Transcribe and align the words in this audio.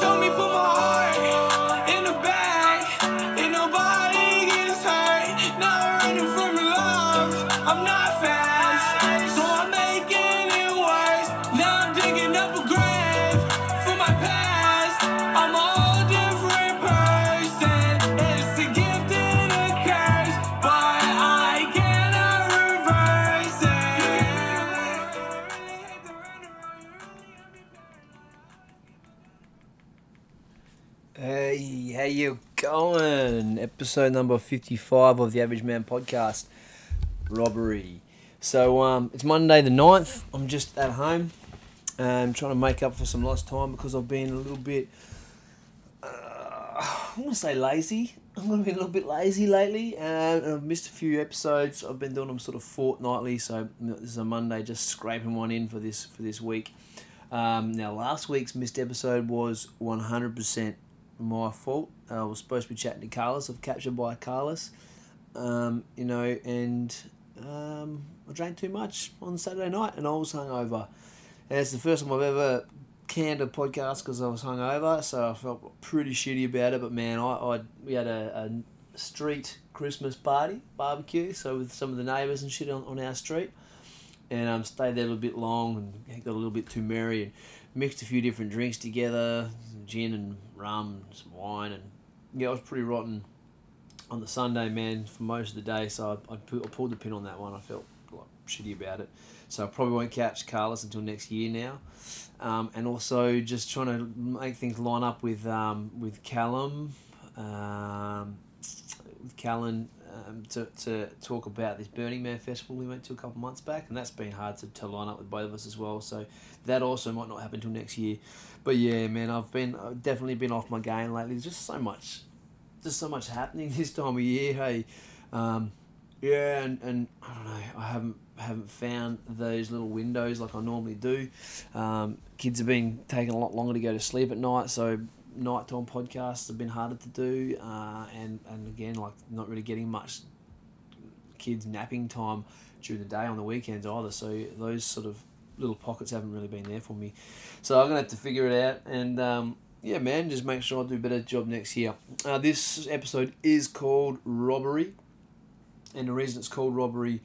told 0.00 0.20
me 0.20 0.28
put 0.30 0.48
my 0.52 0.73
Episode 33.64 34.12
number 34.12 34.36
55 34.36 35.20
of 35.20 35.32
the 35.32 35.40
Average 35.40 35.62
Man 35.62 35.84
podcast 35.84 36.44
Robbery. 37.30 38.02
So, 38.38 38.82
um, 38.82 39.10
it's 39.14 39.24
Monday 39.24 39.62
the 39.62 39.70
9th. 39.70 40.22
I'm 40.34 40.48
just 40.48 40.76
at 40.76 40.90
home. 40.90 41.30
I'm 41.98 42.34
trying 42.34 42.50
to 42.50 42.56
make 42.56 42.82
up 42.82 42.94
for 42.94 43.06
some 43.06 43.24
lost 43.24 43.48
time 43.48 43.72
because 43.72 43.94
I've 43.94 44.06
been 44.06 44.28
a 44.28 44.34
little 44.34 44.58
bit, 44.58 44.88
uh, 46.02 46.06
I'm 47.16 47.22
going 47.22 47.30
to 47.30 47.34
say 47.34 47.54
lazy. 47.54 48.14
I'm 48.36 48.48
going 48.48 48.62
to 48.62 48.64
be 48.66 48.72
a 48.72 48.74
little 48.74 48.90
bit 48.90 49.06
lazy 49.06 49.46
lately 49.46 49.96
and 49.96 50.44
I've 50.44 50.62
missed 50.62 50.88
a 50.88 50.92
few 50.92 51.18
episodes. 51.18 51.82
I've 51.82 51.98
been 51.98 52.12
doing 52.12 52.28
them 52.28 52.38
sort 52.38 52.56
of 52.56 52.62
fortnightly, 52.62 53.38
so 53.38 53.70
this 53.80 54.02
is 54.02 54.18
a 54.18 54.26
Monday, 54.26 54.62
just 54.62 54.88
scraping 54.88 55.34
one 55.34 55.50
in 55.50 55.68
for 55.68 55.78
this 55.78 56.04
for 56.04 56.20
this 56.20 56.38
week. 56.38 56.74
Um, 57.32 57.72
now, 57.72 57.94
last 57.94 58.28
week's 58.28 58.54
missed 58.54 58.78
episode 58.78 59.26
was 59.26 59.68
100% 59.80 60.74
my 61.18 61.50
fault. 61.50 61.90
I 62.10 62.22
was 62.22 62.38
supposed 62.38 62.68
to 62.68 62.74
be 62.74 62.78
chatting 62.78 63.00
to 63.02 63.08
Carlos. 63.08 63.50
I've 63.50 63.60
captured 63.60 63.96
by 63.96 64.14
Carlos, 64.14 64.70
um, 65.34 65.84
you 65.96 66.04
know, 66.04 66.24
and 66.44 66.94
um, 67.40 68.04
I 68.28 68.32
drank 68.32 68.58
too 68.58 68.68
much 68.68 69.12
on 69.20 69.38
Saturday 69.38 69.68
night 69.68 69.94
and 69.96 70.06
I 70.06 70.10
was 70.10 70.32
hungover. 70.32 70.88
And 71.50 71.58
it's 71.58 71.72
the 71.72 71.78
first 71.78 72.04
time 72.04 72.12
I've 72.12 72.22
ever 72.22 72.66
canned 73.06 73.40
a 73.40 73.46
podcast 73.46 73.98
because 73.98 74.22
I 74.22 74.28
was 74.28 74.42
hungover, 74.42 75.02
so 75.02 75.30
I 75.30 75.34
felt 75.34 75.80
pretty 75.80 76.12
shitty 76.12 76.46
about 76.46 76.72
it. 76.72 76.80
But 76.80 76.92
man, 76.92 77.18
I, 77.18 77.32
I 77.32 77.60
we 77.84 77.94
had 77.94 78.06
a, 78.06 78.50
a 78.50 78.98
street 78.98 79.58
Christmas 79.72 80.14
party 80.14 80.62
barbecue, 80.76 81.32
so 81.32 81.58
with 81.58 81.72
some 81.72 81.90
of 81.90 81.96
the 81.96 82.04
neighbours 82.04 82.42
and 82.42 82.50
shit 82.50 82.70
on, 82.70 82.84
on 82.84 82.98
our 82.98 83.14
street, 83.14 83.50
and 84.30 84.48
um, 84.48 84.64
stayed 84.64 84.94
there 84.94 85.04
a 85.04 85.08
little 85.08 85.16
bit 85.16 85.36
long 85.36 85.94
and 86.08 86.24
got 86.24 86.30
a 86.30 86.32
little 86.32 86.50
bit 86.50 86.68
too 86.68 86.82
merry 86.82 87.24
and 87.24 87.32
mixed 87.74 88.02
a 88.02 88.04
few 88.04 88.20
different 88.20 88.50
drinks 88.50 88.76
together, 88.78 89.50
gin 89.86 90.14
and 90.14 90.36
rum, 90.54 91.04
some 91.12 91.32
wine, 91.34 91.72
and 91.72 91.82
yeah, 92.36 92.48
I 92.48 92.50
was 92.50 92.60
pretty 92.60 92.84
rotten 92.84 93.24
on 94.10 94.20
the 94.20 94.26
Sunday, 94.26 94.68
man, 94.68 95.04
for 95.04 95.22
most 95.22 95.50
of 95.50 95.56
the 95.56 95.62
day. 95.62 95.88
So 95.88 96.20
I, 96.28 96.34
I, 96.34 96.36
I 96.36 96.68
pulled 96.68 96.90
the 96.90 96.96
pin 96.96 97.12
on 97.12 97.24
that 97.24 97.38
one. 97.38 97.54
I 97.54 97.60
felt 97.60 97.84
like 98.12 98.22
shitty 98.46 98.80
about 98.80 99.00
it. 99.00 99.08
So 99.48 99.64
I 99.64 99.66
probably 99.66 99.94
won't 99.94 100.10
catch 100.10 100.46
Carlos 100.46 100.84
until 100.84 101.00
next 101.00 101.30
year 101.30 101.50
now. 101.50 101.78
Um, 102.40 102.70
and 102.74 102.86
also 102.86 103.40
just 103.40 103.70
trying 103.70 103.86
to 103.86 104.12
make 104.16 104.56
things 104.56 104.78
line 104.78 105.02
up 105.02 105.22
with 105.22 105.46
um, 105.46 105.90
with 105.98 106.22
Callum, 106.22 106.92
um, 107.36 108.36
with 109.22 109.36
Callan 109.36 109.88
um, 110.14 110.42
to, 110.50 110.66
to 110.84 111.06
talk 111.22 111.46
about 111.46 111.78
this 111.78 111.88
Burning 111.88 112.22
Man 112.22 112.38
festival 112.38 112.76
we 112.76 112.86
went 112.86 113.04
to 113.04 113.12
a 113.12 113.16
couple 113.16 113.40
months 113.40 113.60
back, 113.60 113.86
and 113.88 113.96
that's 113.96 114.10
been 114.10 114.32
hard 114.32 114.56
to, 114.58 114.66
to 114.66 114.86
line 114.86 115.08
up 115.08 115.18
with 115.18 115.30
both 115.30 115.46
of 115.46 115.54
us 115.54 115.66
as 115.66 115.76
well. 115.76 116.00
So 116.00 116.26
that 116.66 116.82
also 116.82 117.12
might 117.12 117.28
not 117.28 117.42
happen 117.42 117.56
until 117.56 117.70
next 117.70 117.98
year. 117.98 118.18
But 118.62 118.76
yeah, 118.76 119.06
man, 119.08 119.30
I've 119.30 119.50
been 119.50 119.76
I've 119.76 120.02
definitely 120.02 120.36
been 120.36 120.52
off 120.52 120.70
my 120.70 120.80
game 120.80 121.12
lately. 121.12 121.32
There's 121.32 121.44
just 121.44 121.66
so 121.66 121.78
much, 121.78 122.20
just 122.82 122.98
so 122.98 123.08
much 123.08 123.28
happening 123.28 123.70
this 123.76 123.92
time 123.92 124.16
of 124.16 124.20
year. 124.20 124.54
Hey, 124.54 124.86
um, 125.32 125.72
yeah, 126.20 126.62
and, 126.62 126.80
and 126.82 127.08
I 127.22 127.34
don't 127.34 127.44
know, 127.44 127.62
I 127.76 127.86
haven't 127.86 128.16
haven't 128.36 128.70
found 128.70 129.18
those 129.28 129.70
little 129.70 129.88
windows 129.88 130.40
like 130.40 130.54
I 130.54 130.60
normally 130.60 130.94
do. 130.94 131.28
Um, 131.74 132.18
kids 132.36 132.58
have 132.58 132.66
been 132.66 133.00
taking 133.08 133.34
a 133.34 133.38
lot 133.38 133.54
longer 133.54 133.74
to 133.74 133.80
go 133.80 133.92
to 133.92 134.00
sleep 134.00 134.32
at 134.32 134.38
night, 134.38 134.70
so 134.70 134.98
nighttime 135.36 135.86
podcasts 135.86 136.48
have 136.48 136.58
been 136.58 136.68
harder 136.68 136.96
to 136.96 137.08
do, 137.08 137.56
uh, 137.60 138.06
and 138.14 138.40
and 138.48 138.68
again 138.68 138.94
like 138.94 139.12
not 139.30 139.48
really 139.48 139.62
getting 139.62 139.90
much 139.90 140.20
kids 141.38 141.66
napping 141.66 142.08
time 142.08 142.44
during 142.82 143.02
the 143.02 143.08
day 143.08 143.26
on 143.26 143.36
the 143.36 143.42
weekends 143.42 143.86
either. 143.86 144.10
So 144.10 144.44
those 144.58 144.84
sort 144.84 145.06
of 145.06 145.18
little 145.58 145.76
pockets 145.76 146.10
haven't 146.10 146.32
really 146.32 146.48
been 146.48 146.64
there 146.64 146.80
for 146.80 146.94
me. 146.94 147.12
So 147.62 147.80
I'm 147.80 147.88
gonna 147.88 148.00
have 148.00 148.08
to 148.08 148.16
figure 148.16 148.48
it 148.48 148.62
out 148.62 148.80
and. 148.86 149.20
Um, 149.20 149.56
yeah, 149.84 149.98
man, 149.98 150.30
just 150.30 150.46
make 150.46 150.62
sure 150.62 150.82
I 150.82 150.88
do 150.88 150.94
a 150.94 150.98
better 150.98 151.20
job 151.20 151.46
next 151.46 151.76
year. 151.76 151.92
Uh, 152.24 152.38
this 152.38 152.88
episode 152.90 153.34
is 153.42 153.68
called 153.68 154.16
Robbery, 154.24 154.94
and 155.94 156.08
the 156.08 156.12
reason 156.12 156.38
it's 156.38 156.48
called 156.48 156.74
Robbery 156.74 157.20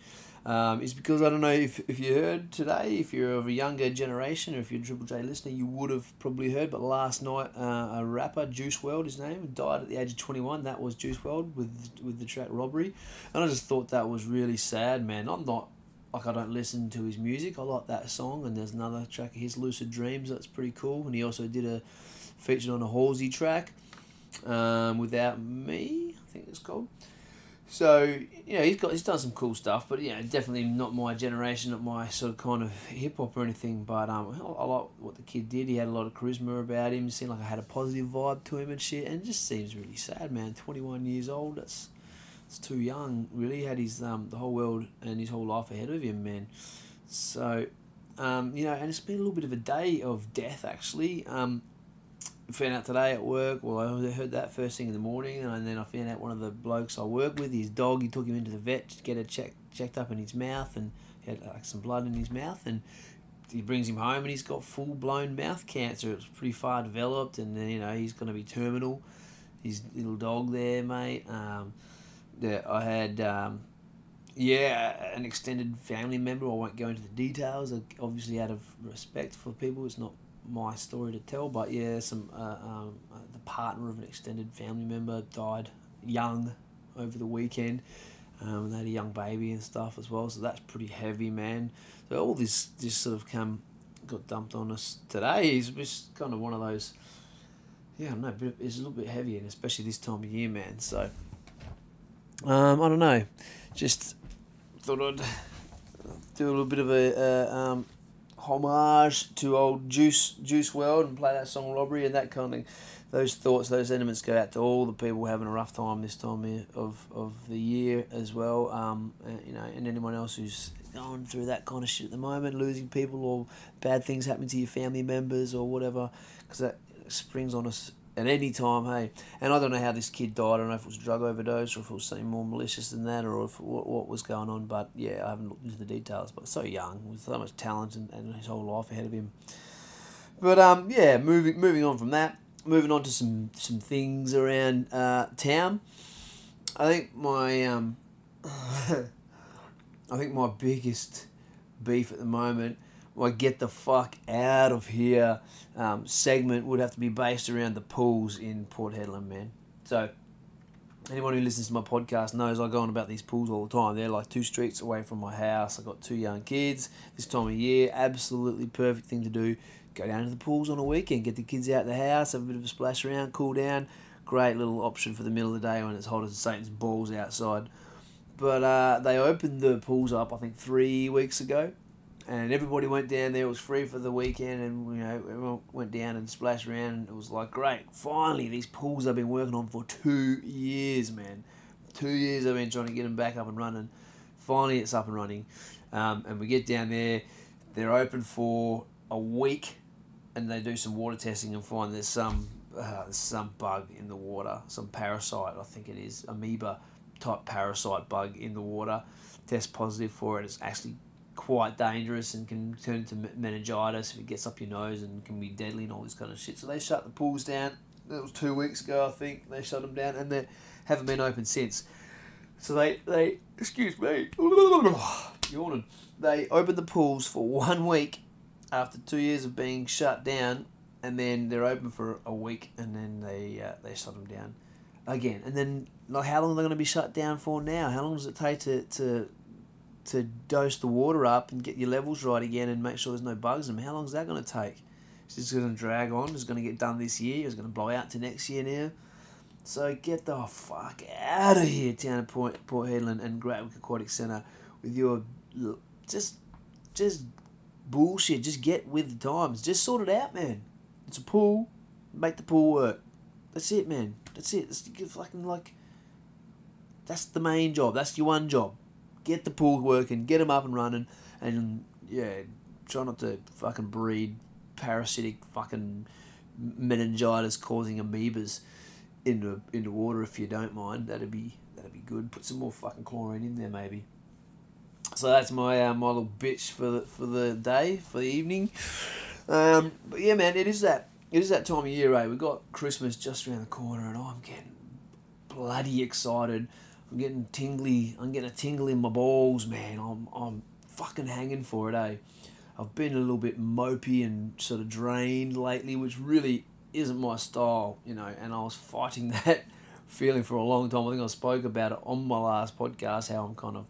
um, 0.45 0.81
is 0.81 0.93
because 0.93 1.21
I 1.21 1.29
don't 1.29 1.41
know 1.41 1.51
if, 1.51 1.79
if 1.89 1.99
you 1.99 2.15
heard 2.15 2.51
today, 2.51 2.97
if 2.99 3.13
you're 3.13 3.33
of 3.33 3.47
a 3.47 3.51
younger 3.51 3.89
generation 3.89 4.55
or 4.55 4.59
if 4.59 4.71
you're 4.71 4.81
a 4.81 4.83
Triple 4.83 5.05
J 5.05 5.21
listener, 5.21 5.51
you 5.51 5.65
would 5.65 5.89
have 5.89 6.17
probably 6.19 6.51
heard. 6.51 6.71
But 6.71 6.81
last 6.81 7.21
night, 7.21 7.51
uh, 7.57 7.99
a 7.99 8.05
rapper, 8.05 8.45
Juice 8.45 8.77
WRLD, 8.77 9.05
his 9.05 9.19
name, 9.19 9.51
died 9.53 9.81
at 9.81 9.89
the 9.89 9.97
age 9.97 10.11
of 10.11 10.17
21. 10.17 10.63
That 10.63 10.81
was 10.81 10.95
Juice 10.95 11.17
WRLD 11.17 11.55
with 11.55 11.91
with 12.03 12.19
the 12.19 12.25
track 12.25 12.47
Robbery. 12.49 12.93
And 13.33 13.43
I 13.43 13.47
just 13.47 13.65
thought 13.65 13.89
that 13.89 14.09
was 14.09 14.25
really 14.25 14.57
sad, 14.57 15.05
man. 15.05 15.27
I'm 15.27 15.45
not, 15.45 15.69
like, 16.13 16.25
I 16.25 16.31
don't 16.31 16.51
listen 16.51 16.89
to 16.91 17.03
his 17.03 17.17
music. 17.17 17.59
I 17.59 17.63
like 17.63 17.87
that 17.87 18.09
song. 18.09 18.45
And 18.45 18.55
there's 18.55 18.71
another 18.71 19.05
track 19.09 19.35
of 19.35 19.41
his, 19.41 19.57
Lucid 19.57 19.91
Dreams, 19.91 20.29
that's 20.29 20.47
pretty 20.47 20.71
cool. 20.71 21.05
And 21.05 21.13
he 21.13 21.23
also 21.23 21.47
did 21.47 21.65
a 21.65 21.81
featured 22.39 22.71
on 22.71 22.81
a 22.81 22.87
Halsey 22.87 23.29
track, 23.29 23.71
um, 24.45 24.97
Without 24.97 25.39
Me, 25.39 26.15
I 26.17 26.31
think 26.31 26.47
it's 26.47 26.59
called. 26.59 26.87
So 27.71 28.03
you 28.47 28.57
know 28.57 28.63
he's 28.63 28.77
got 28.77 28.91
he's 28.91 29.03
done 29.03 29.19
some 29.19 29.31
cool 29.31 29.53
stuff, 29.53 29.85
but 29.87 30.01
yeah, 30.01 30.19
definitely 30.21 30.63
not 30.63 30.95
my 30.95 31.13
generation, 31.13 31.69
not 31.69 31.83
my 31.83 32.07
sort 32.07 32.31
of 32.31 32.37
kind 32.37 32.63
of 32.63 32.71
hip 32.87 33.17
hop 33.17 33.37
or 33.37 33.43
anything. 33.43 33.83
But 33.83 34.09
um, 34.09 34.41
I, 34.41 34.63
like 34.65 34.85
what 34.97 35.15
the 35.15 35.21
kid 35.21 35.49
did. 35.49 35.69
He 35.69 35.75
had 35.75 35.87
a 35.87 35.91
lot 35.91 36.07
of 36.07 36.15
charisma 36.15 36.59
about 36.59 36.93
him. 36.93 37.07
It 37.07 37.13
seemed 37.13 37.29
like 37.29 37.41
I 37.41 37.43
had 37.43 37.59
a 37.59 37.63
positive 37.63 38.07
vibe 38.07 38.43
to 38.45 38.57
him 38.57 38.71
and 38.71 38.81
shit. 38.81 39.05
And 39.05 39.21
it 39.21 39.25
just 39.25 39.47
seems 39.47 39.75
really 39.75 39.95
sad, 39.95 40.31
man. 40.31 40.55
Twenty 40.55 40.81
one 40.81 41.05
years 41.05 41.29
old. 41.29 41.57
That's 41.57 41.89
it's 42.47 42.57
too 42.57 42.79
young. 42.79 43.27
Really 43.31 43.57
he 43.57 43.63
had 43.65 43.77
his 43.77 44.01
um 44.01 44.29
the 44.31 44.37
whole 44.37 44.53
world 44.53 44.87
and 45.03 45.19
his 45.19 45.29
whole 45.29 45.45
life 45.45 45.69
ahead 45.69 45.91
of 45.91 46.01
him, 46.01 46.23
man. 46.23 46.47
So, 47.05 47.67
um, 48.17 48.57
you 48.57 48.65
know, 48.65 48.73
and 48.73 48.89
it's 48.89 48.99
been 48.99 49.15
a 49.15 49.19
little 49.19 49.33
bit 49.33 49.43
of 49.43 49.51
a 49.51 49.55
day 49.55 50.01
of 50.01 50.33
death 50.33 50.65
actually. 50.65 51.23
Um, 51.27 51.61
found 52.51 52.73
out 52.73 52.85
today 52.85 53.11
at 53.11 53.23
work. 53.23 53.59
Well, 53.61 53.79
I 53.79 54.11
heard 54.11 54.31
that 54.31 54.53
first 54.53 54.77
thing 54.77 54.87
in 54.87 54.93
the 54.93 54.99
morning, 54.99 55.43
and 55.43 55.67
then 55.67 55.77
I 55.77 55.83
found 55.83 56.09
out 56.09 56.19
one 56.19 56.31
of 56.31 56.39
the 56.39 56.51
blokes 56.51 56.97
I 56.97 57.03
work 57.03 57.39
with, 57.39 57.53
his 57.53 57.69
dog, 57.69 58.01
he 58.01 58.07
took 58.07 58.27
him 58.27 58.35
into 58.35 58.51
the 58.51 58.57
vet 58.57 58.89
to 58.89 59.03
get 59.03 59.17
it 59.17 59.27
check, 59.27 59.53
checked 59.71 59.97
up 59.97 60.11
in 60.11 60.17
his 60.17 60.33
mouth, 60.33 60.75
and 60.75 60.91
he 61.21 61.31
had 61.31 61.45
like 61.45 61.65
some 61.65 61.81
blood 61.81 62.05
in 62.05 62.13
his 62.13 62.31
mouth, 62.31 62.65
and 62.65 62.81
he 63.51 63.61
brings 63.61 63.89
him 63.89 63.97
home, 63.97 64.17
and 64.23 64.29
he's 64.29 64.43
got 64.43 64.63
full 64.63 64.95
blown 64.95 65.35
mouth 65.35 65.65
cancer. 65.65 66.11
It's 66.11 66.25
pretty 66.25 66.53
far 66.53 66.83
developed, 66.83 67.37
and 67.37 67.55
then 67.55 67.69
you 67.69 67.79
know 67.79 67.93
he's 67.93 68.13
going 68.13 68.27
to 68.27 68.33
be 68.33 68.43
terminal. 68.43 69.01
His 69.63 69.81
little 69.93 70.15
dog 70.15 70.51
there, 70.51 70.83
mate. 70.83 71.25
Um, 71.29 71.73
I 72.43 72.83
had. 72.83 73.21
Um, 73.21 73.61
yeah, 74.35 75.13
an 75.13 75.25
extended 75.25 75.75
family 75.81 76.17
member. 76.17 76.45
I 76.45 76.53
won't 76.53 76.77
go 76.77 76.87
into 76.87 77.01
the 77.01 77.09
details. 77.09 77.73
Obviously, 77.99 78.39
out 78.39 78.51
of 78.51 78.61
respect 78.81 79.35
for 79.35 79.51
people, 79.51 79.85
it's 79.85 79.97
not 79.97 80.13
my 80.49 80.75
story 80.75 81.11
to 81.13 81.19
tell, 81.19 81.49
but 81.49 81.71
yeah, 81.71 81.99
some 81.99 82.29
uh, 82.33 82.57
um, 82.61 82.99
uh, 83.13 83.17
the 83.33 83.39
partner 83.39 83.89
of 83.89 83.97
an 83.97 84.03
extended 84.03 84.51
family 84.53 84.85
member 84.85 85.21
died 85.33 85.69
young 86.05 86.53
over 86.97 87.17
the 87.17 87.25
weekend. 87.25 87.81
Um, 88.41 88.69
they 88.69 88.77
had 88.77 88.85
a 88.85 88.89
young 88.89 89.11
baby 89.11 89.51
and 89.51 89.61
stuff 89.61 89.97
as 89.97 90.09
well, 90.09 90.29
so 90.29 90.41
that's 90.41 90.59
pretty 90.61 90.87
heavy, 90.87 91.29
man. 91.29 91.71
So 92.07 92.23
all 92.23 92.33
this 92.33 92.69
just 92.79 93.01
sort 93.01 93.15
of 93.15 93.27
come 93.27 93.61
got 94.07 94.27
dumped 94.27 94.55
on 94.55 94.71
us 94.71 94.97
today. 95.09 95.57
Is 95.57 95.69
just 95.69 96.13
kind 96.15 96.33
of 96.33 96.39
one 96.39 96.53
of 96.53 96.59
those. 96.59 96.93
Yeah, 97.97 98.07
I 98.07 98.11
don't 98.11 98.21
know, 98.21 98.53
it's 98.61 98.75
a 98.75 98.79
little 98.79 98.93
bit 98.93 99.07
heavy, 99.07 99.37
and 99.37 99.47
especially 99.47 99.85
this 99.85 99.97
time 99.97 100.15
of 100.15 100.25
year, 100.25 100.47
man. 100.47 100.79
So, 100.79 101.09
um, 102.45 102.81
I 102.81 102.87
don't 102.87 102.99
know, 102.99 103.25
just 103.75 104.15
thought 104.79 105.01
I'd 105.01 105.21
do 106.35 106.47
a 106.47 106.49
little 106.49 106.63
bit 106.65 106.79
of 106.79 106.89
a 106.89 107.49
uh, 107.49 107.55
um, 107.55 107.85
homage 108.39 109.33
to 109.35 109.57
old 109.57 109.89
Juice 109.89 110.31
Juice 110.41 110.71
WRLD 110.71 111.09
and 111.09 111.17
play 111.17 111.33
that 111.33 111.47
song 111.47 111.71
Robbery 111.73 112.05
and 112.05 112.15
that 112.15 112.31
kind 112.31 112.53
of 112.53 112.65
those 113.11 113.35
thoughts, 113.35 113.69
those 113.69 113.87
sentiments 113.87 114.21
go 114.21 114.37
out 114.37 114.51
to 114.51 114.59
all 114.59 114.85
the 114.85 114.93
people 114.93 115.25
having 115.25 115.47
a 115.47 115.51
rough 115.51 115.73
time 115.73 116.01
this 116.01 116.15
time 116.15 116.65
of, 116.75 117.05
of 117.11 117.33
the 117.47 117.57
year 117.57 118.05
as 118.11 118.33
well. 118.33 118.69
Um, 118.71 119.13
and, 119.25 119.41
you 119.47 119.53
know, 119.53 119.63
and 119.63 119.87
anyone 119.87 120.13
else 120.13 120.35
who's 120.35 120.71
going 120.93 121.25
through 121.25 121.47
that 121.47 121.65
kind 121.65 121.83
of 121.83 121.89
shit 121.89 122.05
at 122.05 122.11
the 122.11 122.17
moment, 122.17 122.55
losing 122.55 122.87
people 122.87 123.25
or 123.25 123.47
bad 123.81 124.03
things 124.03 124.25
happening 124.25 124.49
to 124.49 124.57
your 124.57 124.67
family 124.67 125.01
members 125.01 125.55
or 125.55 125.67
whatever, 125.67 126.11
because 126.41 126.59
that 126.59 126.77
springs 127.07 127.55
on 127.55 127.65
us 127.65 127.91
at 128.19 128.27
any 128.27 128.51
time, 128.51 128.85
hey. 128.85 129.11
And 129.39 129.53
I 129.53 129.59
don't 129.59 129.71
know 129.71 129.79
how 129.79 129.91
this 129.91 130.09
kid 130.09 130.35
died. 130.35 130.55
I 130.55 130.57
don't 130.57 130.69
know 130.69 130.75
if 130.75 130.81
it 130.81 130.87
was 130.87 130.97
a 130.97 131.01
drug 131.01 131.21
overdose 131.21 131.77
or 131.77 131.79
if 131.79 131.89
it 131.89 131.93
was 131.93 132.03
something 132.05 132.27
more 132.27 132.45
malicious 132.45 132.89
than 132.91 133.05
that 133.05 133.25
or 133.25 133.43
if 133.45 133.59
what, 133.59 133.87
what 133.87 134.07
was 134.07 134.21
going 134.21 134.49
on. 134.49 134.65
But 134.65 134.89
yeah, 134.95 135.23
I 135.25 135.29
haven't 135.29 135.49
looked 135.49 135.63
into 135.63 135.77
the 135.77 135.85
details. 135.85 136.31
But 136.31 136.47
so 136.47 136.63
young, 136.63 137.09
with 137.09 137.21
so 137.21 137.37
much 137.37 137.55
talent 137.55 137.95
and, 137.95 138.09
and 138.11 138.35
his 138.35 138.47
whole 138.47 138.63
life 138.63 138.91
ahead 138.91 139.05
of 139.05 139.11
him. 139.11 139.31
But 140.41 140.59
um, 140.59 140.89
yeah, 140.89 141.17
moving 141.17 141.59
moving 141.59 141.83
on 141.83 141.97
from 141.97 142.11
that, 142.11 142.37
moving 142.65 142.91
on 142.91 143.03
to 143.03 143.11
some 143.11 143.51
some 143.55 143.79
things 143.79 144.33
around 144.33 144.93
uh, 144.93 145.27
town. 145.37 145.81
I 146.77 146.87
think 146.87 147.15
my 147.15 147.65
um, 147.65 147.97
I 148.45 150.17
think 150.17 150.33
my 150.33 150.47
biggest 150.47 151.25
beef 151.83 152.11
at 152.11 152.19
the 152.19 152.25
moment 152.25 152.77
my 153.15 153.31
get 153.31 153.59
the 153.59 153.67
fuck 153.67 154.15
out 154.27 154.71
of 154.71 154.87
here 154.87 155.39
um, 155.75 156.07
segment 156.07 156.65
would 156.65 156.79
have 156.79 156.91
to 156.91 156.99
be 156.99 157.09
based 157.09 157.49
around 157.49 157.75
the 157.75 157.81
pools 157.81 158.37
in 158.37 158.65
Port 158.65 158.93
Hedland, 158.93 159.27
man. 159.27 159.51
So, 159.83 160.09
anyone 161.11 161.33
who 161.33 161.41
listens 161.41 161.67
to 161.67 161.73
my 161.73 161.81
podcast 161.81 162.33
knows 162.33 162.59
I 162.59 162.67
go 162.67 162.81
on 162.81 162.89
about 162.89 163.07
these 163.07 163.21
pools 163.21 163.49
all 163.49 163.65
the 163.65 163.77
time. 163.77 163.95
They're 163.95 164.09
like 164.09 164.29
two 164.29 164.43
streets 164.43 164.81
away 164.81 165.03
from 165.03 165.19
my 165.19 165.33
house. 165.33 165.79
I've 165.79 165.85
got 165.85 166.01
two 166.01 166.15
young 166.15 166.41
kids. 166.41 166.89
This 167.15 167.25
time 167.25 167.47
of 167.47 167.53
year, 167.53 167.89
absolutely 167.93 168.67
perfect 168.67 169.07
thing 169.07 169.23
to 169.23 169.29
do. 169.29 169.55
Go 169.95 170.05
down 170.05 170.23
to 170.23 170.29
the 170.29 170.35
pools 170.35 170.69
on 170.69 170.77
a 170.77 170.83
weekend, 170.83 171.23
get 171.23 171.35
the 171.35 171.43
kids 171.43 171.69
out 171.69 171.81
of 171.81 171.87
the 171.87 171.95
house, 171.95 172.33
have 172.33 172.41
a 172.41 172.45
bit 172.45 172.55
of 172.55 172.63
a 172.63 172.67
splash 172.67 173.03
around, 173.03 173.33
cool 173.33 173.53
down, 173.53 173.87
great 174.25 174.55
little 174.55 174.81
option 174.81 175.13
for 175.13 175.23
the 175.23 175.29
middle 175.29 175.53
of 175.53 175.61
the 175.61 175.67
day 175.67 175.83
when 175.83 175.95
it's 175.95 176.05
hot 176.05 176.23
as 176.23 176.37
Satan's 176.37 176.69
balls 176.69 177.11
outside. 177.11 177.69
But 178.37 178.63
uh, 178.63 178.99
they 179.03 179.17
opened 179.17 179.59
the 179.59 179.79
pools 179.79 180.13
up, 180.13 180.31
I 180.31 180.37
think, 180.37 180.55
three 180.55 181.09
weeks 181.09 181.41
ago, 181.41 181.73
and 182.29 182.53
everybody 182.53 182.85
went 182.85 183.09
down 183.09 183.33
there. 183.33 183.45
It 183.45 183.49
was 183.49 183.59
free 183.59 183.85
for 183.85 183.97
the 183.97 184.11
weekend, 184.11 184.61
and 184.61 184.95
you 184.95 185.03
know 185.03 185.15
everyone 185.15 185.59
went 185.73 185.91
down 185.91 186.15
and 186.15 186.29
splashed 186.29 186.67
around. 186.67 187.09
It 187.09 187.15
was 187.15 187.31
like 187.31 187.49
great. 187.49 187.91
Finally, 187.91 188.49
these 188.49 188.67
pools 188.67 189.07
I've 189.07 189.15
been 189.15 189.29
working 189.29 189.55
on 189.55 189.67
for 189.67 189.83
two 189.83 190.39
years, 190.43 191.11
man. 191.11 191.43
Two 191.95 192.09
years 192.09 192.45
I've 192.45 192.53
been 192.53 192.69
trying 192.69 192.85
to 192.85 192.93
get 192.93 193.03
them 193.03 193.15
back 193.15 193.35
up 193.35 193.47
and 193.47 193.57
running. 193.57 193.89
Finally, 194.37 194.79
it's 194.79 194.93
up 194.93 195.07
and 195.07 195.15
running, 195.15 195.45
um, 195.91 196.23
and 196.27 196.39
we 196.39 196.45
get 196.45 196.67
down 196.67 196.89
there. 196.89 197.23
They're 197.73 197.93
open 197.93 198.21
for 198.21 198.85
a 199.09 199.17
week, 199.17 199.75
and 200.35 200.49
they 200.49 200.59
do 200.59 200.75
some 200.75 200.95
water 200.95 201.17
testing 201.17 201.55
and 201.55 201.65
find 201.65 201.95
there's 201.95 202.07
some 202.07 202.47
uh, 202.77 203.05
there's 203.05 203.17
some 203.17 203.55
bug 203.57 203.87
in 203.97 204.07
the 204.07 204.15
water, 204.15 204.61
some 204.67 204.87
parasite, 204.87 205.55
I 205.59 205.63
think 205.63 205.89
it 205.89 205.97
is, 205.97 206.25
amoeba 206.27 206.79
type 207.19 207.45
parasite 207.45 208.07
bug 208.07 208.37
in 208.37 208.53
the 208.53 208.61
water. 208.61 209.01
Test 209.47 209.73
positive 209.73 210.11
for 210.11 210.39
it. 210.39 210.45
It's 210.45 210.59
actually 210.61 210.95
quite 211.39 211.77
dangerous 211.77 212.33
and 212.33 212.47
can 212.47 212.75
turn 212.83 212.95
into 212.95 213.15
meningitis 213.15 214.13
if 214.13 214.19
it 214.19 214.25
gets 214.25 214.45
up 214.45 214.59
your 214.59 214.69
nose 214.69 215.03
and 215.03 215.23
can 215.23 215.39
be 215.39 215.47
deadly 215.47 215.85
and 215.85 215.93
all 215.93 216.03
this 216.03 216.13
kind 216.13 216.31
of 216.31 216.37
shit. 216.37 216.57
So 216.57 216.67
they 216.67 216.79
shut 216.79 217.05
the 217.05 217.09
pools 217.09 217.45
down. 217.45 217.71
That 218.09 218.21
was 218.21 218.33
two 218.33 218.53
weeks 218.53 218.81
ago, 218.81 219.07
I 219.07 219.11
think. 219.11 219.49
They 219.49 219.63
shut 219.63 219.81
them 219.81 219.93
down 219.93 220.15
and 220.15 220.29
they 220.29 220.47
haven't 220.83 221.05
been 221.05 221.21
open 221.21 221.45
since. 221.45 221.83
So 222.57 222.73
they, 222.73 222.99
they 223.05 223.37
excuse 223.57 223.97
me, 223.97 224.29
yawning. 225.49 225.85
They 226.19 226.49
opened 226.49 226.77
the 226.77 226.83
pools 226.83 227.25
for 227.25 227.47
one 227.47 227.87
week 227.87 228.19
after 228.71 228.97
two 228.97 229.17
years 229.17 229.45
of 229.45 229.55
being 229.55 229.85
shut 229.85 230.25
down 230.25 230.65
and 231.01 231.17
then 231.17 231.49
they're 231.49 231.65
open 231.65 231.89
for 231.89 232.19
a 232.25 232.33
week, 232.33 232.71
and 232.77 232.95
then 232.95 233.21
they 233.21 233.61
uh, 233.61 233.73
they 233.83 233.95
shut 233.95 234.13
them 234.13 234.25
down 234.25 234.55
again. 235.07 235.41
And 235.45 235.55
then 235.55 235.87
like 236.09 236.25
how 236.25 236.41
long 236.41 236.51
are 236.51 236.55
they 236.55 236.61
going 236.61 236.71
to 236.71 236.75
be 236.75 236.83
shut 236.83 237.13
down 237.13 237.37
for 237.37 237.61
now? 237.61 237.89
How 237.89 238.03
long 238.03 238.15
does 238.15 238.25
it 238.25 238.35
take 238.35 238.59
to 238.61 238.83
to 238.83 239.29
to 240.11 240.23
dose 240.23 240.77
the 240.77 240.87
water 240.87 241.25
up 241.25 241.51
and 241.51 241.63
get 241.63 241.77
your 241.77 241.89
levels 241.89 242.23
right 242.23 242.43
again 242.43 242.69
and 242.69 242.81
make 242.81 242.97
sure 242.97 243.13
there's 243.13 243.21
no 243.21 243.35
bugs 243.35 243.69
in 243.69 243.75
them? 243.75 243.85
How 243.85 243.93
long 243.93 244.05
is 244.05 244.11
that 244.13 244.27
going 244.27 244.43
to 244.43 244.49
take? 244.49 244.77
Is 245.27 245.35
this 245.35 245.51
going 245.51 245.69
to 245.69 245.75
drag 245.77 246.11
on? 246.11 246.33
Is 246.33 246.43
it 246.43 246.47
going 246.47 246.61
to 246.61 246.67
get 246.67 246.79
done 246.79 246.97
this 246.97 247.21
year? 247.21 247.45
Is 247.47 247.53
it 247.53 247.57
going 247.57 247.69
to 247.69 247.73
blow 247.73 247.89
out 247.89 248.09
to 248.11 248.19
next 248.19 248.49
year 248.49 248.63
now? 248.63 248.91
So 249.63 249.95
get 250.01 250.25
the 250.25 250.37
fuck 250.47 251.03
out 251.21 251.57
of 251.57 251.63
here, 251.63 251.93
town 251.93 252.19
of 252.19 252.27
Port, 252.27 252.57
Port 252.65 252.89
Hedland 252.89 253.23
and 253.23 253.41
Gratwick 253.41 253.75
Aquatic 253.75 254.09
Centre 254.09 254.43
with 254.81 254.95
your 254.95 255.23
just 256.07 256.35
just 256.93 257.23
bullshit. 257.87 258.43
Just 258.43 258.61
get 258.61 258.87
with 258.87 259.19
the 259.19 259.27
times. 259.27 259.61
Just 259.61 259.83
sort 259.83 260.07
it 260.07 260.09
out, 260.09 260.33
man. 260.33 260.61
It's 261.07 261.17
a 261.17 261.21
pool. 261.21 261.69
Make 262.13 262.37
the 262.37 262.43
pool 262.43 262.73
work. 262.73 263.01
That's 263.53 263.71
it, 263.71 263.87
man. 263.87 264.15
That's 264.33 264.53
it. 264.53 264.67
That's 264.69 264.89
fucking 265.13 265.43
like. 265.43 265.73
That's 267.05 267.25
the 267.25 267.39
main 267.39 267.73
job. 267.73 267.95
That's 267.95 268.17
your 268.17 268.27
one 268.27 268.49
job. 268.49 268.75
Get 269.23 269.45
the 269.45 269.51
pool 269.51 269.79
working. 269.79 270.25
Get 270.25 270.39
them 270.39 270.51
up 270.51 270.65
and 270.65 270.73
running, 270.73 271.07
and 271.41 271.83
yeah, 272.09 272.41
try 272.87 273.03
not 273.03 273.19
to 273.19 273.39
fucking 273.55 273.87
breed 273.87 274.35
parasitic 274.75 275.43
fucking 275.53 276.05
meningitis 276.57 277.57
causing 277.57 277.97
amoebas 277.97 278.61
into 279.25 279.61
into 279.73 279.91
water 279.91 280.23
if 280.23 280.39
you 280.39 280.47
don't 280.47 280.73
mind. 280.73 281.07
That'd 281.07 281.31
be 281.31 281.53
that'd 281.75 281.93
be 281.93 281.99
good. 281.99 282.31
Put 282.31 282.45
some 282.45 282.59
more 282.59 282.71
fucking 282.71 283.03
chlorine 283.03 283.43
in 283.43 283.55
there 283.57 283.69
maybe. 283.69 284.03
So 285.15 285.27
that's 285.27 285.51
my 285.51 285.85
uh, 285.85 285.93
my 285.93 286.07
little 286.07 286.29
bitch 286.39 286.71
for 286.71 286.91
the 286.91 287.01
for 287.01 287.25
the 287.25 287.53
day 287.53 287.97
for 287.97 288.19
the 288.19 288.27
evening. 288.27 288.69
Um, 289.47 289.91
but 290.09 290.19
yeah, 290.19 290.35
man, 290.35 290.55
it 290.55 290.67
is 290.67 290.81
that 290.81 291.09
it 291.31 291.41
is 291.41 291.49
that 291.49 291.65
time 291.65 291.79
of 291.79 291.87
year, 291.87 292.13
eh? 292.13 292.27
We've 292.27 292.37
got 292.37 292.61
Christmas 292.71 293.15
just 293.15 293.47
around 293.47 293.61
the 293.61 293.65
corner, 293.67 294.07
and 294.07 294.17
I'm 294.17 294.39
getting 294.41 294.75
bloody 295.47 296.01
excited. 296.01 296.67
I'm 297.11 297.17
getting 297.17 297.47
tingly. 297.51 298.15
I'm 298.19 298.31
getting 298.31 298.49
a 298.49 298.53
tingle 298.53 298.87
in 298.87 298.99
my 298.99 299.09
balls, 299.09 299.65
man. 299.67 299.99
I'm 299.99 300.27
I'm 300.33 300.61
fucking 300.87 301.27
hanging 301.27 301.63
for 301.63 301.89
it, 301.89 301.95
eh? 301.95 302.15
I've 302.77 302.95
been 302.95 303.13
a 303.13 303.19
little 303.19 303.37
bit 303.37 303.59
mopey 303.59 304.25
and 304.25 304.53
sort 304.61 304.79
of 304.79 304.89
drained 304.89 305.57
lately, 305.57 305.95
which 305.95 306.19
really 306.19 306.65
isn't 306.93 307.17
my 307.17 307.35
style, 307.35 307.97
you 308.05 308.13
know. 308.13 308.31
And 308.41 308.53
I 308.53 308.61
was 308.61 308.75
fighting 308.75 309.29
that 309.45 309.65
feeling 310.07 310.43
for 310.43 310.55
a 310.55 310.63
long 310.63 310.89
time. 310.89 311.07
I 311.07 311.11
think 311.11 311.21
I 311.21 311.27
spoke 311.27 311.65
about 311.65 311.91
it 311.91 311.99
on 312.03 312.25
my 312.25 312.37
last 312.37 312.77
podcast 312.77 313.31
how 313.33 313.43
I'm 313.43 313.55
kind 313.55 313.77
of 313.77 313.85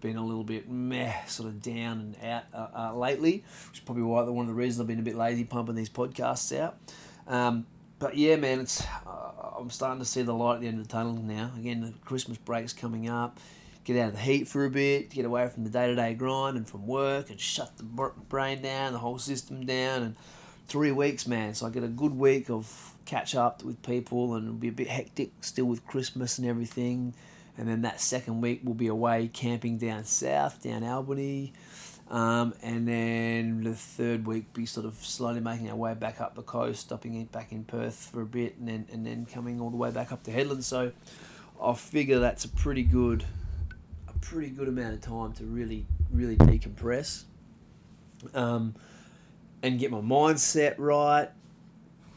been 0.00 0.16
a 0.16 0.24
little 0.24 0.44
bit 0.44 0.68
meh, 0.68 1.24
sort 1.26 1.48
of 1.48 1.62
down 1.62 2.00
and 2.00 2.16
out 2.24 2.42
uh, 2.52 2.68
uh, 2.76 2.96
lately, 2.96 3.44
which 3.68 3.78
is 3.78 3.84
probably 3.84 4.02
why 4.02 4.22
one 4.22 4.44
of 4.44 4.48
the 4.48 4.54
reasons 4.54 4.80
I've 4.80 4.88
been 4.88 4.98
a 4.98 5.02
bit 5.02 5.14
lazy 5.14 5.44
pumping 5.44 5.76
these 5.76 5.88
podcasts 5.88 6.58
out. 6.58 6.76
Um, 7.28 7.66
but 7.98 8.16
yeah, 8.16 8.34
man, 8.36 8.60
it's 8.60 8.84
uh, 9.06 9.31
I'm 9.62 9.70
starting 9.70 10.00
to 10.00 10.04
see 10.04 10.22
the 10.22 10.34
light 10.34 10.56
at 10.56 10.60
the 10.60 10.68
end 10.68 10.80
of 10.80 10.88
the 10.88 10.92
tunnel 10.92 11.14
now. 11.14 11.52
Again, 11.56 11.80
the 11.80 11.92
Christmas 12.04 12.38
break's 12.38 12.72
coming 12.72 13.08
up. 13.08 13.38
Get 13.84 13.96
out 13.96 14.08
of 14.08 14.14
the 14.14 14.20
heat 14.20 14.46
for 14.46 14.64
a 14.64 14.70
bit, 14.70 15.10
get 15.10 15.24
away 15.24 15.48
from 15.48 15.64
the 15.64 15.70
day 15.70 15.88
to 15.88 15.94
day 15.94 16.14
grind 16.14 16.56
and 16.56 16.68
from 16.68 16.86
work, 16.86 17.30
and 17.30 17.40
shut 17.40 17.76
the 17.78 17.84
brain 17.84 18.62
down, 18.62 18.92
the 18.92 18.98
whole 19.00 19.18
system 19.18 19.66
down. 19.66 20.02
And 20.02 20.16
three 20.68 20.92
weeks, 20.92 21.26
man, 21.26 21.54
so 21.54 21.66
I 21.66 21.70
get 21.70 21.82
a 21.82 21.88
good 21.88 22.16
week 22.16 22.48
of 22.48 22.94
catch 23.06 23.34
up 23.34 23.64
with 23.64 23.82
people, 23.82 24.34
and 24.34 24.46
it'll 24.46 24.56
be 24.56 24.68
a 24.68 24.72
bit 24.72 24.88
hectic 24.88 25.32
still 25.40 25.64
with 25.64 25.84
Christmas 25.86 26.38
and 26.38 26.46
everything 26.46 27.14
and 27.58 27.68
then 27.68 27.82
that 27.82 28.00
second 28.00 28.40
week 28.40 28.60
we'll 28.64 28.74
be 28.74 28.86
away 28.86 29.28
camping 29.32 29.78
down 29.78 30.04
south, 30.04 30.62
down 30.62 30.84
Albany, 30.84 31.52
um, 32.12 32.52
and 32.62 32.86
then 32.86 33.64
the 33.64 33.74
third 33.74 34.26
week 34.26 34.52
be 34.52 34.66
sort 34.66 34.84
of 34.84 34.94
slowly 34.96 35.40
making 35.40 35.70
our 35.70 35.76
way 35.76 35.94
back 35.94 36.20
up 36.20 36.34
the 36.34 36.42
coast, 36.42 36.82
stopping 36.82 37.14
in, 37.14 37.24
back 37.24 37.52
in 37.52 37.64
Perth 37.64 38.10
for 38.12 38.20
a 38.20 38.26
bit, 38.26 38.58
and 38.58 38.68
then 38.68 38.86
and 38.92 39.06
then 39.06 39.24
coming 39.24 39.60
all 39.60 39.70
the 39.70 39.76
way 39.78 39.90
back 39.90 40.12
up 40.12 40.22
to 40.24 40.30
Hedland. 40.30 40.62
So 40.62 40.92
I 41.60 41.72
figure 41.72 42.18
that's 42.18 42.44
a 42.44 42.50
pretty 42.50 42.82
good, 42.82 43.24
a 44.08 44.12
pretty 44.18 44.50
good 44.50 44.68
amount 44.68 44.92
of 44.92 45.00
time 45.00 45.32
to 45.34 45.44
really 45.44 45.86
really 46.12 46.36
decompress, 46.36 47.24
um, 48.34 48.74
and 49.62 49.78
get 49.78 49.90
my 49.90 50.00
mindset 50.00 50.74
right 50.76 51.30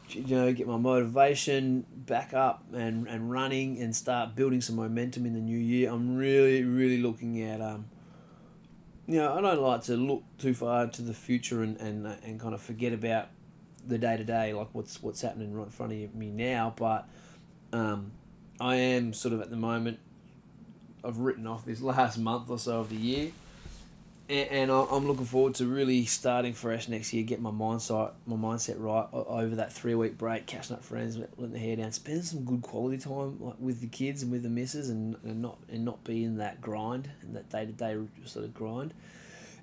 you 0.10 0.36
know, 0.36 0.54
get 0.54 0.68
my 0.68 0.78
motivation 0.78 1.86
back 2.06 2.34
up 2.34 2.64
and, 2.74 3.08
and 3.08 3.32
running 3.32 3.82
and 3.82 3.96
start 3.96 4.36
building 4.36 4.62
some 4.62 4.76
momentum 4.76 5.26
in 5.26 5.34
the 5.34 5.40
new 5.40 5.58
year. 5.58 5.90
I'm 5.90 6.16
really, 6.16 6.64
really 6.64 7.02
looking 7.02 7.42
at, 7.42 7.60
um, 7.60 7.86
you 9.08 9.18
know, 9.18 9.36
I 9.36 9.42
don't 9.42 9.62
like 9.62 9.84
to 9.84 9.96
look 9.96 10.24
too 10.38 10.54
far 10.54 10.84
into 10.84 11.02
the 11.02 11.14
future 11.14 11.62
and, 11.62 11.78
and, 11.78 12.06
and 12.24 12.40
kind 12.40 12.54
of 12.54 12.62
forget 12.62 12.94
about 12.94 13.30
the 13.88 13.98
day 13.98 14.18
to 14.18 14.24
day, 14.24 14.54
like 14.54 14.70
what's 14.74 15.02
what's 15.04 15.22
happening 15.22 15.54
right 15.54 15.66
in 15.66 15.72
front 15.72 15.94
of 15.94 16.16
me 16.16 16.32
now. 16.32 16.74
But 16.76 17.08
um, 17.72 18.12
I 18.60 18.76
am 18.76 19.14
sort 19.14 19.34
of 19.34 19.42
at 19.42 19.50
the 19.50 19.58
moment, 19.58 20.00
I've 21.04 21.20
written 21.20 21.46
off 21.46 21.66
this 21.66 21.82
last 21.84 22.18
month 22.18 22.50
or 22.50 22.58
so 22.58 22.80
of 22.80 22.90
the 22.90 22.96
year 22.96 23.32
and, 24.28 24.72
I'm 24.72 25.08
looking 25.08 25.26
forward 25.26 25.56
to 25.56 25.68
really 25.68 26.06
starting 26.06 26.54
fresh 26.54 26.88
next 26.88 27.14
year, 27.14 27.24
get 27.24 27.42
my 27.42 27.52
mindset 27.52 28.14
my 28.26 28.36
mindset 28.36 28.76
right 28.80 29.08
over 29.12 29.56
that 29.58 29.72
three 29.72 29.94
week 29.94 30.18
break, 30.18 30.48
catching 30.48 30.76
up 30.76 30.84
friends, 30.84 31.18
letting 31.18 31.52
the 31.52 31.60
hair 31.60 31.76
down, 31.76 31.92
spending 31.92 32.24
some 32.24 32.44
good 32.44 32.62
quality 32.62 32.98
time 32.98 33.38
like 33.40 33.56
with 33.60 33.82
the 33.82 33.88
kids 33.88 34.24
and 34.24 34.32
with 34.32 34.44
the 34.44 34.50
missus, 34.50 34.90
and, 34.90 35.16
and 35.24 35.42
not 35.42 35.58
and 35.70 35.86
not 35.86 36.04
be 36.04 36.24
in 36.24 36.38
that 36.38 36.60
grind 36.60 37.10
and 37.22 37.36
that 37.36 37.50
day 37.50 37.66
to 37.66 37.72
day 37.72 37.98
sort 38.26 38.46
of 38.46 38.54
grind, 38.54 38.94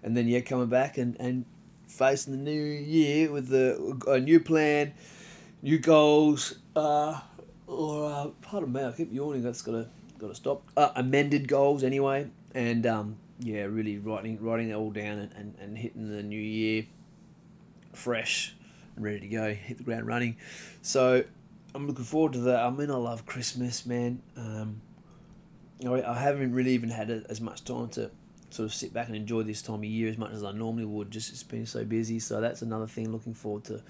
and 0.02 0.16
then 0.16 0.28
yeah, 0.28 0.40
coming 0.40 0.68
back 0.68 0.96
and, 0.96 1.16
and 1.18 1.44
facing 1.88 2.32
the 2.32 2.38
new 2.38 2.62
year 2.62 3.32
with 3.32 3.48
the 3.48 4.00
a 4.06 4.20
new 4.20 4.38
plan, 4.38 4.92
new 5.60 5.78
goals, 5.78 6.54
uh, 6.76 7.20
or 7.66 8.10
uh, 8.12 8.28
pardon 8.42 8.72
me, 8.72 8.84
I 8.84 8.92
keep 8.92 9.12
yawning. 9.12 9.42
That's 9.42 9.62
gotta 9.62 9.88
gotta 10.18 10.36
stop. 10.36 10.62
Uh, 10.76 10.90
amended 10.94 11.48
goals 11.48 11.82
anyway, 11.82 12.30
and 12.54 12.86
um 12.86 13.16
yeah, 13.44 13.62
really 13.62 13.98
writing 13.98 14.38
writing 14.40 14.70
it 14.70 14.74
all 14.74 14.90
down 14.90 15.18
and, 15.18 15.32
and, 15.36 15.54
and 15.60 15.78
hitting 15.78 16.10
the 16.10 16.22
new 16.22 16.40
year 16.40 16.86
fresh 17.92 18.54
and 18.96 19.04
ready 19.04 19.20
to 19.20 19.28
go, 19.28 19.52
hit 19.52 19.78
the 19.78 19.84
ground 19.84 20.06
running. 20.06 20.36
So 20.80 21.24
I'm 21.74 21.86
looking 21.86 22.04
forward 22.04 22.34
to 22.34 22.38
that. 22.40 22.60
I 22.60 22.70
mean, 22.70 22.90
I 22.90 22.96
love 22.96 23.26
Christmas, 23.26 23.86
man. 23.86 24.22
Um, 24.36 24.80
I, 25.84 26.02
I 26.02 26.18
haven't 26.18 26.52
really 26.52 26.72
even 26.72 26.90
had 26.90 27.10
as 27.10 27.40
much 27.40 27.64
time 27.64 27.88
to 27.90 28.10
sort 28.50 28.66
of 28.66 28.74
sit 28.74 28.92
back 28.92 29.06
and 29.06 29.16
enjoy 29.16 29.42
this 29.42 29.62
time 29.62 29.76
of 29.76 29.84
year 29.84 30.08
as 30.08 30.18
much 30.18 30.32
as 30.32 30.44
I 30.44 30.52
normally 30.52 30.84
would. 30.84 31.10
Just 31.10 31.30
it's 31.32 31.42
been 31.42 31.66
so 31.66 31.84
busy. 31.84 32.18
So 32.18 32.40
that's 32.40 32.62
another 32.62 32.86
thing. 32.86 33.10
Looking 33.10 33.34
forward 33.34 33.64
to 33.64 33.82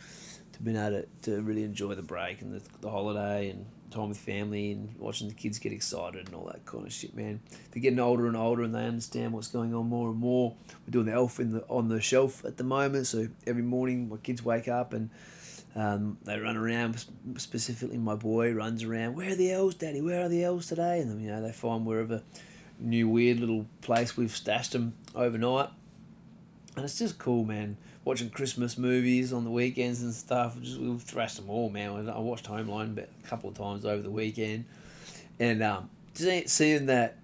being 0.63 0.77
able 0.77 1.03
to, 1.03 1.07
to 1.23 1.43
really 1.43 1.65
enjoy 1.65 1.95
the 1.95 2.03
break 2.03 2.41
and 2.41 2.53
the, 2.53 2.63
the 2.81 2.91
holiday 2.91 3.51
and 3.51 3.67
time 3.91 4.09
with 4.09 4.19
family 4.19 4.73
and 4.73 4.95
watching 4.99 5.29
the 5.29 5.35
kids 5.35 5.59
get 5.59 5.73
excited 5.73 6.27
and 6.27 6.35
all 6.35 6.47
that 6.47 6.65
kind 6.65 6.87
of 6.87 6.93
shit, 6.93 7.15
man. 7.15 7.41
They're 7.71 7.83
getting 7.83 8.01
older 8.01 8.27
and 8.27 8.37
older 8.37 8.63
and 8.63 8.75
they 8.75 8.85
understand 8.85 9.33
what's 9.33 9.49
going 9.49 9.75
on 9.75 9.89
more 9.89 10.09
and 10.09 10.19
more. 10.19 10.57
We're 10.87 10.93
doing 10.93 11.07
the 11.07 11.13
elf 11.13 11.39
in 11.39 11.53
the 11.53 11.65
on 11.69 11.89
the 11.89 12.01
shelf 12.01 12.45
at 12.45 12.57
the 12.57 12.65
moment, 12.65 13.07
so 13.07 13.29
every 13.47 13.63
morning 13.63 14.09
my 14.09 14.17
kids 14.17 14.45
wake 14.45 14.69
up 14.69 14.93
and 14.93 15.11
um, 15.75 16.19
they 16.25 16.39
run 16.39 16.57
around. 16.57 17.05
Specifically, 17.37 17.99
my 17.99 18.15
boy 18.15 18.53
runs 18.53 18.83
around. 18.83 19.15
Where 19.15 19.31
are 19.31 19.35
the 19.35 19.53
elves, 19.53 19.75
Daddy? 19.75 20.01
Where 20.01 20.25
are 20.25 20.29
the 20.29 20.45
elves 20.45 20.69
today? 20.69 21.01
And 21.01 21.11
then, 21.11 21.21
you 21.21 21.31
know 21.31 21.43
they 21.43 21.53
find 21.53 21.85
wherever 21.85 22.23
new 22.79 23.09
weird 23.09 23.39
little 23.39 23.67
place 23.81 24.17
we've 24.17 24.35
stashed 24.35 24.73
them 24.73 24.95
overnight. 25.15 25.69
and 26.77 26.85
it's 26.85 26.99
just 26.99 27.19
cool, 27.19 27.45
man. 27.45 27.77
Watching 28.05 28.31
Christmas 28.31 28.77
movies 28.77 29.33
on 29.33 29.45
the 29.45 29.51
weekends 29.51 30.03
and 30.03 30.13
stuff. 30.13 30.61
Just 30.61 30.79
we've 30.79 31.01
thrashed 31.01 31.37
them 31.37 31.49
all, 31.49 31.71
man. 31.71 32.09
I 32.09 32.19
watched 32.19 32.47
Home 32.47 32.69
Alone 32.69 32.99
a 32.99 33.29
couple 33.29 33.49
of 33.49 33.57
times 33.57 33.85
over 33.85 34.03
the 34.03 34.11
weekend, 34.11 34.65
and 35.39 35.63
um, 35.63 35.89
seeing 36.15 36.87
that, 36.87 37.17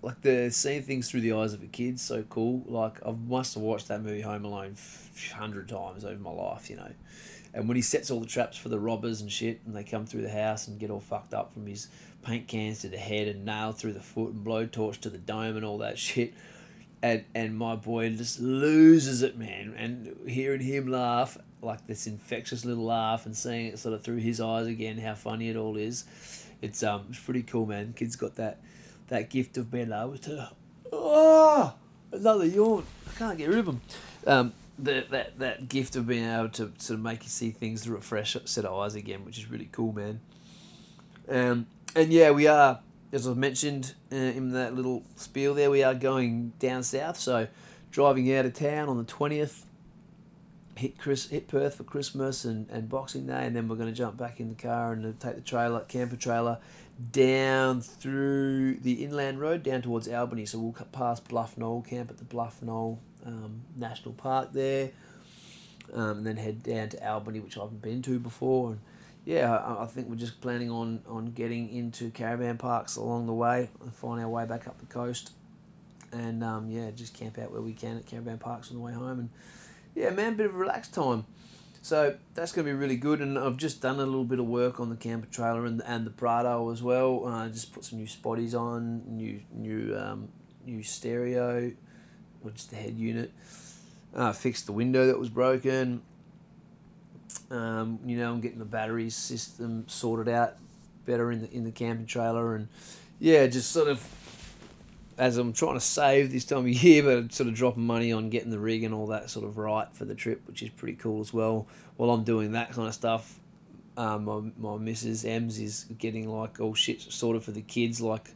like 0.00 0.20
the 0.22 0.50
seeing 0.50 0.82
things 0.82 1.10
through 1.10 1.22
the 1.22 1.32
eyes 1.32 1.52
of 1.52 1.62
a 1.62 1.66
kid, 1.66 1.98
so 1.98 2.22
cool. 2.28 2.62
Like 2.66 3.04
I 3.04 3.10
must 3.10 3.54
have 3.54 3.62
watched 3.62 3.88
that 3.88 4.02
movie 4.02 4.20
Home 4.20 4.44
Alone 4.44 4.76
hundred 5.34 5.68
times 5.68 6.04
over 6.04 6.20
my 6.20 6.30
life, 6.30 6.70
you 6.70 6.76
know. 6.76 6.92
And 7.54 7.68
when 7.68 7.76
he 7.76 7.82
sets 7.82 8.10
all 8.10 8.20
the 8.20 8.26
traps 8.26 8.56
for 8.56 8.68
the 8.68 8.78
robbers 8.78 9.20
and 9.20 9.30
shit, 9.30 9.60
and 9.66 9.74
they 9.74 9.84
come 9.84 10.06
through 10.06 10.22
the 10.22 10.30
house 10.30 10.68
and 10.68 10.78
get 10.78 10.90
all 10.90 11.00
fucked 11.00 11.34
up 11.34 11.52
from 11.52 11.66
his 11.66 11.88
paint 12.22 12.46
cans 12.46 12.80
to 12.80 12.88
the 12.88 12.96
head 12.96 13.28
and 13.28 13.44
nail 13.44 13.72
through 13.72 13.92
the 13.92 14.00
foot 14.00 14.32
and 14.32 14.46
blowtorch 14.46 15.00
to 15.00 15.10
the 15.10 15.18
dome 15.18 15.56
and 15.56 15.64
all 15.64 15.78
that 15.78 15.98
shit 15.98 16.32
and 17.02 17.24
and 17.34 17.56
my 17.56 17.74
boy 17.74 18.10
just 18.10 18.40
loses 18.40 19.22
it, 19.22 19.36
man. 19.36 19.74
And 19.76 20.28
hearing 20.28 20.60
him 20.60 20.86
laugh 20.86 21.36
like 21.60 21.86
this 21.86 22.06
infectious 22.06 22.64
little 22.64 22.84
laugh 22.84 23.26
and 23.26 23.36
seeing 23.36 23.66
it 23.66 23.78
sort 23.78 23.94
of 23.94 24.02
through 24.02 24.16
his 24.16 24.40
eyes 24.40 24.66
again, 24.66 24.98
how 24.98 25.14
funny 25.14 25.48
it 25.48 25.56
all 25.56 25.76
is, 25.76 26.04
it's 26.60 26.82
um 26.82 27.06
it's 27.10 27.18
pretty 27.18 27.42
cool, 27.42 27.66
man. 27.66 27.92
Kid's 27.94 28.16
got 28.16 28.36
that 28.36 28.60
that 29.08 29.30
gift 29.30 29.58
of 29.58 29.70
being 29.70 29.92
able 29.92 30.16
to 30.18 30.50
oh 30.92 31.74
another 32.12 32.46
yawn. 32.46 32.84
I 33.08 33.18
can't 33.18 33.38
get 33.38 33.48
rid 33.48 33.58
of 33.58 33.68
him. 33.68 33.80
Um, 34.26 34.52
the, 34.78 35.04
that 35.10 35.38
that 35.38 35.68
gift 35.68 35.96
of 35.96 36.06
being 36.06 36.24
able 36.24 36.48
to 36.50 36.72
sort 36.78 36.98
of 36.98 37.00
make 37.00 37.24
you 37.24 37.28
see 37.28 37.50
things 37.50 37.84
through 37.84 37.98
a 37.98 38.00
fresh 38.00 38.36
set 38.44 38.64
of 38.64 38.78
eyes 38.78 38.94
again, 38.94 39.24
which 39.24 39.38
is 39.38 39.50
really 39.50 39.68
cool, 39.72 39.92
man. 39.92 40.20
Um, 41.28 41.66
and 41.94 42.12
yeah, 42.12 42.30
we 42.30 42.46
are 42.46 42.80
as 43.12 43.28
I 43.28 43.34
mentioned 43.34 43.94
uh, 44.10 44.16
in 44.16 44.52
that 44.52 44.74
little 44.74 45.04
spiel 45.16 45.54
there, 45.54 45.70
we 45.70 45.82
are 45.82 45.94
going 45.94 46.54
down 46.58 46.82
south. 46.82 47.18
So 47.18 47.46
driving 47.90 48.34
out 48.34 48.46
of 48.46 48.54
town 48.54 48.88
on 48.88 48.96
the 48.96 49.04
20th, 49.04 49.64
hit 50.76 50.98
Chris, 50.98 51.28
hit 51.28 51.46
Perth 51.46 51.74
for 51.74 51.84
Christmas 51.84 52.44
and, 52.44 52.68
and 52.70 52.88
Boxing 52.88 53.26
Day, 53.26 53.46
and 53.46 53.54
then 53.54 53.68
we're 53.68 53.76
going 53.76 53.90
to 53.90 53.94
jump 53.94 54.16
back 54.16 54.40
in 54.40 54.48
the 54.48 54.54
car 54.54 54.92
and 54.92 55.20
take 55.20 55.34
the 55.34 55.42
trailer, 55.42 55.80
camper 55.80 56.16
trailer, 56.16 56.58
down 57.10 57.82
through 57.82 58.76
the 58.76 59.04
inland 59.04 59.40
road 59.40 59.62
down 59.62 59.82
towards 59.82 60.08
Albany. 60.08 60.46
So 60.46 60.58
we'll 60.58 60.86
pass 60.92 61.20
Bluff 61.20 61.58
Knoll 61.58 61.82
camp 61.82 62.10
at 62.10 62.16
the 62.16 62.24
Bluff 62.24 62.62
Knoll 62.62 62.98
um, 63.26 63.62
National 63.76 64.14
Park 64.14 64.52
there, 64.52 64.90
um, 65.92 66.18
and 66.18 66.26
then 66.26 66.36
head 66.38 66.62
down 66.62 66.88
to 66.90 67.06
Albany, 67.06 67.40
which 67.40 67.58
I 67.58 67.60
haven't 67.60 67.82
been 67.82 68.00
to 68.02 68.18
before. 68.18 68.70
And, 68.70 68.80
yeah, 69.24 69.76
I, 69.78 69.86
think 69.86 70.08
we're 70.08 70.16
just 70.16 70.40
planning 70.40 70.70
on, 70.70 71.00
on 71.06 71.26
getting 71.26 71.72
into 71.72 72.10
caravan 72.10 72.58
parks 72.58 72.96
along 72.96 73.26
the 73.26 73.32
way 73.32 73.70
and 73.80 73.94
find 73.94 74.20
our 74.20 74.28
way 74.28 74.46
back 74.46 74.66
up 74.66 74.80
the 74.80 74.86
coast. 74.86 75.32
And 76.10 76.42
um, 76.42 76.70
yeah, 76.70 76.90
just 76.90 77.14
camp 77.14 77.38
out 77.38 77.52
where 77.52 77.62
we 77.62 77.72
can 77.72 77.96
at 77.96 78.06
caravan 78.06 78.38
parks 78.38 78.70
on 78.70 78.76
the 78.76 78.82
way 78.82 78.92
home. 78.92 79.20
And 79.20 79.30
yeah, 79.94 80.10
man, 80.10 80.34
bit 80.34 80.46
of 80.46 80.54
relaxed 80.54 80.92
time. 80.92 81.24
So 81.82 82.16
that's 82.34 82.52
going 82.52 82.66
to 82.66 82.72
be 82.72 82.76
really 82.76 82.96
good. 82.96 83.20
And 83.20 83.38
I've 83.38 83.56
just 83.56 83.80
done 83.80 83.96
a 83.96 84.04
little 84.06 84.24
bit 84.24 84.40
of 84.40 84.46
work 84.46 84.80
on 84.80 84.90
the 84.90 84.96
camper 84.96 85.28
trailer 85.28 85.66
and, 85.66 85.82
and 85.86 86.04
the 86.04 86.10
Prado 86.10 86.70
as 86.70 86.82
well. 86.82 87.26
Uh, 87.26 87.48
just 87.48 87.72
put 87.72 87.84
some 87.84 87.98
new 87.98 88.06
spotties 88.06 88.54
on, 88.54 89.02
new 89.06 89.40
new 89.52 89.96
um, 89.96 90.28
new 90.64 90.82
stereo, 90.82 91.72
which 92.40 92.56
is 92.56 92.66
the 92.66 92.76
head 92.76 92.96
unit. 92.96 93.32
Uh, 94.14 94.32
fixed 94.32 94.66
the 94.66 94.72
window 94.72 95.06
that 95.06 95.18
was 95.18 95.28
broken. 95.28 96.02
Um, 97.52 97.98
you 98.06 98.16
know, 98.16 98.32
I'm 98.32 98.40
getting 98.40 98.58
the 98.58 98.64
battery 98.64 99.10
system 99.10 99.84
sorted 99.86 100.32
out 100.32 100.56
better 101.04 101.30
in 101.30 101.42
the 101.42 101.50
in 101.52 101.64
the 101.64 101.70
camping 101.70 102.06
trailer, 102.06 102.54
and 102.54 102.68
yeah, 103.20 103.46
just 103.46 103.70
sort 103.70 103.88
of 103.88 104.02
as 105.18 105.36
I'm 105.36 105.52
trying 105.52 105.74
to 105.74 105.80
save 105.80 106.32
this 106.32 106.46
time 106.46 106.60
of 106.60 106.68
year, 106.68 107.02
but 107.02 107.32
sort 107.32 107.48
of 107.48 107.54
dropping 107.54 107.84
money 107.84 108.10
on 108.10 108.30
getting 108.30 108.50
the 108.50 108.58
rig 108.58 108.84
and 108.84 108.94
all 108.94 109.08
that 109.08 109.28
sort 109.28 109.44
of 109.44 109.58
right 109.58 109.86
for 109.92 110.06
the 110.06 110.14
trip, 110.14 110.40
which 110.46 110.62
is 110.62 110.70
pretty 110.70 110.94
cool 110.94 111.20
as 111.20 111.32
well. 111.32 111.66
While 111.96 112.10
I'm 112.10 112.24
doing 112.24 112.52
that 112.52 112.72
kind 112.72 112.88
of 112.88 112.94
stuff, 112.94 113.38
um, 113.98 114.24
my 114.24 114.70
my 114.70 114.78
missus 114.78 115.24
Ems 115.24 115.58
is 115.58 115.84
getting 115.98 116.28
like 116.28 116.58
all 116.58 116.74
shit 116.74 117.02
sorted 117.02 117.42
for 117.42 117.50
the 117.50 117.60
kids, 117.60 118.00
like 118.00 118.30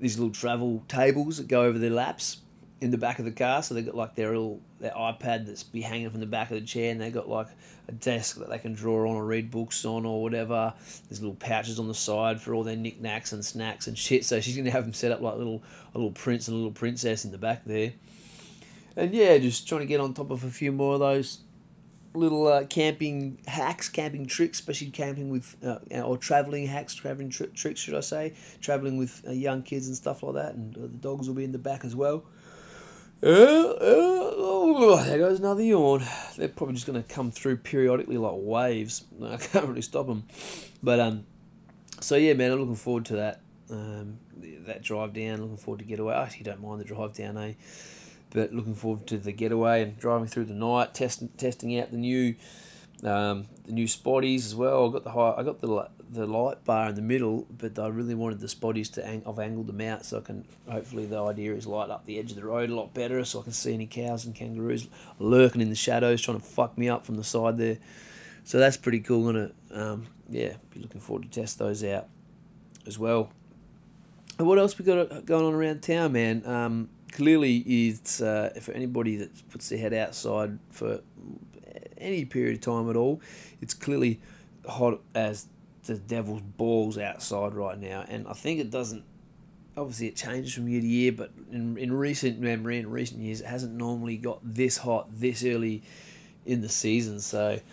these 0.00 0.18
little 0.18 0.34
travel 0.34 0.82
tables 0.88 1.36
that 1.36 1.46
go 1.46 1.62
over 1.62 1.78
their 1.78 1.90
laps 1.90 2.38
in 2.80 2.90
the 2.90 2.98
back 2.98 3.18
of 3.18 3.24
the 3.24 3.30
car. 3.30 3.62
So 3.62 3.74
they 3.74 3.82
got 3.82 3.94
like 3.94 4.14
their 4.14 4.28
little 4.28 4.60
their 4.78 4.92
iPad 4.92 5.46
that's 5.46 5.62
be 5.62 5.82
hanging 5.82 6.10
from 6.10 6.20
the 6.20 6.26
back 6.26 6.50
of 6.50 6.60
the 6.60 6.66
chair, 6.66 6.90
and 6.90 7.00
they 7.00 7.10
got 7.10 7.28
like 7.28 7.48
a 7.88 7.92
desk 7.92 8.36
that 8.36 8.48
they 8.48 8.58
can 8.58 8.72
draw 8.72 9.08
on 9.08 9.16
or 9.16 9.24
read 9.24 9.50
books 9.50 9.84
on 9.84 10.06
or 10.06 10.22
whatever. 10.22 10.72
There's 11.08 11.20
little 11.20 11.36
pouches 11.36 11.78
on 11.78 11.88
the 11.88 11.94
side 11.94 12.40
for 12.40 12.54
all 12.54 12.64
their 12.64 12.76
knickknacks 12.76 13.32
and 13.32 13.44
snacks 13.44 13.86
and 13.86 13.96
shit. 13.96 14.24
So 14.24 14.40
she's 14.40 14.56
gonna 14.56 14.70
have 14.70 14.84
them 14.84 14.94
set 14.94 15.12
up 15.12 15.20
like 15.20 15.36
little 15.36 15.62
a 15.94 15.98
little 15.98 16.12
prince 16.12 16.48
and 16.48 16.54
a 16.54 16.58
little 16.58 16.72
princess 16.72 17.24
in 17.24 17.32
the 17.32 17.38
back 17.38 17.64
there. 17.64 17.92
And 18.96 19.14
yeah, 19.14 19.38
just 19.38 19.68
trying 19.68 19.82
to 19.82 19.86
get 19.86 20.00
on 20.00 20.14
top 20.14 20.30
of 20.30 20.44
a 20.44 20.50
few 20.50 20.72
more 20.72 20.94
of 20.94 21.00
those 21.00 21.40
little 22.14 22.48
uh, 22.48 22.64
camping 22.64 23.38
hacks, 23.46 23.88
camping 23.88 24.26
tricks, 24.26 24.58
especially 24.58 24.90
camping 24.90 25.30
with 25.30 25.56
uh, 25.64 25.78
or 26.00 26.18
traveling 26.18 26.66
hacks, 26.66 26.94
traveling 26.94 27.30
tri- 27.30 27.46
tricks, 27.54 27.80
should 27.80 27.94
I 27.94 28.00
say? 28.00 28.34
Traveling 28.60 28.98
with 28.98 29.22
uh, 29.26 29.32
young 29.32 29.62
kids 29.62 29.86
and 29.86 29.96
stuff 29.96 30.22
like 30.22 30.34
that, 30.34 30.54
and 30.54 30.76
uh, 30.76 30.80
the 30.82 30.88
dogs 30.88 31.28
will 31.28 31.36
be 31.36 31.44
in 31.44 31.52
the 31.52 31.58
back 31.58 31.84
as 31.84 31.94
well. 31.94 32.24
Uh, 33.22 33.26
uh, 33.26 35.04
there 35.04 35.18
goes 35.18 35.40
another 35.40 35.62
yawn. 35.62 36.02
They're 36.36 36.48
probably 36.48 36.74
just 36.74 36.86
going 36.86 37.02
to 37.02 37.08
come 37.08 37.30
through 37.30 37.58
periodically 37.58 38.16
like 38.16 38.32
waves. 38.36 39.04
I 39.22 39.36
can't 39.36 39.66
really 39.66 39.82
stop 39.82 40.06
them. 40.06 40.24
But 40.82 41.00
um, 41.00 41.26
so 42.00 42.16
yeah, 42.16 42.32
man, 42.32 42.52
I'm 42.52 42.60
looking 42.60 42.76
forward 42.76 43.04
to 43.06 43.16
that. 43.16 43.42
Um, 43.70 44.18
that 44.66 44.82
drive 44.82 45.12
down. 45.12 45.42
Looking 45.42 45.56
forward 45.56 45.80
to 45.80 45.84
getaway. 45.84 46.14
I 46.14 46.24
actually 46.24 46.44
don't 46.44 46.62
mind 46.62 46.80
the 46.80 46.84
drive 46.84 47.14
down, 47.14 47.36
eh? 47.36 47.54
But 48.30 48.52
looking 48.52 48.74
forward 48.74 49.06
to 49.08 49.18
the 49.18 49.32
getaway 49.32 49.82
and 49.82 49.98
driving 49.98 50.28
through 50.28 50.44
the 50.46 50.54
night, 50.54 50.94
testing 50.94 51.28
testing 51.36 51.78
out 51.78 51.90
the 51.90 51.96
new 51.96 52.36
um, 53.02 53.48
the 53.66 53.72
new 53.72 53.86
spotties 53.86 54.46
as 54.46 54.54
well. 54.54 54.88
I 54.88 54.92
got 54.92 55.04
the 55.04 55.10
high, 55.10 55.34
I 55.36 55.42
got 55.42 55.60
the 55.60 55.88
the 56.12 56.26
light 56.26 56.64
bar 56.64 56.88
in 56.88 56.94
the 56.96 57.02
middle, 57.02 57.46
but 57.56 57.78
I 57.78 57.86
really 57.88 58.14
wanted 58.14 58.40
the 58.40 58.48
spotties 58.48 58.90
to 58.94 59.06
ang- 59.06 59.22
I've 59.26 59.38
angled 59.38 59.68
them 59.68 59.80
out 59.80 60.04
so 60.04 60.18
I 60.18 60.20
can 60.22 60.44
hopefully 60.68 61.06
the 61.06 61.22
idea 61.22 61.54
is 61.54 61.66
light 61.66 61.90
up 61.90 62.04
the 62.06 62.18
edge 62.18 62.30
of 62.30 62.36
the 62.36 62.44
road 62.44 62.70
a 62.70 62.74
lot 62.74 62.92
better 62.92 63.24
so 63.24 63.40
I 63.40 63.42
can 63.44 63.52
see 63.52 63.74
any 63.74 63.86
cows 63.86 64.24
and 64.24 64.34
kangaroos 64.34 64.88
lurking 65.18 65.60
in 65.60 65.68
the 65.68 65.76
shadows 65.76 66.20
trying 66.20 66.40
to 66.40 66.44
fuck 66.44 66.76
me 66.76 66.88
up 66.88 67.06
from 67.06 67.16
the 67.16 67.24
side 67.24 67.58
there. 67.58 67.78
So 68.44 68.58
that's 68.58 68.76
pretty 68.76 69.00
cool. 69.00 69.26
Gonna 69.26 69.52
um, 69.72 70.06
yeah, 70.28 70.54
be 70.70 70.80
looking 70.80 71.00
forward 71.00 71.30
to 71.30 71.40
test 71.40 71.58
those 71.58 71.84
out 71.84 72.08
as 72.86 72.98
well. 72.98 73.30
And 74.38 74.48
what 74.48 74.58
else 74.58 74.78
we 74.78 74.84
got 74.84 75.26
going 75.26 75.44
on 75.44 75.54
around 75.54 75.82
town, 75.82 76.12
man? 76.12 76.44
Um, 76.46 76.88
clearly, 77.12 77.58
it's 77.58 78.20
uh, 78.20 78.50
for 78.60 78.72
anybody 78.72 79.16
that 79.16 79.50
puts 79.50 79.68
their 79.68 79.78
head 79.78 79.92
outside 79.92 80.58
for 80.70 81.00
any 81.98 82.24
period 82.24 82.54
of 82.54 82.60
time 82.62 82.88
at 82.88 82.96
all, 82.96 83.20
it's 83.60 83.74
clearly 83.74 84.20
hot 84.66 85.00
as 85.14 85.46
the 85.90 85.98
devil's 85.98 86.40
balls 86.40 86.98
outside 86.98 87.52
right 87.52 87.76
now, 87.76 88.04
and 88.08 88.28
I 88.28 88.32
think 88.32 88.60
it 88.60 88.70
doesn't. 88.70 89.02
Obviously, 89.76 90.06
it 90.06 90.16
changes 90.16 90.54
from 90.54 90.68
year 90.68 90.80
to 90.80 90.86
year, 90.86 91.10
but 91.10 91.32
in, 91.50 91.76
in 91.78 91.92
recent 91.92 92.38
memory, 92.38 92.78
in 92.78 92.88
recent 92.90 93.20
years, 93.20 93.40
it 93.40 93.46
hasn't 93.46 93.72
normally 93.72 94.16
got 94.16 94.38
this 94.42 94.76
hot 94.76 95.08
this 95.12 95.44
early 95.44 95.82
in 96.46 96.60
the 96.60 96.68
season. 96.68 97.18
So, 97.18 97.48
it 97.50 97.64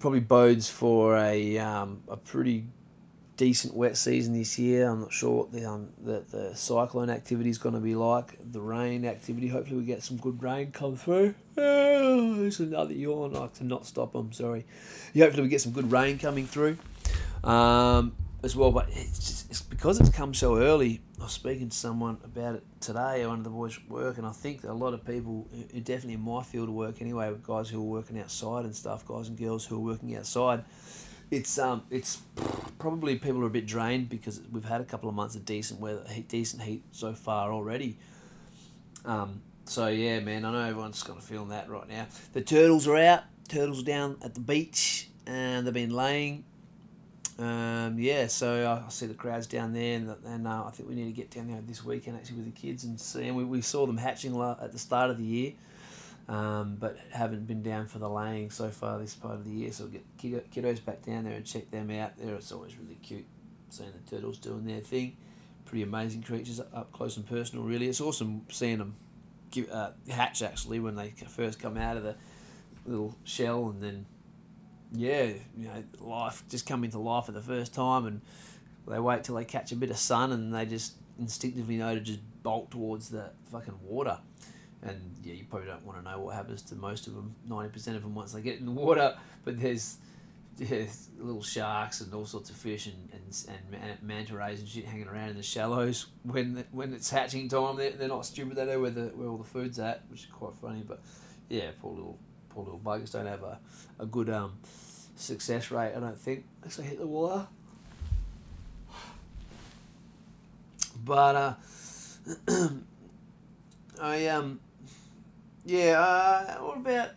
probably 0.00 0.20
bodes 0.20 0.68
for 0.68 1.16
a 1.16 1.58
um, 1.58 2.02
a 2.08 2.16
pretty 2.16 2.64
decent 3.36 3.74
wet 3.74 3.96
season 3.96 4.34
this 4.34 4.58
year. 4.58 4.88
I'm 4.88 5.02
not 5.02 5.12
sure 5.12 5.44
what 5.44 5.52
the 5.52 5.64
um, 5.64 5.90
the, 6.02 6.24
the 6.30 6.56
cyclone 6.56 7.10
activity 7.10 7.50
is 7.50 7.58
going 7.58 7.76
to 7.76 7.80
be 7.80 7.94
like. 7.94 8.38
The 8.50 8.60
rain 8.60 9.04
activity. 9.04 9.46
Hopefully, 9.46 9.76
we 9.78 9.84
get 9.84 10.02
some 10.02 10.16
good 10.16 10.42
rain 10.42 10.72
come 10.72 10.96
through. 10.96 11.36
Oh, 11.56 12.34
there's 12.40 12.58
another 12.58 12.92
yawn. 12.92 13.36
I 13.36 13.46
cannot 13.56 13.86
stop. 13.86 14.16
I'm 14.16 14.32
sorry. 14.32 14.66
Hopefully, 15.16 15.44
we 15.44 15.48
get 15.48 15.60
some 15.60 15.72
good 15.72 15.92
rain 15.92 16.18
coming 16.18 16.48
through 16.48 16.76
um, 17.44 18.14
as 18.42 18.56
well. 18.56 18.72
But 18.72 18.88
it's, 18.90 19.18
just, 19.18 19.50
it's 19.50 19.62
because 19.62 20.00
it's 20.00 20.10
come 20.10 20.34
so 20.34 20.58
early. 20.58 21.00
I 21.20 21.24
was 21.24 21.32
speaking 21.32 21.68
to 21.68 21.76
someone 21.76 22.18
about 22.24 22.56
it 22.56 22.64
today, 22.80 23.24
one 23.26 23.38
of 23.38 23.44
the 23.44 23.50
boys 23.50 23.78
at 23.78 23.88
work, 23.88 24.18
and 24.18 24.26
I 24.26 24.32
think 24.32 24.64
a 24.64 24.72
lot 24.72 24.92
of 24.92 25.04
people, 25.04 25.48
definitely 25.72 26.14
in 26.14 26.20
my 26.20 26.42
field 26.42 26.68
of 26.68 26.74
work 26.74 27.00
anyway, 27.00 27.32
guys 27.42 27.68
who 27.68 27.78
are 27.78 27.84
working 27.84 28.18
outside 28.18 28.64
and 28.64 28.74
stuff, 28.74 29.06
guys 29.06 29.28
and 29.28 29.38
girls 29.38 29.64
who 29.64 29.76
are 29.76 29.92
working 29.92 30.16
outside, 30.16 30.64
it's 31.30 31.58
um 31.58 31.82
it's 31.90 32.20
probably 32.78 33.16
people 33.16 33.42
are 33.42 33.46
a 33.46 33.50
bit 33.50 33.66
drained 33.66 34.08
because 34.08 34.40
we've 34.50 34.64
had 34.64 34.80
a 34.80 34.84
couple 34.84 35.08
of 35.08 35.14
months 35.14 35.34
of 35.34 35.44
decent 35.44 35.80
weather, 35.80 36.04
decent 36.28 36.62
heat 36.62 36.82
so 36.90 37.14
far 37.14 37.52
already. 37.52 37.98
Um, 39.04 39.42
so 39.64 39.86
yeah, 39.86 40.20
man, 40.20 40.44
I 40.44 40.52
know 40.52 40.60
everyone's 40.60 41.02
kind 41.02 41.18
of 41.18 41.24
feeling 41.24 41.48
that 41.48 41.70
right 41.70 41.88
now. 41.88 42.06
The 42.32 42.42
turtles 42.42 42.86
are 42.88 42.96
out. 42.96 43.22
Turtles 43.48 43.82
down 43.82 44.16
at 44.22 44.34
the 44.34 44.40
beach, 44.40 45.08
and 45.26 45.66
they've 45.66 45.74
been 45.74 45.90
laying. 45.90 46.44
Um, 47.42 47.98
yeah, 47.98 48.28
so 48.28 48.80
I 48.86 48.88
see 48.88 49.06
the 49.06 49.14
crowds 49.14 49.48
down 49.48 49.72
there, 49.72 49.96
and, 49.96 50.14
and 50.24 50.46
uh, 50.46 50.64
I 50.64 50.70
think 50.70 50.88
we 50.88 50.94
need 50.94 51.06
to 51.06 51.12
get 51.12 51.32
down 51.32 51.48
there 51.48 51.60
this 51.60 51.84
weekend 51.84 52.16
actually 52.16 52.36
with 52.36 52.44
the 52.44 52.60
kids 52.60 52.84
and 52.84 53.00
see. 53.00 53.26
And 53.26 53.36
we, 53.36 53.42
we 53.42 53.60
saw 53.62 53.84
them 53.84 53.96
hatching 53.96 54.40
at 54.40 54.70
the 54.70 54.78
start 54.78 55.10
of 55.10 55.18
the 55.18 55.24
year, 55.24 55.52
um, 56.28 56.76
but 56.78 56.96
haven't 57.10 57.48
been 57.48 57.64
down 57.64 57.88
for 57.88 57.98
the 57.98 58.08
laying 58.08 58.50
so 58.50 58.68
far 58.68 58.96
this 59.00 59.16
part 59.16 59.34
of 59.34 59.44
the 59.44 59.50
year. 59.50 59.72
So 59.72 59.84
we'll 59.84 59.92
get 59.92 60.52
kiddos 60.52 60.84
back 60.84 61.02
down 61.04 61.24
there 61.24 61.32
and 61.32 61.44
check 61.44 61.68
them 61.72 61.90
out. 61.90 62.16
There, 62.16 62.36
it's 62.36 62.52
always 62.52 62.78
really 62.78 62.98
cute 63.02 63.26
seeing 63.70 63.90
the 63.90 64.10
turtles 64.16 64.38
doing 64.38 64.64
their 64.64 64.80
thing. 64.80 65.16
Pretty 65.64 65.82
amazing 65.82 66.22
creatures 66.22 66.60
up 66.60 66.92
close 66.92 67.16
and 67.16 67.26
personal. 67.26 67.64
Really, 67.64 67.88
it's 67.88 68.00
awesome 68.00 68.46
seeing 68.50 68.78
them 68.78 68.94
give, 69.50 69.68
uh, 69.68 69.90
hatch 70.08 70.42
actually 70.42 70.78
when 70.78 70.94
they 70.94 71.10
first 71.28 71.58
come 71.58 71.76
out 71.76 71.96
of 71.96 72.04
the 72.04 72.14
little 72.86 73.16
shell, 73.24 73.70
and 73.70 73.82
then 73.82 74.06
yeah, 74.94 75.32
you 75.56 75.68
know, 75.68 75.84
life 76.00 76.42
just 76.48 76.66
come 76.66 76.84
into 76.84 76.98
life 76.98 77.26
for 77.26 77.32
the 77.32 77.40
first 77.40 77.74
time, 77.74 78.06
and 78.06 78.20
they 78.86 78.98
wait 78.98 79.24
till 79.24 79.36
they 79.36 79.44
catch 79.44 79.72
a 79.72 79.76
bit 79.76 79.90
of 79.90 79.96
sun, 79.96 80.32
and 80.32 80.54
they 80.54 80.66
just 80.66 80.94
instinctively 81.18 81.76
know 81.76 81.94
to 81.94 82.00
just 82.00 82.20
bolt 82.42 82.70
towards 82.70 83.08
the 83.08 83.30
fucking 83.50 83.78
water. 83.82 84.18
And 84.82 85.14
yeah, 85.22 85.34
you 85.34 85.44
probably 85.44 85.68
don't 85.68 85.84
want 85.84 85.98
to 85.98 86.10
know 86.10 86.18
what 86.18 86.34
happens 86.34 86.62
to 86.62 86.74
most 86.74 87.06
of 87.06 87.14
them, 87.14 87.34
ninety 87.48 87.72
percent 87.72 87.96
of 87.96 88.02
them 88.02 88.14
once 88.14 88.32
they 88.32 88.42
get 88.42 88.58
in 88.58 88.66
the 88.66 88.72
water. 88.72 89.16
But 89.44 89.60
there's 89.60 89.96
there's 90.56 91.08
little 91.18 91.42
sharks 91.42 92.00
and 92.00 92.14
all 92.14 92.26
sorts 92.26 92.48
of 92.48 92.54
fish 92.54 92.86
and, 92.86 93.08
and, 93.12 93.74
and 93.74 94.02
manta 94.02 94.36
rays 94.36 94.60
and 94.60 94.68
shit 94.68 94.84
hanging 94.84 95.08
around 95.08 95.30
in 95.30 95.36
the 95.36 95.42
shallows 95.42 96.06
when 96.22 96.54
the, 96.54 96.64
when 96.70 96.92
it's 96.92 97.10
hatching 97.10 97.48
time. 97.48 97.76
They're, 97.76 97.90
they're 97.90 98.06
not 98.06 98.24
stupid. 98.24 98.56
They 98.56 98.66
know 98.66 98.80
where 98.80 98.90
the 98.90 99.06
where 99.14 99.28
all 99.28 99.38
the 99.38 99.44
food's 99.44 99.80
at, 99.80 100.02
which 100.08 100.20
is 100.20 100.26
quite 100.26 100.54
funny. 100.60 100.84
But 100.86 101.00
yeah, 101.48 101.70
poor 101.80 101.92
little 101.92 102.18
poor 102.54 102.64
little 102.64 102.80
buggers 102.80 103.12
don't 103.12 103.26
have 103.26 103.42
a, 103.42 103.58
a 103.98 104.06
good 104.06 104.30
um, 104.30 104.52
success 105.16 105.70
rate. 105.70 105.94
I 105.96 106.00
don't 106.00 106.18
think 106.18 106.44
as 106.64 106.76
they 106.76 106.84
hit 106.84 106.98
the 106.98 107.06
water. 107.06 107.46
But 111.04 111.36
uh, 111.36 111.54
I 114.00 114.26
um 114.28 114.60
yeah 115.64 116.00
uh, 116.00 116.62
what 116.62 116.76
about 116.76 117.10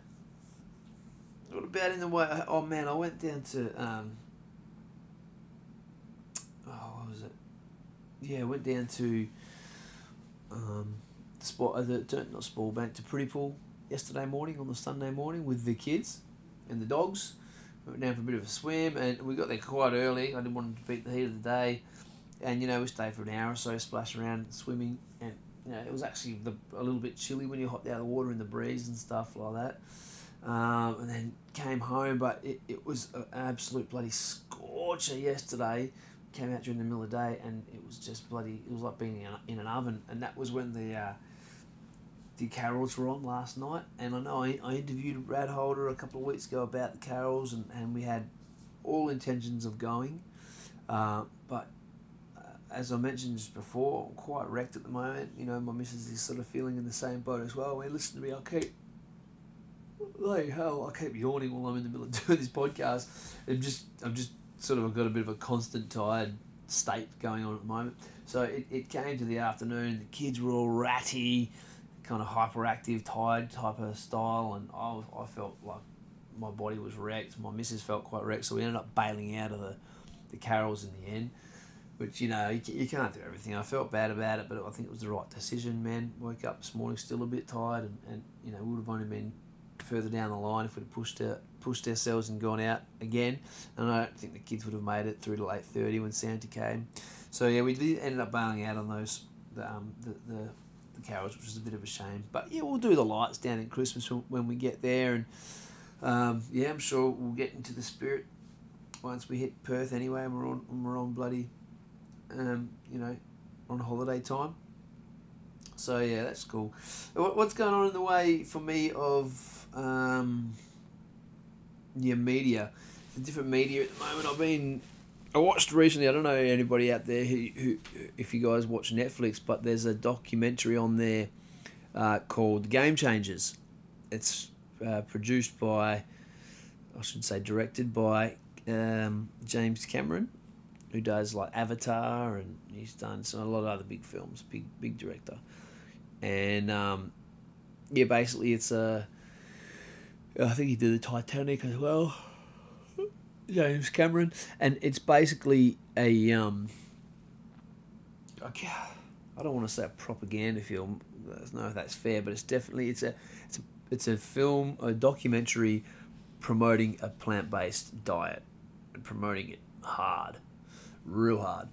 what 1.50 1.64
about 1.64 1.90
in 1.92 2.00
the 2.00 2.08
way? 2.08 2.42
Oh 2.48 2.62
man, 2.62 2.88
I 2.88 2.92
went 2.92 3.20
down 3.20 3.42
to 3.52 3.82
um. 3.82 4.16
Oh, 6.66 6.70
what 6.70 7.10
was 7.10 7.22
it? 7.22 7.32
Yeah, 8.20 8.40
I 8.40 8.44
went 8.44 8.64
down 8.64 8.86
to 8.86 9.28
um, 10.50 10.94
the 11.38 11.46
spot, 11.46 11.76
uh, 11.76 11.82
the 11.82 12.26
not 12.32 12.44
Spoil 12.44 12.72
Bank 12.72 12.94
to 12.94 13.02
Pretty 13.02 13.26
Pool 13.26 13.56
yesterday 13.90 14.26
morning 14.26 14.58
on 14.58 14.66
the 14.66 14.74
Sunday 14.74 15.10
morning 15.10 15.44
with 15.44 15.64
the 15.64 15.74
kids 15.74 16.20
and 16.68 16.80
the 16.80 16.86
dogs. 16.86 17.34
We 17.84 17.92
went 17.92 18.02
down 18.02 18.14
for 18.14 18.20
a 18.20 18.24
bit 18.24 18.34
of 18.34 18.42
a 18.42 18.48
swim 18.48 18.96
and 18.96 19.20
we 19.22 19.36
got 19.36 19.48
there 19.48 19.58
quite 19.58 19.92
early. 19.92 20.34
I 20.34 20.38
didn't 20.38 20.54
want 20.54 20.76
to 20.76 20.82
beat 20.82 21.04
the 21.04 21.12
heat 21.12 21.24
of 21.24 21.42
the 21.42 21.48
day, 21.48 21.82
and 22.40 22.60
you 22.60 22.68
know 22.68 22.80
we 22.80 22.86
stayed 22.88 23.14
for 23.14 23.22
an 23.22 23.28
hour 23.28 23.52
or 23.52 23.56
so, 23.56 23.78
splashing 23.78 24.22
around, 24.22 24.46
swimming, 24.50 24.98
and 25.20 25.32
you 25.64 25.72
know 25.72 25.78
it 25.78 25.92
was 25.92 26.02
actually 26.02 26.40
the, 26.42 26.54
a 26.76 26.82
little 26.82 27.00
bit 27.00 27.16
chilly 27.16 27.46
when 27.46 27.60
you 27.60 27.68
hopped 27.68 27.86
out 27.86 27.94
of 27.94 27.98
the 27.98 28.04
water 28.04 28.30
in 28.32 28.38
the 28.38 28.44
breeze 28.44 28.88
and 28.88 28.96
stuff 28.96 29.36
like 29.36 29.54
that. 29.54 29.80
Um, 30.48 31.00
and 31.00 31.10
then 31.10 31.32
came 31.54 31.80
home, 31.80 32.18
but 32.18 32.40
it, 32.44 32.60
it 32.68 32.84
was 32.84 33.08
an 33.14 33.24
absolute 33.32 33.88
bloody 33.88 34.10
scorcher 34.10 35.16
yesterday. 35.16 35.92
Came 36.32 36.52
out 36.52 36.62
during 36.62 36.78
the 36.78 36.84
middle 36.84 37.02
of 37.02 37.10
the 37.10 37.16
day, 37.16 37.38
and 37.44 37.64
it 37.72 37.84
was 37.86 37.98
just 37.98 38.28
bloody. 38.28 38.62
It 38.66 38.72
was 38.72 38.82
like 38.82 38.98
being 38.98 39.22
in, 39.22 39.54
in 39.54 39.60
an 39.60 39.66
oven, 39.66 40.02
and 40.08 40.22
that 40.22 40.36
was 40.36 40.52
when 40.52 40.72
the 40.72 40.94
uh, 40.94 41.12
the 42.38 42.46
carols 42.46 42.96
were 42.98 43.08
on 43.08 43.22
last 43.22 43.56
night. 43.56 43.82
And 43.98 44.14
I 44.14 44.20
know 44.20 44.42
I, 44.42 44.58
I 44.62 44.74
interviewed 44.74 45.26
Brad 45.26 45.48
Holder 45.48 45.88
a 45.88 45.94
couple 45.94 46.20
of 46.20 46.26
weeks 46.26 46.46
ago 46.46 46.62
about 46.62 46.92
the 46.92 46.98
carols, 46.98 47.52
and, 47.52 47.68
and 47.74 47.94
we 47.94 48.02
had 48.02 48.28
all 48.84 49.08
intentions 49.08 49.64
of 49.64 49.78
going, 49.78 50.22
uh, 50.88 51.24
but 51.48 51.66
uh, 52.36 52.40
as 52.70 52.92
I 52.92 52.96
mentioned 52.96 53.36
just 53.36 53.52
before, 53.52 54.06
I'm 54.08 54.14
quite 54.14 54.48
wrecked 54.48 54.76
at 54.76 54.84
the 54.84 54.88
moment. 54.88 55.30
You 55.36 55.46
know, 55.46 55.58
my 55.60 55.72
missus 55.72 56.08
is 56.08 56.20
sort 56.20 56.38
of 56.38 56.46
feeling 56.46 56.76
in 56.76 56.84
the 56.84 56.92
same 56.92 57.20
boat 57.20 57.42
as 57.42 57.56
well. 57.56 57.80
I 57.80 57.84
mean, 57.84 57.92
listen 57.92 58.20
to 58.20 58.26
me, 58.26 58.32
I'll 58.32 58.40
keep 58.40 58.72
like 60.18 60.50
hell, 60.50 60.90
I 60.92 60.98
keep 60.98 61.14
yawning 61.16 61.52
while 61.52 61.70
I'm 61.70 61.78
in 61.78 61.84
the 61.84 61.88
middle 61.88 62.04
of 62.06 62.12
doing 62.26 62.38
this 62.38 62.48
podcast. 62.48 63.06
I'm 63.48 63.60
just, 63.60 63.84
I'm 64.02 64.14
just 64.14 64.30
sort 64.58 64.78
of 64.78 64.94
got 64.94 65.06
a 65.06 65.10
bit 65.10 65.22
of 65.22 65.28
a 65.28 65.34
constant 65.34 65.90
tired 65.90 66.34
state 66.68 67.08
going 67.20 67.44
on 67.44 67.54
at 67.54 67.60
the 67.60 67.66
moment. 67.66 67.96
So 68.26 68.42
it, 68.42 68.66
it 68.70 68.88
came 68.88 69.18
to 69.18 69.24
the 69.24 69.38
afternoon. 69.38 69.98
The 69.98 70.16
kids 70.16 70.40
were 70.40 70.52
all 70.52 70.68
ratty, 70.68 71.50
kind 72.06 72.22
of 72.22 72.28
hyperactive, 72.28 73.04
tired 73.04 73.50
type 73.50 73.78
of 73.78 73.98
style, 73.98 74.54
and 74.54 74.70
I, 74.74 75.02
I 75.22 75.26
felt 75.26 75.56
like 75.62 75.80
my 76.38 76.50
body 76.50 76.78
was 76.78 76.94
wrecked. 76.94 77.38
My 77.38 77.50
missus 77.50 77.82
felt 77.82 78.04
quite 78.04 78.24
wrecked, 78.24 78.44
so 78.44 78.56
we 78.56 78.62
ended 78.62 78.76
up 78.76 78.94
bailing 78.94 79.36
out 79.36 79.52
of 79.52 79.60
the, 79.60 79.76
the 80.30 80.36
carols 80.36 80.84
in 80.84 80.90
the 81.00 81.08
end. 81.08 81.30
Which 81.98 82.20
you 82.20 82.28
know 82.28 82.50
you, 82.50 82.60
you 82.66 82.86
can't 82.86 83.12
do 83.12 83.20
everything. 83.24 83.54
I 83.54 83.62
felt 83.62 83.90
bad 83.90 84.10
about 84.10 84.38
it, 84.38 84.46
but 84.48 84.62
I 84.66 84.70
think 84.70 84.88
it 84.88 84.90
was 84.90 85.00
the 85.00 85.08
right 85.08 85.28
decision. 85.30 85.82
Man, 85.82 86.12
woke 86.20 86.44
up 86.44 86.58
this 86.58 86.74
morning 86.74 86.98
still 86.98 87.22
a 87.22 87.26
bit 87.26 87.48
tired, 87.48 87.84
and, 87.84 87.98
and 88.10 88.22
you 88.44 88.52
know 88.52 88.58
we 88.58 88.72
would 88.72 88.80
have 88.80 88.88
only 88.90 89.06
been 89.06 89.32
further 89.78 90.10
down 90.10 90.30
the 90.30 90.36
line 90.36 90.66
if 90.66 90.76
we'd 90.76 90.90
pushed 90.92 91.20
out, 91.22 91.40
pushed 91.60 91.88
ourselves 91.88 92.28
and 92.28 92.38
gone 92.38 92.60
out 92.60 92.82
again. 93.00 93.38
And 93.78 93.90
I 93.90 94.04
don't 94.04 94.18
think 94.18 94.34
the 94.34 94.40
kids 94.40 94.66
would 94.66 94.74
have 94.74 94.82
made 94.82 95.06
it 95.06 95.22
through 95.22 95.36
to 95.38 95.50
eight 95.52 95.64
thirty 95.64 95.98
when 95.98 96.12
Santa 96.12 96.46
came. 96.46 96.86
So 97.30 97.48
yeah, 97.48 97.62
we 97.62 97.74
did 97.74 97.98
ended 98.00 98.20
up 98.20 98.30
bailing 98.30 98.64
out 98.66 98.76
on 98.76 98.88
those 98.88 99.22
the 99.54 99.66
um, 99.66 99.94
the, 100.02 100.34
the 100.34 100.48
the 100.96 101.02
carols, 101.02 101.36
which 101.36 101.46
is 101.46 101.56
a 101.56 101.60
bit 101.60 101.74
of 101.74 101.82
a 101.82 101.86
shame. 101.86 102.24
But 102.32 102.50
yeah, 102.50 102.62
we'll 102.62 102.78
do 102.78 102.94
the 102.94 103.04
lights 103.04 103.38
down 103.38 103.58
in 103.58 103.68
Christmas 103.68 104.08
when 104.08 104.46
we 104.46 104.56
get 104.56 104.82
there, 104.82 105.14
and 105.14 105.24
um, 106.02 106.42
yeah, 106.52 106.70
I'm 106.70 106.78
sure 106.78 107.10
we'll 107.10 107.32
get 107.32 107.54
into 107.54 107.72
the 107.72 107.82
spirit 107.82 108.26
once 109.02 109.28
we 109.28 109.38
hit 109.38 109.62
Perth 109.62 109.92
anyway, 109.92 110.26
we're 110.26 110.48
on 110.48 110.82
we're 110.82 110.98
on 110.98 111.12
bloody, 111.12 111.48
um, 112.32 112.68
you 112.92 112.98
know, 112.98 113.16
on 113.70 113.78
holiday 113.78 114.20
time. 114.20 114.54
So 115.76 115.98
yeah, 115.98 116.24
that's 116.24 116.44
cool. 116.44 116.74
What's 117.14 117.54
going 117.54 117.72
on 117.72 117.86
in 117.86 117.92
the 117.92 118.00
way 118.00 118.42
for 118.42 118.60
me 118.60 118.90
of 118.90 119.66
um, 119.74 120.54
yeah, 121.94 122.14
media. 122.14 122.70
The 123.14 123.20
different 123.20 123.48
media 123.48 123.82
at 123.84 123.96
the 123.96 124.04
moment. 124.04 124.26
I've 124.28 124.38
been. 124.38 124.80
I 125.36 125.38
watched 125.38 125.70
recently. 125.70 126.08
I 126.08 126.12
don't 126.12 126.22
know 126.22 126.30
anybody 126.30 126.90
out 126.90 127.04
there 127.04 127.22
who, 127.22 127.48
who 127.54 127.78
if 128.16 128.32
you 128.32 128.40
guys 128.40 128.66
watch 128.66 128.94
Netflix, 128.94 129.38
but 129.44 129.62
there's 129.62 129.84
a 129.84 129.92
documentary 129.92 130.78
on 130.78 130.96
there 130.96 131.28
uh, 131.94 132.20
called 132.20 132.70
Game 132.70 132.96
Changers. 132.96 133.58
It's 134.10 134.48
uh, 134.84 135.02
produced 135.02 135.60
by, 135.60 136.04
I 136.98 137.02
should 137.02 137.22
say, 137.22 137.38
directed 137.38 137.92
by 137.92 138.36
um, 138.66 139.28
James 139.44 139.84
Cameron, 139.84 140.30
who 140.90 141.02
does 141.02 141.34
like 141.34 141.50
Avatar, 141.54 142.38
and 142.38 142.58
he's 142.72 142.94
done 142.94 143.22
some 143.22 143.40
a 143.40 143.44
lot 143.44 143.58
of 143.58 143.66
other 143.66 143.84
big 143.84 144.06
films. 144.06 144.42
Big 144.48 144.64
big 144.80 144.96
director, 144.96 145.36
and 146.22 146.70
um, 146.70 147.12
yeah, 147.92 148.04
basically 148.04 148.54
it's 148.54 148.72
a 148.72 149.06
I 150.40 150.48
think 150.48 150.70
he 150.70 150.76
did 150.76 150.94
the 150.94 150.98
Titanic 150.98 151.62
as 151.62 151.76
well. 151.76 152.16
James 153.50 153.90
Cameron, 153.90 154.32
and 154.58 154.78
it's 154.82 154.98
basically 154.98 155.78
a 155.96 156.32
um. 156.32 156.68
I 159.38 159.42
don't 159.42 159.54
want 159.54 159.68
to 159.68 159.74
say 159.74 159.84
a 159.84 159.88
propaganda 159.88 160.60
film. 160.60 161.00
I 161.30 161.38
don't 161.38 161.54
know 161.54 161.68
if 161.68 161.74
that's 161.74 161.94
fair, 161.94 162.22
but 162.22 162.32
it's 162.32 162.42
definitely 162.42 162.88
it's 162.88 163.02
a 163.02 163.14
it's 163.46 163.58
a 163.58 163.62
it's 163.90 164.08
a 164.08 164.16
film 164.16 164.78
a 164.80 164.92
documentary 164.92 165.84
promoting 166.40 166.98
a 167.02 167.08
plant 167.08 167.50
based 167.50 168.04
diet 168.04 168.42
and 168.94 169.02
promoting 169.02 169.50
it 169.50 169.58
hard, 169.82 170.36
real 171.04 171.40
hard. 171.40 171.68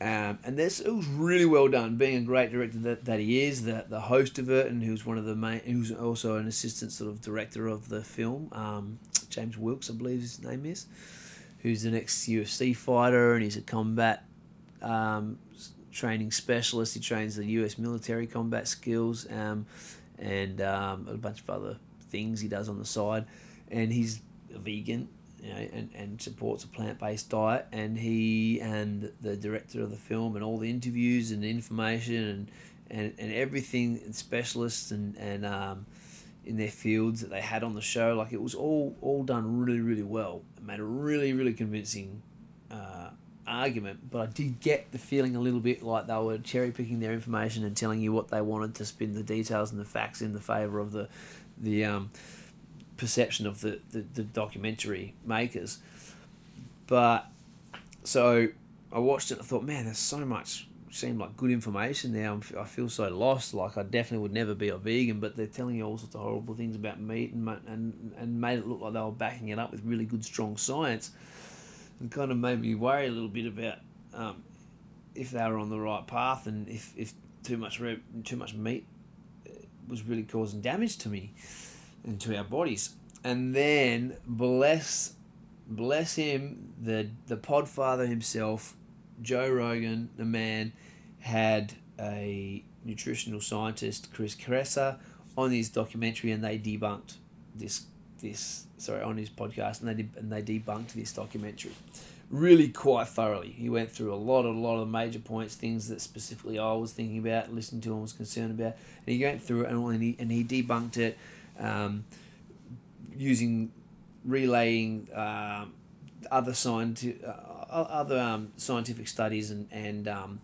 Um, 0.00 0.38
and 0.44 0.56
this 0.56 0.78
it 0.78 0.94
was 0.94 1.06
really 1.06 1.44
well 1.44 1.68
done. 1.68 1.96
Being 1.96 2.16
a 2.16 2.20
great 2.20 2.52
director 2.52 2.78
that, 2.78 3.04
that 3.06 3.18
he 3.18 3.42
is, 3.42 3.64
the 3.64 3.84
the 3.88 4.00
host 4.00 4.38
of 4.38 4.50
it, 4.50 4.68
and 4.68 4.82
who's 4.82 5.04
one 5.04 5.18
of 5.18 5.24
the 5.24 5.34
main, 5.34 5.60
who's 5.60 5.90
also 5.90 6.36
an 6.36 6.46
assistant 6.46 6.92
sort 6.92 7.10
of 7.10 7.20
director 7.20 7.66
of 7.66 7.88
the 7.88 8.02
film. 8.04 8.48
Um, 8.52 8.98
James 9.38 9.56
Wilks, 9.56 9.88
I 9.88 9.94
believe 9.94 10.20
his 10.20 10.42
name 10.42 10.66
is, 10.66 10.86
who's 11.62 11.82
the 11.82 11.90
next 11.90 12.28
UFC 12.28 12.74
fighter, 12.74 13.34
and 13.34 13.44
he's 13.44 13.56
a 13.56 13.60
combat 13.60 14.24
um, 14.82 15.38
training 15.92 16.32
specialist. 16.32 16.94
He 16.94 17.00
trains 17.00 17.36
the 17.36 17.46
U.S. 17.46 17.78
military 17.78 18.26
combat 18.26 18.66
skills, 18.66 19.30
um, 19.30 19.66
and 20.18 20.60
um, 20.60 21.06
a 21.08 21.16
bunch 21.16 21.40
of 21.40 21.50
other 21.50 21.76
things 22.10 22.40
he 22.40 22.48
does 22.48 22.68
on 22.68 22.78
the 22.78 22.84
side. 22.84 23.26
And 23.70 23.92
he's 23.92 24.20
a 24.52 24.58
vegan 24.58 25.08
you 25.40 25.50
know, 25.50 25.68
and, 25.72 25.90
and 25.94 26.20
supports 26.20 26.64
a 26.64 26.68
plant 26.68 26.98
based 26.98 27.30
diet. 27.30 27.66
And 27.70 27.96
he 27.96 28.60
and 28.60 29.12
the 29.20 29.36
director 29.36 29.82
of 29.82 29.90
the 29.90 29.96
film 29.96 30.34
and 30.34 30.44
all 30.44 30.58
the 30.58 30.68
interviews 30.68 31.30
and 31.30 31.44
information 31.44 32.24
and, 32.24 32.50
and, 32.90 33.14
and 33.18 33.32
everything 33.32 34.00
and 34.04 34.16
specialists 34.16 34.90
and, 34.90 35.16
and 35.16 35.46
um, 35.46 35.86
in 36.48 36.56
their 36.56 36.70
fields 36.70 37.20
that 37.20 37.30
they 37.30 37.42
had 37.42 37.62
on 37.62 37.74
the 37.74 37.82
show, 37.82 38.14
like 38.14 38.32
it 38.32 38.40
was 38.40 38.54
all 38.54 38.96
all 39.02 39.22
done 39.22 39.60
really 39.60 39.80
really 39.80 40.02
well. 40.02 40.42
It 40.56 40.64
made 40.64 40.80
a 40.80 40.84
really 40.84 41.32
really 41.34 41.52
convincing 41.52 42.22
uh, 42.70 43.10
argument, 43.46 44.10
but 44.10 44.20
I 44.20 44.26
did 44.26 44.60
get 44.60 44.90
the 44.92 44.98
feeling 44.98 45.36
a 45.36 45.40
little 45.40 45.60
bit 45.60 45.82
like 45.82 46.06
they 46.06 46.16
were 46.16 46.38
cherry 46.38 46.70
picking 46.70 47.00
their 47.00 47.12
information 47.12 47.64
and 47.64 47.76
telling 47.76 48.00
you 48.00 48.12
what 48.12 48.28
they 48.28 48.40
wanted 48.40 48.74
to 48.76 48.86
spin 48.86 49.14
the 49.14 49.22
details 49.22 49.72
and 49.72 49.80
the 49.80 49.84
facts 49.84 50.22
in 50.22 50.32
the 50.32 50.40
favor 50.40 50.78
of 50.78 50.92
the 50.92 51.08
the 51.58 51.84
um, 51.84 52.10
perception 52.96 53.46
of 53.46 53.60
the, 53.60 53.80
the, 53.90 54.04
the 54.14 54.22
documentary 54.22 55.14
makers. 55.24 55.78
But 56.86 57.26
so 58.04 58.48
I 58.92 58.98
watched 59.00 59.30
it 59.30 59.34
and 59.34 59.42
I 59.42 59.44
thought, 59.44 59.64
man, 59.64 59.84
there's 59.84 59.98
so 59.98 60.18
much 60.18 60.67
seemed 60.90 61.18
like 61.18 61.36
good 61.36 61.50
information 61.50 62.12
there. 62.12 62.30
I'm, 62.30 62.42
I 62.58 62.64
feel 62.64 62.88
so 62.88 63.08
lost. 63.08 63.54
Like 63.54 63.76
I 63.76 63.82
definitely 63.82 64.18
would 64.18 64.32
never 64.32 64.54
be 64.54 64.68
a 64.68 64.76
vegan, 64.76 65.20
but 65.20 65.36
they're 65.36 65.46
telling 65.46 65.76
you 65.76 65.84
all 65.84 65.98
sorts 65.98 66.14
of 66.14 66.20
horrible 66.20 66.54
things 66.54 66.76
about 66.76 67.00
meat 67.00 67.32
and 67.32 67.48
and 67.66 68.12
and 68.16 68.40
made 68.40 68.58
it 68.58 68.66
look 68.66 68.80
like 68.80 68.92
they 68.94 69.00
were 69.00 69.10
backing 69.10 69.48
it 69.48 69.58
up 69.58 69.70
with 69.70 69.82
really 69.84 70.04
good, 70.04 70.24
strong 70.24 70.56
science, 70.56 71.10
and 72.00 72.10
kind 72.10 72.30
of 72.30 72.38
made 72.38 72.60
me 72.60 72.74
worry 72.74 73.06
a 73.06 73.10
little 73.10 73.28
bit 73.28 73.46
about 73.46 73.78
um, 74.14 74.42
if 75.14 75.30
they 75.30 75.42
were 75.48 75.58
on 75.58 75.70
the 75.70 75.80
right 75.80 76.06
path 76.06 76.46
and 76.46 76.68
if, 76.68 76.92
if 76.96 77.12
too 77.42 77.56
much 77.56 77.80
too 78.24 78.36
much 78.36 78.54
meat 78.54 78.86
was 79.88 80.06
really 80.06 80.22
causing 80.22 80.60
damage 80.60 80.98
to 80.98 81.08
me 81.08 81.32
and 82.04 82.20
to 82.20 82.36
our 82.36 82.44
bodies. 82.44 82.94
And 83.24 83.54
then 83.54 84.16
bless 84.26 85.14
bless 85.66 86.14
him, 86.14 86.72
the 86.80 87.10
the 87.26 87.36
podfather 87.36 88.08
himself, 88.08 88.74
Joe 89.22 89.50
Rogan, 89.50 90.10
the 90.16 90.24
man, 90.24 90.72
had 91.20 91.74
a 92.00 92.62
nutritional 92.84 93.40
scientist, 93.40 94.12
Chris 94.12 94.34
Kresser, 94.34 94.98
on 95.36 95.50
his 95.50 95.68
documentary, 95.68 96.32
and 96.32 96.42
they 96.42 96.58
debunked 96.58 97.14
this 97.54 97.86
this 98.20 98.66
sorry 98.78 99.02
on 99.02 99.16
his 99.16 99.30
podcast, 99.30 99.80
and 99.80 99.88
they 99.88 99.94
did, 99.94 100.10
and 100.16 100.32
they 100.32 100.42
debunked 100.42 100.92
this 100.92 101.12
documentary 101.12 101.72
really 102.30 102.68
quite 102.68 103.08
thoroughly. 103.08 103.50
He 103.50 103.68
went 103.68 103.90
through 103.90 104.12
a 104.12 104.16
lot, 104.16 104.44
of 104.44 104.54
a 104.54 104.58
lot 104.58 104.74
of 104.74 104.80
the 104.80 104.92
major 104.92 105.18
points, 105.18 105.54
things 105.54 105.88
that 105.88 106.00
specifically 106.00 106.58
I 106.58 106.72
was 106.74 106.92
thinking 106.92 107.18
about, 107.18 107.52
listening 107.52 107.80
to, 107.82 107.92
and 107.92 108.02
was 108.02 108.12
concerned 108.12 108.58
about, 108.58 108.76
and 109.06 109.16
he 109.16 109.22
went 109.24 109.42
through 109.42 109.62
it 109.62 109.70
and 109.70 110.02
he 110.02 110.16
and 110.18 110.30
he 110.30 110.44
debunked 110.44 110.96
it 110.98 111.18
um, 111.58 112.04
using 113.16 113.72
relaying 114.24 115.08
um, 115.14 115.72
other 116.30 116.52
scientific 116.52 117.22
uh, 117.26 117.57
other 117.70 118.18
um, 118.18 118.52
scientific 118.56 119.08
studies 119.08 119.50
and 119.50 119.68
and 119.70 120.08
um, 120.08 120.40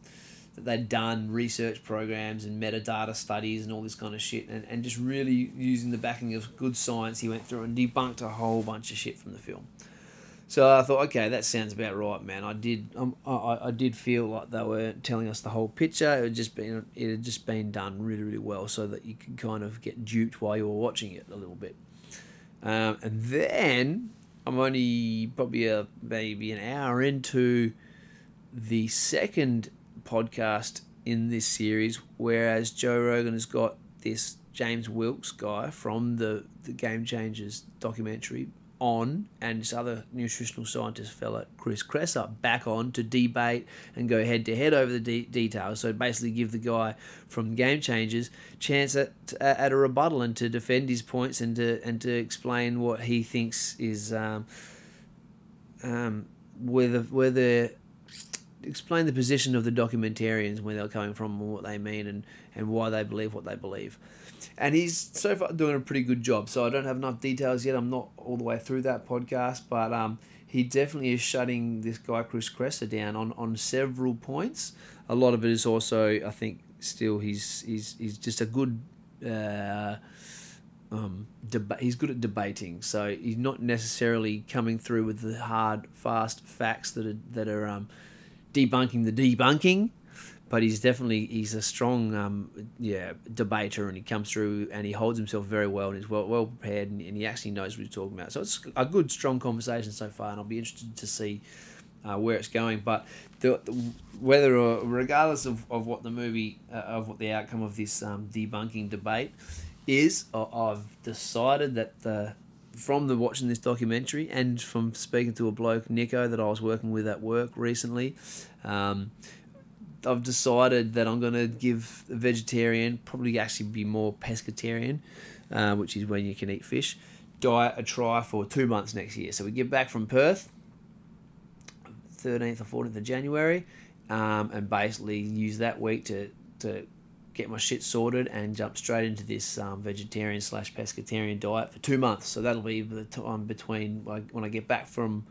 that 0.54 0.64
they'd 0.64 0.88
done 0.88 1.30
research 1.30 1.82
programs 1.82 2.44
and 2.44 2.62
metadata 2.62 3.14
studies 3.14 3.64
and 3.64 3.72
all 3.72 3.82
this 3.82 3.94
kind 3.94 4.14
of 4.14 4.22
shit 4.22 4.48
and, 4.48 4.64
and 4.68 4.84
just 4.84 4.98
really 4.98 5.50
using 5.56 5.90
the 5.90 5.98
backing 5.98 6.34
of 6.34 6.56
good 6.56 6.76
science 6.76 7.20
he 7.20 7.28
went 7.28 7.44
through 7.44 7.62
and 7.62 7.76
debunked 7.76 8.22
a 8.22 8.28
whole 8.28 8.62
bunch 8.62 8.90
of 8.90 8.96
shit 8.96 9.18
from 9.18 9.32
the 9.32 9.38
film 9.38 9.66
so 10.46 10.70
I 10.70 10.82
thought, 10.82 11.06
okay, 11.06 11.30
that 11.30 11.44
sounds 11.44 11.72
about 11.72 11.96
right, 11.96 12.22
man. 12.22 12.44
I 12.44 12.52
did, 12.52 12.90
um, 12.96 13.16
I, 13.26 13.58
I 13.62 13.70
did 13.70 13.96
feel 13.96 14.26
like 14.26 14.50
they 14.50 14.62
were 14.62 14.92
telling 15.02 15.26
us 15.26 15.40
the 15.40 15.48
whole 15.48 15.68
picture. 15.68 16.12
It 16.18 16.22
had 16.22 16.34
just 16.34 16.54
been, 16.54 16.86
it 16.94 17.10
had 17.10 17.22
just 17.24 17.46
been 17.46 17.70
done 17.70 18.00
really, 18.00 18.22
really 18.22 18.38
well, 18.38 18.68
so 18.68 18.86
that 18.86 19.04
you 19.04 19.14
could 19.14 19.38
kind 19.38 19.64
of 19.64 19.80
get 19.80 20.04
duped 20.04 20.40
while 20.40 20.56
you 20.56 20.68
were 20.68 20.74
watching 20.74 21.12
it 21.12 21.26
a 21.32 21.34
little 21.34 21.54
bit. 21.54 21.74
Um, 22.62 22.98
and 23.02 23.22
then 23.22 24.10
I'm 24.46 24.58
only 24.58 25.32
probably 25.34 25.66
a, 25.66 25.86
maybe 26.02 26.52
an 26.52 26.60
hour 26.72 27.02
into 27.02 27.72
the 28.52 28.88
second 28.88 29.70
podcast 30.04 30.82
in 31.04 31.28
this 31.28 31.46
series, 31.46 32.00
whereas 32.16 32.70
Joe 32.70 33.00
Rogan 33.00 33.32
has 33.32 33.46
got 33.46 33.76
this 34.02 34.36
James 34.52 34.88
Wilks 34.88 35.32
guy 35.32 35.70
from 35.70 36.16
the, 36.16 36.44
the 36.62 36.72
Game 36.72 37.04
Changers 37.04 37.64
documentary 37.80 38.48
on, 38.80 39.28
and 39.40 39.60
this 39.60 39.72
other 39.72 40.04
nutritional 40.12 40.66
scientist 40.66 41.12
fella, 41.12 41.46
Chris 41.56 41.82
Kresser, 41.82 42.30
back 42.40 42.66
on 42.66 42.92
to 42.92 43.02
debate 43.02 43.66
and 43.94 44.08
go 44.08 44.24
head 44.24 44.44
to 44.46 44.56
head 44.56 44.74
over 44.74 44.92
the 44.92 45.00
de- 45.00 45.24
details. 45.24 45.80
So 45.80 45.92
basically, 45.92 46.32
give 46.32 46.52
the 46.52 46.58
guy 46.58 46.94
from 47.28 47.54
Game 47.54 47.80
Changers 47.80 48.30
chance 48.58 48.96
at 48.96 49.12
at 49.40 49.72
a 49.72 49.76
rebuttal 49.76 50.22
and 50.22 50.36
to 50.36 50.48
defend 50.48 50.88
his 50.88 51.02
points 51.02 51.40
and 51.40 51.56
to 51.56 51.80
and 51.84 52.00
to 52.02 52.10
explain 52.10 52.80
what 52.80 53.00
he 53.00 53.22
thinks 53.22 53.76
is 53.78 54.12
um, 54.12 54.46
um, 55.82 56.26
whether 56.60 57.00
whether 57.00 57.70
explain 58.62 59.06
the 59.06 59.12
position 59.12 59.54
of 59.54 59.64
the 59.64 59.70
documentarians 59.70 60.60
where 60.60 60.74
they're 60.74 60.88
coming 60.88 61.14
from 61.14 61.40
and 61.40 61.52
what 61.52 61.64
they 61.64 61.78
mean 61.78 62.06
and, 62.06 62.24
and 62.54 62.68
why 62.68 62.90
they 62.90 63.02
believe 63.02 63.34
what 63.34 63.44
they 63.44 63.54
believe 63.54 63.98
and 64.58 64.74
he's 64.74 65.10
so 65.12 65.34
far 65.36 65.52
doing 65.52 65.74
a 65.74 65.80
pretty 65.80 66.02
good 66.02 66.22
job. 66.22 66.48
So 66.48 66.64
I 66.64 66.70
don't 66.70 66.84
have 66.84 66.96
enough 66.96 67.20
details 67.20 67.64
yet. 67.64 67.76
I'm 67.76 67.90
not 67.90 68.08
all 68.16 68.36
the 68.36 68.44
way 68.44 68.58
through 68.58 68.82
that 68.82 69.06
podcast, 69.06 69.62
but 69.68 69.92
um, 69.92 70.18
he 70.46 70.62
definitely 70.62 71.12
is 71.12 71.20
shutting 71.20 71.80
this 71.80 71.98
guy 71.98 72.22
Chris 72.22 72.48
Kresser 72.48 72.88
down 72.88 73.16
on, 73.16 73.32
on 73.32 73.56
several 73.56 74.14
points. 74.14 74.72
A 75.08 75.14
lot 75.14 75.34
of 75.34 75.44
it 75.44 75.50
is 75.50 75.66
also, 75.66 76.24
I 76.24 76.30
think, 76.30 76.60
still 76.80 77.18
he's 77.18 77.62
he's 77.66 77.96
he's 77.98 78.18
just 78.18 78.40
a 78.40 78.46
good. 78.46 78.80
Uh, 79.24 79.96
um, 80.92 81.26
deba- 81.46 81.80
he's 81.80 81.96
good 81.96 82.10
at 82.10 82.20
debating, 82.20 82.82
so 82.82 83.10
he's 83.10 83.36
not 83.36 83.60
necessarily 83.60 84.44
coming 84.48 84.78
through 84.78 85.04
with 85.04 85.20
the 85.20 85.38
hard, 85.38 85.88
fast 85.92 86.44
facts 86.44 86.92
that 86.92 87.06
are 87.06 87.16
that 87.32 87.48
are 87.48 87.66
um, 87.66 87.88
debunking 88.52 89.04
the 89.04 89.12
debunking 89.12 89.90
but 90.54 90.62
he's 90.62 90.78
definitely 90.78 91.26
he's 91.26 91.52
a 91.52 91.60
strong 91.60 92.14
um, 92.14 92.48
yeah 92.78 93.14
debater 93.34 93.88
and 93.88 93.96
he 93.96 94.02
comes 94.04 94.30
through 94.30 94.68
and 94.70 94.86
he 94.86 94.92
holds 94.92 95.18
himself 95.18 95.44
very 95.46 95.66
well 95.66 95.88
and 95.88 95.96
he's 95.96 96.08
well 96.08 96.28
well 96.28 96.46
prepared 96.46 96.92
and, 96.92 97.00
and 97.00 97.16
he 97.16 97.26
actually 97.26 97.50
knows 97.50 97.76
what 97.76 97.84
he's 97.84 97.92
talking 97.92 98.16
about. 98.16 98.30
So 98.30 98.42
it's 98.42 98.64
a 98.76 98.86
good 98.86 99.10
strong 99.10 99.40
conversation 99.40 99.90
so 99.90 100.08
far 100.10 100.30
and 100.30 100.38
I'll 100.38 100.44
be 100.44 100.58
interested 100.58 100.96
to 100.96 101.08
see 101.08 101.40
uh, 102.04 102.18
where 102.18 102.36
it's 102.36 102.46
going. 102.46 102.82
But 102.84 103.04
the, 103.40 103.60
the, 103.64 103.72
whether 104.20 104.56
or 104.56 104.84
regardless 104.84 105.44
of, 105.44 105.68
of 105.72 105.88
what 105.88 106.04
the 106.04 106.12
movie 106.12 106.60
uh, 106.72 106.76
of 106.76 107.08
what 107.08 107.18
the 107.18 107.32
outcome 107.32 107.62
of 107.62 107.74
this 107.74 108.00
um, 108.04 108.28
debunking 108.32 108.90
debate 108.90 109.32
is 109.88 110.26
I've 110.32 111.02
decided 111.02 111.74
that 111.74 111.98
the 112.02 112.36
from 112.76 113.08
the 113.08 113.16
watching 113.16 113.48
this 113.48 113.58
documentary 113.58 114.30
and 114.30 114.62
from 114.62 114.94
speaking 114.94 115.34
to 115.34 115.48
a 115.48 115.52
bloke 115.52 115.90
Nico 115.90 116.28
that 116.28 116.38
I 116.38 116.44
was 116.44 116.62
working 116.62 116.92
with 116.92 117.08
at 117.08 117.20
work 117.20 117.50
recently 117.56 118.14
um, 118.62 119.10
I've 120.06 120.22
decided 120.22 120.94
that 120.94 121.06
I'm 121.06 121.20
to 121.20 121.48
give 121.48 122.04
a 122.10 122.14
vegetarian, 122.14 122.98
probably 123.04 123.38
actually 123.38 123.66
be 123.66 123.84
more 123.84 124.12
pescatarian, 124.12 125.00
uh, 125.50 125.74
which 125.76 125.96
is 125.96 126.06
when 126.06 126.24
you 126.24 126.34
can 126.34 126.50
eat 126.50 126.64
fish, 126.64 126.98
diet 127.40 127.74
a 127.76 127.82
try 127.82 128.22
for 128.22 128.44
two 128.44 128.66
months 128.66 128.94
next 128.94 129.16
year. 129.16 129.32
So 129.32 129.44
we 129.44 129.50
get 129.50 129.70
back 129.70 129.88
from 129.88 130.06
Perth, 130.06 130.50
13th 132.16 132.60
or 132.60 132.84
14th 132.84 132.96
of 132.96 133.02
January, 133.02 133.66
um, 134.10 134.50
and 134.52 134.68
basically 134.68 135.18
use 135.18 135.58
that 135.58 135.80
week 135.80 136.06
to, 136.06 136.30
to 136.60 136.86
get 137.34 137.50
my 137.50 137.58
shit 137.58 137.82
sorted 137.82 138.28
and 138.28 138.54
jump 138.54 138.76
straight 138.76 139.04
into 139.04 139.24
this 139.24 139.58
um, 139.58 139.82
vegetarian 139.82 140.40
slash 140.40 140.72
pescatarian 140.74 141.38
diet 141.38 141.72
for 141.72 141.78
two 141.80 141.98
months. 141.98 142.28
So 142.28 142.42
that'll 142.42 142.62
be 142.62 142.80
the 142.80 143.04
time 143.04 143.44
between 143.44 144.04
when 144.04 144.44
I 144.44 144.48
get 144.48 144.68
back 144.68 144.86
from 144.86 145.26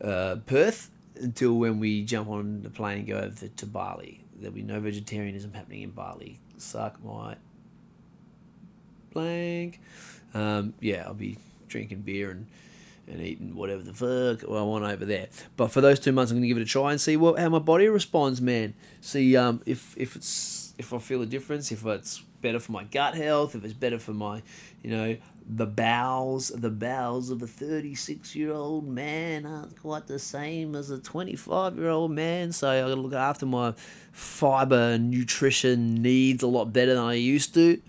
uh, 0.00 0.36
Perth 0.46 0.90
until 1.20 1.54
when 1.54 1.78
we 1.78 2.04
jump 2.04 2.28
on 2.28 2.62
the 2.62 2.70
plane 2.70 2.98
and 2.98 3.06
go 3.06 3.18
over 3.18 3.48
to 3.48 3.66
Bali. 3.66 4.20
There'll 4.36 4.54
be 4.54 4.62
no 4.62 4.80
vegetarianism 4.80 5.52
happening 5.52 5.82
in 5.82 5.90
Bali. 5.90 6.40
Suck 6.58 7.02
my 7.04 7.36
blank. 9.12 9.80
Um, 10.34 10.74
yeah, 10.80 11.04
I'll 11.06 11.14
be 11.14 11.38
drinking 11.68 12.00
beer 12.00 12.30
and, 12.30 12.46
and 13.06 13.20
eating 13.20 13.54
whatever 13.54 13.82
the 13.82 13.92
fuck 13.92 14.48
I 14.48 14.62
want 14.62 14.84
over 14.84 15.04
there. 15.04 15.28
But 15.56 15.68
for 15.68 15.80
those 15.80 16.00
two 16.00 16.12
months, 16.12 16.32
I'm 16.32 16.38
gonna 16.38 16.48
give 16.48 16.56
it 16.56 16.62
a 16.62 16.66
try 16.66 16.90
and 16.90 17.00
see 17.00 17.16
what 17.16 17.38
how 17.38 17.48
my 17.48 17.60
body 17.60 17.88
responds, 17.88 18.40
man. 18.40 18.74
See 19.00 19.36
um, 19.36 19.62
if 19.66 19.94
if 19.96 20.16
it's 20.16 20.74
if 20.78 20.92
I 20.92 20.98
feel 20.98 21.22
a 21.22 21.26
difference, 21.26 21.70
if 21.70 21.86
it's 21.86 22.22
better 22.44 22.60
for 22.60 22.70
my 22.70 22.84
gut 22.84 23.16
health, 23.16 23.56
if 23.56 23.64
it's 23.64 23.72
better 23.72 23.98
for 23.98 24.12
my, 24.12 24.42
you 24.82 24.90
know, 24.90 25.16
the 25.48 25.66
bowels, 25.66 26.48
the 26.48 26.70
bowels 26.70 27.30
of 27.30 27.42
a 27.42 27.46
36 27.46 28.36
year 28.36 28.52
old 28.52 28.86
man 28.86 29.44
aren't 29.44 29.80
quite 29.80 30.06
the 30.06 30.18
same 30.18 30.76
as 30.76 30.90
a 30.90 30.98
25 30.98 31.76
year 31.76 31.88
old 31.88 32.12
man. 32.12 32.52
So 32.52 32.68
I 32.68 32.80
gotta 32.80 32.94
look 32.94 33.14
after 33.14 33.46
my 33.46 33.74
fiber 34.12 34.98
nutrition 34.98 36.02
needs 36.02 36.42
a 36.42 36.46
lot 36.46 36.72
better 36.72 36.94
than 36.94 37.02
I 37.02 37.14
used 37.14 37.54
to. 37.54 37.80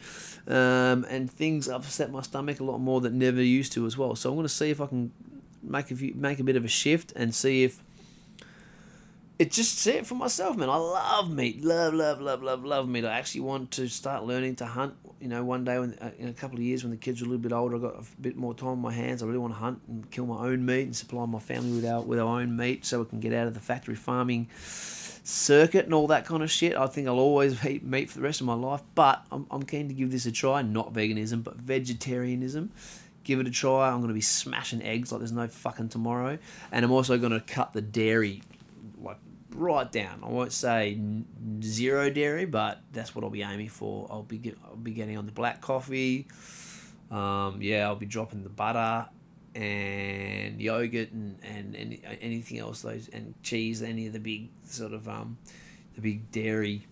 Um, 0.48 1.06
and 1.10 1.30
things 1.30 1.68
upset 1.68 2.12
my 2.12 2.22
stomach 2.22 2.60
a 2.60 2.64
lot 2.64 2.80
more 2.80 3.02
than 3.02 3.20
never 3.20 3.42
used 3.42 3.74
to 3.74 3.86
as 3.86 3.98
well. 3.98 4.16
So 4.16 4.30
I'm 4.30 4.36
gonna 4.36 4.50
see 4.50 4.70
if 4.70 4.82
I 4.82 4.88
can 4.88 5.12
make 5.62 5.92
a 5.92 5.96
few, 5.96 6.14
make 6.16 6.40
a 6.40 6.44
bit 6.44 6.56
of 6.56 6.64
a 6.64 6.70
shift 6.70 7.12
and 7.16 7.36
see 7.36 7.64
if 7.64 7.84
it 9.38 9.52
just 9.52 9.80
see 9.80 9.92
it 9.92 10.08
for 10.08 10.16
myself, 10.16 10.56
man. 10.56 10.70
I 10.70 10.78
love 10.78 11.30
meat, 11.30 11.64
love, 11.64 11.94
love, 11.94 12.22
love, 12.22 12.42
love, 12.42 12.64
love 12.64 12.88
meat. 12.88 13.04
I 13.04 13.18
actually 13.18 13.42
want 13.42 13.72
to 13.72 13.88
start 13.88 14.24
learning 14.24 14.56
to 14.58 14.66
hunt. 14.66 14.96
You 15.20 15.28
know, 15.28 15.44
one 15.44 15.66
day 15.66 15.78
when 15.78 15.94
uh, 15.96 16.12
in 16.18 16.30
a 16.30 16.34
couple 16.34 16.58
of 16.58 16.64
years 16.64 16.84
when 16.84 16.92
the 16.92 16.98
kids 16.98 17.22
are 17.22 17.26
a 17.26 17.28
little 17.28 17.42
bit 17.42 17.52
older, 17.52 17.76
I 17.76 17.80
got 17.80 17.96
a 17.96 18.22
bit 18.22 18.38
more 18.38 18.54
time 18.54 18.70
on 18.70 18.80
my 18.80 18.94
hands. 18.94 19.22
I 19.22 19.26
really 19.26 19.40
want 19.40 19.54
to 19.54 19.60
hunt 19.60 19.82
and 19.88 20.10
kill 20.10 20.26
my 20.26 20.46
own 20.46 20.66
meat 20.66 20.84
and 20.84 20.96
supply 20.96 21.26
my 21.26 21.40
family 21.40 21.74
with 21.74 21.86
our 21.86 22.02
with 22.02 22.20
our 22.20 22.40
own 22.40 22.56
meat, 22.56 22.86
so 22.86 23.00
we 23.00 23.06
can 23.06 23.20
get 23.20 23.34
out 23.34 23.48
of 23.48 23.54
the 23.54 23.60
factory 23.60 23.96
farming 23.96 24.48
circuit 25.24 25.86
and 25.86 25.94
all 25.94 26.08
that 26.08 26.26
kind 26.26 26.44
of 26.44 26.52
shit. 26.52 26.78
I 26.78 26.88
think 26.88 27.08
I'll 27.08 27.20
always 27.20 27.64
eat 27.66 27.84
meat 27.84 28.10
for 28.10 28.20
the 28.20 28.24
rest 28.24 28.40
of 28.40 28.48
my 28.48 28.54
life, 28.54 28.84
but 28.94 29.26
I'm 29.32 29.48
I'm 29.52 29.64
keen 29.64 29.90
to 29.90 29.94
give 29.94 30.12
this 30.12 30.26
a 30.26 30.32
try. 30.32 30.62
Not 30.62 30.94
veganism, 30.94 31.44
but 31.44 31.58
vegetarianism 31.58 32.72
give 33.26 33.40
it 33.40 33.48
a 33.48 33.52
try. 33.52 33.90
I'm 33.90 33.98
going 33.98 34.10
to 34.10 34.14
be 34.14 34.22
smashing 34.22 34.84
eggs 34.84 35.12
like 35.12 35.20
there's 35.20 35.32
no 35.32 35.48
fucking 35.48 35.90
tomorrow. 35.90 36.38
And 36.72 36.86
I'm 36.86 36.92
also 36.92 37.18
going 37.18 37.32
to 37.32 37.42
cut 37.42 37.74
the 37.74 37.82
dairy 37.82 38.44
right 39.56 39.92
down. 39.92 40.22
I 40.24 40.30
won't 40.30 40.54
say 40.54 41.00
zero 41.62 42.10
dairy, 42.10 42.46
but 42.46 42.82
that's 42.92 43.16
what 43.16 43.24
I'll 43.24 43.30
be 43.30 43.44
aiming 43.44 43.70
for. 43.70 44.08
I'll 44.10 44.24
be 44.24 44.38
get, 44.38 44.58
I'll 44.66 44.76
be 44.76 44.92
getting 44.92 45.18
on 45.18 45.26
the 45.26 45.32
black 45.32 45.62
coffee. 45.62 46.28
Um, 47.12 47.60
yeah, 47.62 47.86
I'll 47.86 47.96
be 47.96 48.06
dropping 48.06 48.44
the 48.44 48.50
butter 48.50 49.08
and 49.54 50.62
yogurt 50.62 51.12
and, 51.12 51.40
and, 51.44 51.98
anything 52.22 52.60
else 52.60 52.82
those 52.82 53.10
and 53.10 53.34
cheese. 53.42 53.82
Any 53.82 54.08
of 54.08 54.14
the 54.14 54.20
big 54.20 54.50
sort 54.66 54.94
of 54.94 55.08
um, 55.08 55.38
the 55.96 56.02
big 56.02 56.32
dairy 56.32 56.86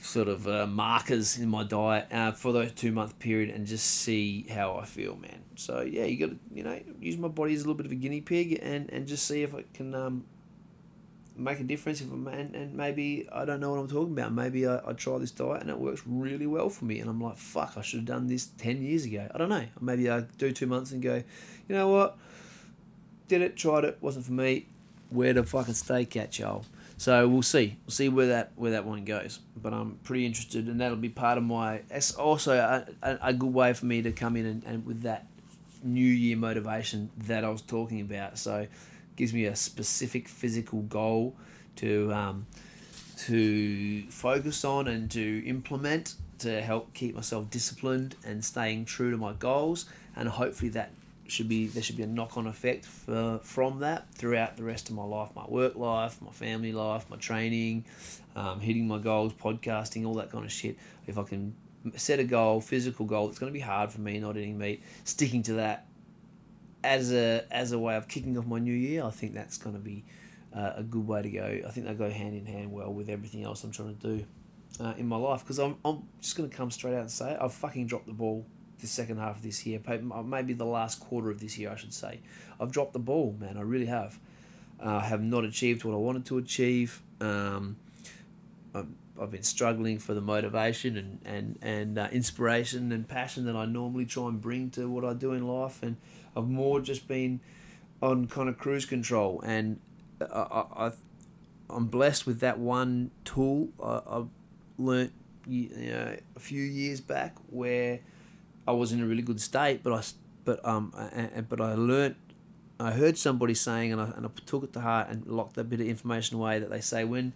sort 0.00 0.28
of 0.28 0.46
uh, 0.46 0.66
markers 0.66 1.38
in 1.38 1.48
my 1.48 1.64
diet 1.64 2.06
uh, 2.12 2.32
for 2.32 2.52
those 2.52 2.72
two 2.72 2.92
month 2.92 3.18
period 3.18 3.50
and 3.50 3.66
just 3.66 3.86
see 3.86 4.46
how 4.50 4.76
I 4.76 4.84
feel, 4.84 5.16
man. 5.16 5.42
So 5.56 5.80
yeah, 5.80 6.04
you 6.04 6.18
got 6.18 6.32
to 6.32 6.38
you 6.54 6.62
know 6.62 6.78
use 7.00 7.16
my 7.16 7.28
body 7.28 7.54
as 7.54 7.60
a 7.60 7.62
little 7.64 7.74
bit 7.74 7.86
of 7.86 7.92
a 7.92 7.96
guinea 7.96 8.20
pig 8.20 8.58
and 8.62 8.90
and 8.90 9.06
just 9.06 9.26
see 9.26 9.42
if 9.42 9.54
I 9.54 9.64
can 9.74 9.94
um, 9.94 10.24
make 11.36 11.60
a 11.60 11.64
difference. 11.64 12.00
If 12.00 12.10
I'm, 12.10 12.26
and, 12.28 12.54
and 12.54 12.74
maybe 12.74 13.28
I 13.32 13.44
don't 13.44 13.60
know 13.60 13.70
what 13.70 13.80
I'm 13.80 13.88
talking 13.88 14.12
about. 14.12 14.32
Maybe 14.32 14.66
I, 14.66 14.80
I 14.86 14.92
try 14.92 15.18
this 15.18 15.30
diet 15.30 15.62
and 15.62 15.70
it 15.70 15.78
works 15.78 16.02
really 16.06 16.46
well 16.46 16.68
for 16.68 16.84
me, 16.84 17.00
and 17.00 17.08
I'm 17.08 17.20
like, 17.20 17.36
fuck, 17.36 17.74
I 17.76 17.82
should 17.82 18.00
have 18.00 18.06
done 18.06 18.26
this 18.26 18.46
ten 18.58 18.82
years 18.82 19.04
ago. 19.04 19.28
I 19.34 19.38
don't 19.38 19.48
know. 19.48 19.64
Maybe 19.80 20.10
I 20.10 20.20
do 20.20 20.52
two 20.52 20.66
months 20.66 20.92
and 20.92 21.02
go, 21.02 21.22
you 21.68 21.74
know 21.74 21.88
what? 21.88 22.18
Did 23.28 23.42
it, 23.42 23.56
tried 23.56 23.84
it, 23.84 23.98
wasn't 24.00 24.26
for 24.26 24.32
me. 24.32 24.66
Where 25.10 25.34
to 25.34 25.44
fucking 25.44 25.74
stay, 25.74 26.08
at, 26.16 26.38
y'all? 26.38 26.64
So 26.96 27.28
we'll 27.28 27.42
see. 27.42 27.76
We'll 27.84 27.92
see 27.92 28.08
where 28.08 28.28
that 28.28 28.52
where 28.56 28.70
that 28.70 28.86
one 28.86 29.04
goes. 29.04 29.40
But 29.60 29.74
I'm 29.74 29.98
pretty 30.04 30.24
interested, 30.24 30.68
and 30.68 30.80
that'll 30.80 30.96
be 30.96 31.10
part 31.10 31.36
of 31.36 31.44
my. 31.44 31.82
It's 31.90 32.14
also 32.14 32.56
a, 32.56 32.86
a, 33.02 33.18
a 33.20 33.32
good 33.34 33.52
way 33.52 33.74
for 33.74 33.84
me 33.84 34.00
to 34.02 34.12
come 34.12 34.36
in 34.36 34.46
and, 34.46 34.64
and 34.64 34.86
with 34.86 35.02
that 35.02 35.26
New 35.82 36.00
Year 36.00 36.36
motivation 36.36 37.10
that 37.26 37.44
I 37.44 37.50
was 37.50 37.60
talking 37.60 38.00
about. 38.00 38.38
So 38.38 38.66
gives 39.16 39.32
me 39.32 39.44
a 39.46 39.56
specific 39.56 40.28
physical 40.28 40.82
goal 40.82 41.36
to 41.76 42.12
um, 42.12 42.46
to 43.18 44.02
focus 44.08 44.64
on 44.64 44.88
and 44.88 45.10
to 45.10 45.44
implement 45.46 46.14
to 46.38 46.60
help 46.60 46.92
keep 46.92 47.14
myself 47.14 47.48
disciplined 47.50 48.16
and 48.24 48.44
staying 48.44 48.84
true 48.84 49.10
to 49.10 49.16
my 49.16 49.32
goals. 49.32 49.86
And 50.16 50.28
hopefully 50.28 50.70
that 50.70 50.90
should 51.28 51.48
be 51.48 51.66
there 51.66 51.82
should 51.82 51.96
be 51.96 52.02
a 52.02 52.06
knock 52.06 52.36
on 52.36 52.46
effect 52.46 52.84
for, 52.84 53.40
from 53.42 53.78
that 53.80 54.12
throughout 54.14 54.56
the 54.56 54.64
rest 54.64 54.90
of 54.90 54.96
my 54.96 55.04
life, 55.04 55.30
my 55.34 55.44
work 55.46 55.76
life, 55.76 56.20
my 56.20 56.32
family 56.32 56.72
life, 56.72 57.08
my 57.08 57.16
training, 57.16 57.84
um, 58.36 58.60
hitting 58.60 58.86
my 58.86 58.98
goals, 58.98 59.32
podcasting, 59.32 60.06
all 60.06 60.14
that 60.14 60.30
kind 60.30 60.44
of 60.44 60.52
shit. 60.52 60.76
If 61.06 61.16
I 61.16 61.22
can 61.22 61.54
set 61.96 62.18
a 62.18 62.24
goal, 62.24 62.60
physical 62.60 63.06
goal, 63.06 63.28
it's 63.28 63.38
going 63.38 63.50
to 63.50 63.54
be 63.54 63.60
hard 63.60 63.92
for 63.92 64.00
me 64.00 64.18
not 64.18 64.36
eating 64.36 64.58
meat. 64.58 64.82
Sticking 65.04 65.42
to 65.44 65.54
that 65.54 65.86
as 66.84 67.12
a 67.12 67.44
as 67.50 67.72
a 67.72 67.78
way 67.78 67.96
of 67.96 68.08
kicking 68.08 68.36
off 68.38 68.46
my 68.46 68.58
new 68.58 68.74
year, 68.74 69.04
I 69.04 69.10
think 69.10 69.34
that's 69.34 69.58
going 69.58 69.74
to 69.74 69.80
be 69.80 70.04
uh, 70.54 70.72
a 70.76 70.82
good 70.82 71.06
way 71.06 71.22
to 71.22 71.30
go. 71.30 71.60
I 71.66 71.70
think 71.70 71.86
they 71.86 71.94
go 71.94 72.10
hand 72.10 72.34
in 72.34 72.46
hand 72.46 72.72
well 72.72 72.92
with 72.92 73.08
everything 73.08 73.44
else 73.44 73.64
I'm 73.64 73.70
trying 73.70 73.96
to 73.96 74.16
do 74.16 74.24
uh, 74.80 74.94
in 74.96 75.06
my 75.06 75.16
life 75.16 75.40
because 75.40 75.58
I'm, 75.58 75.76
I'm 75.84 76.02
just 76.20 76.36
going 76.36 76.48
to 76.48 76.56
come 76.56 76.70
straight 76.70 76.94
out 76.94 77.00
and 77.00 77.10
say 77.10 77.32
it. 77.32 77.38
I've 77.40 77.54
fucking 77.54 77.86
dropped 77.86 78.06
the 78.06 78.12
ball 78.12 78.44
the 78.80 78.88
second 78.88 79.18
half 79.18 79.36
of 79.36 79.42
this 79.42 79.64
year, 79.64 79.80
maybe 80.24 80.52
the 80.54 80.66
last 80.66 80.98
quarter 80.98 81.30
of 81.30 81.38
this 81.38 81.56
year, 81.56 81.70
I 81.70 81.76
should 81.76 81.94
say. 81.94 82.20
I've 82.60 82.72
dropped 82.72 82.92
the 82.92 82.98
ball, 82.98 83.36
man. 83.38 83.56
I 83.56 83.60
really 83.60 83.86
have. 83.86 84.18
Uh, 84.84 84.96
I 84.96 85.04
have 85.04 85.22
not 85.22 85.44
achieved 85.44 85.84
what 85.84 85.94
I 85.94 85.98
wanted 85.98 86.26
to 86.26 86.38
achieve. 86.38 87.00
Um, 87.20 87.76
I've, 88.74 88.88
I've 89.20 89.30
been 89.30 89.42
struggling 89.42 89.98
for 89.98 90.14
the 90.14 90.20
motivation 90.20 90.96
and 90.96 91.18
and 91.24 91.58
and 91.62 91.98
uh, 91.98 92.08
inspiration 92.12 92.92
and 92.92 93.06
passion 93.06 93.44
that 93.46 93.56
I 93.56 93.66
normally 93.66 94.06
try 94.06 94.28
and 94.28 94.40
bring 94.40 94.70
to 94.70 94.88
what 94.88 95.04
I 95.04 95.12
do 95.12 95.32
in 95.32 95.46
life, 95.46 95.82
and 95.82 95.96
I've 96.36 96.48
more 96.48 96.80
just 96.80 97.06
been 97.08 97.40
on 98.00 98.26
kind 98.26 98.48
of 98.48 98.58
cruise 98.58 98.86
control, 98.86 99.40
and 99.42 99.80
I, 100.20 100.24
I, 100.24 100.86
I 100.86 100.92
I'm 101.70 101.86
blessed 101.86 102.26
with 102.26 102.40
that 102.40 102.58
one 102.58 103.10
tool 103.24 103.68
I, 103.82 104.00
I've 104.06 104.28
learnt 104.78 105.12
you 105.46 105.68
know 105.68 106.16
a 106.36 106.40
few 106.40 106.62
years 106.62 107.00
back 107.00 107.36
where 107.50 108.00
I 108.66 108.72
was 108.72 108.92
in 108.92 109.02
a 109.02 109.06
really 109.06 109.22
good 109.22 109.40
state, 109.40 109.82
but 109.82 109.92
I 109.92 110.02
but 110.44 110.64
um 110.66 110.92
and, 111.12 111.48
but 111.48 111.60
I 111.60 111.74
learnt 111.74 112.16
I 112.80 112.92
heard 112.92 113.16
somebody 113.16 113.54
saying 113.54 113.92
and 113.92 114.00
I, 114.00 114.10
and 114.16 114.26
I 114.26 114.30
took 114.46 114.64
it 114.64 114.72
to 114.72 114.80
heart 114.80 115.08
and 115.10 115.26
locked 115.26 115.54
that 115.54 115.64
bit 115.64 115.80
of 115.80 115.86
information 115.86 116.36
away 116.36 116.58
that 116.58 116.70
they 116.70 116.80
say 116.80 117.04
when 117.04 117.32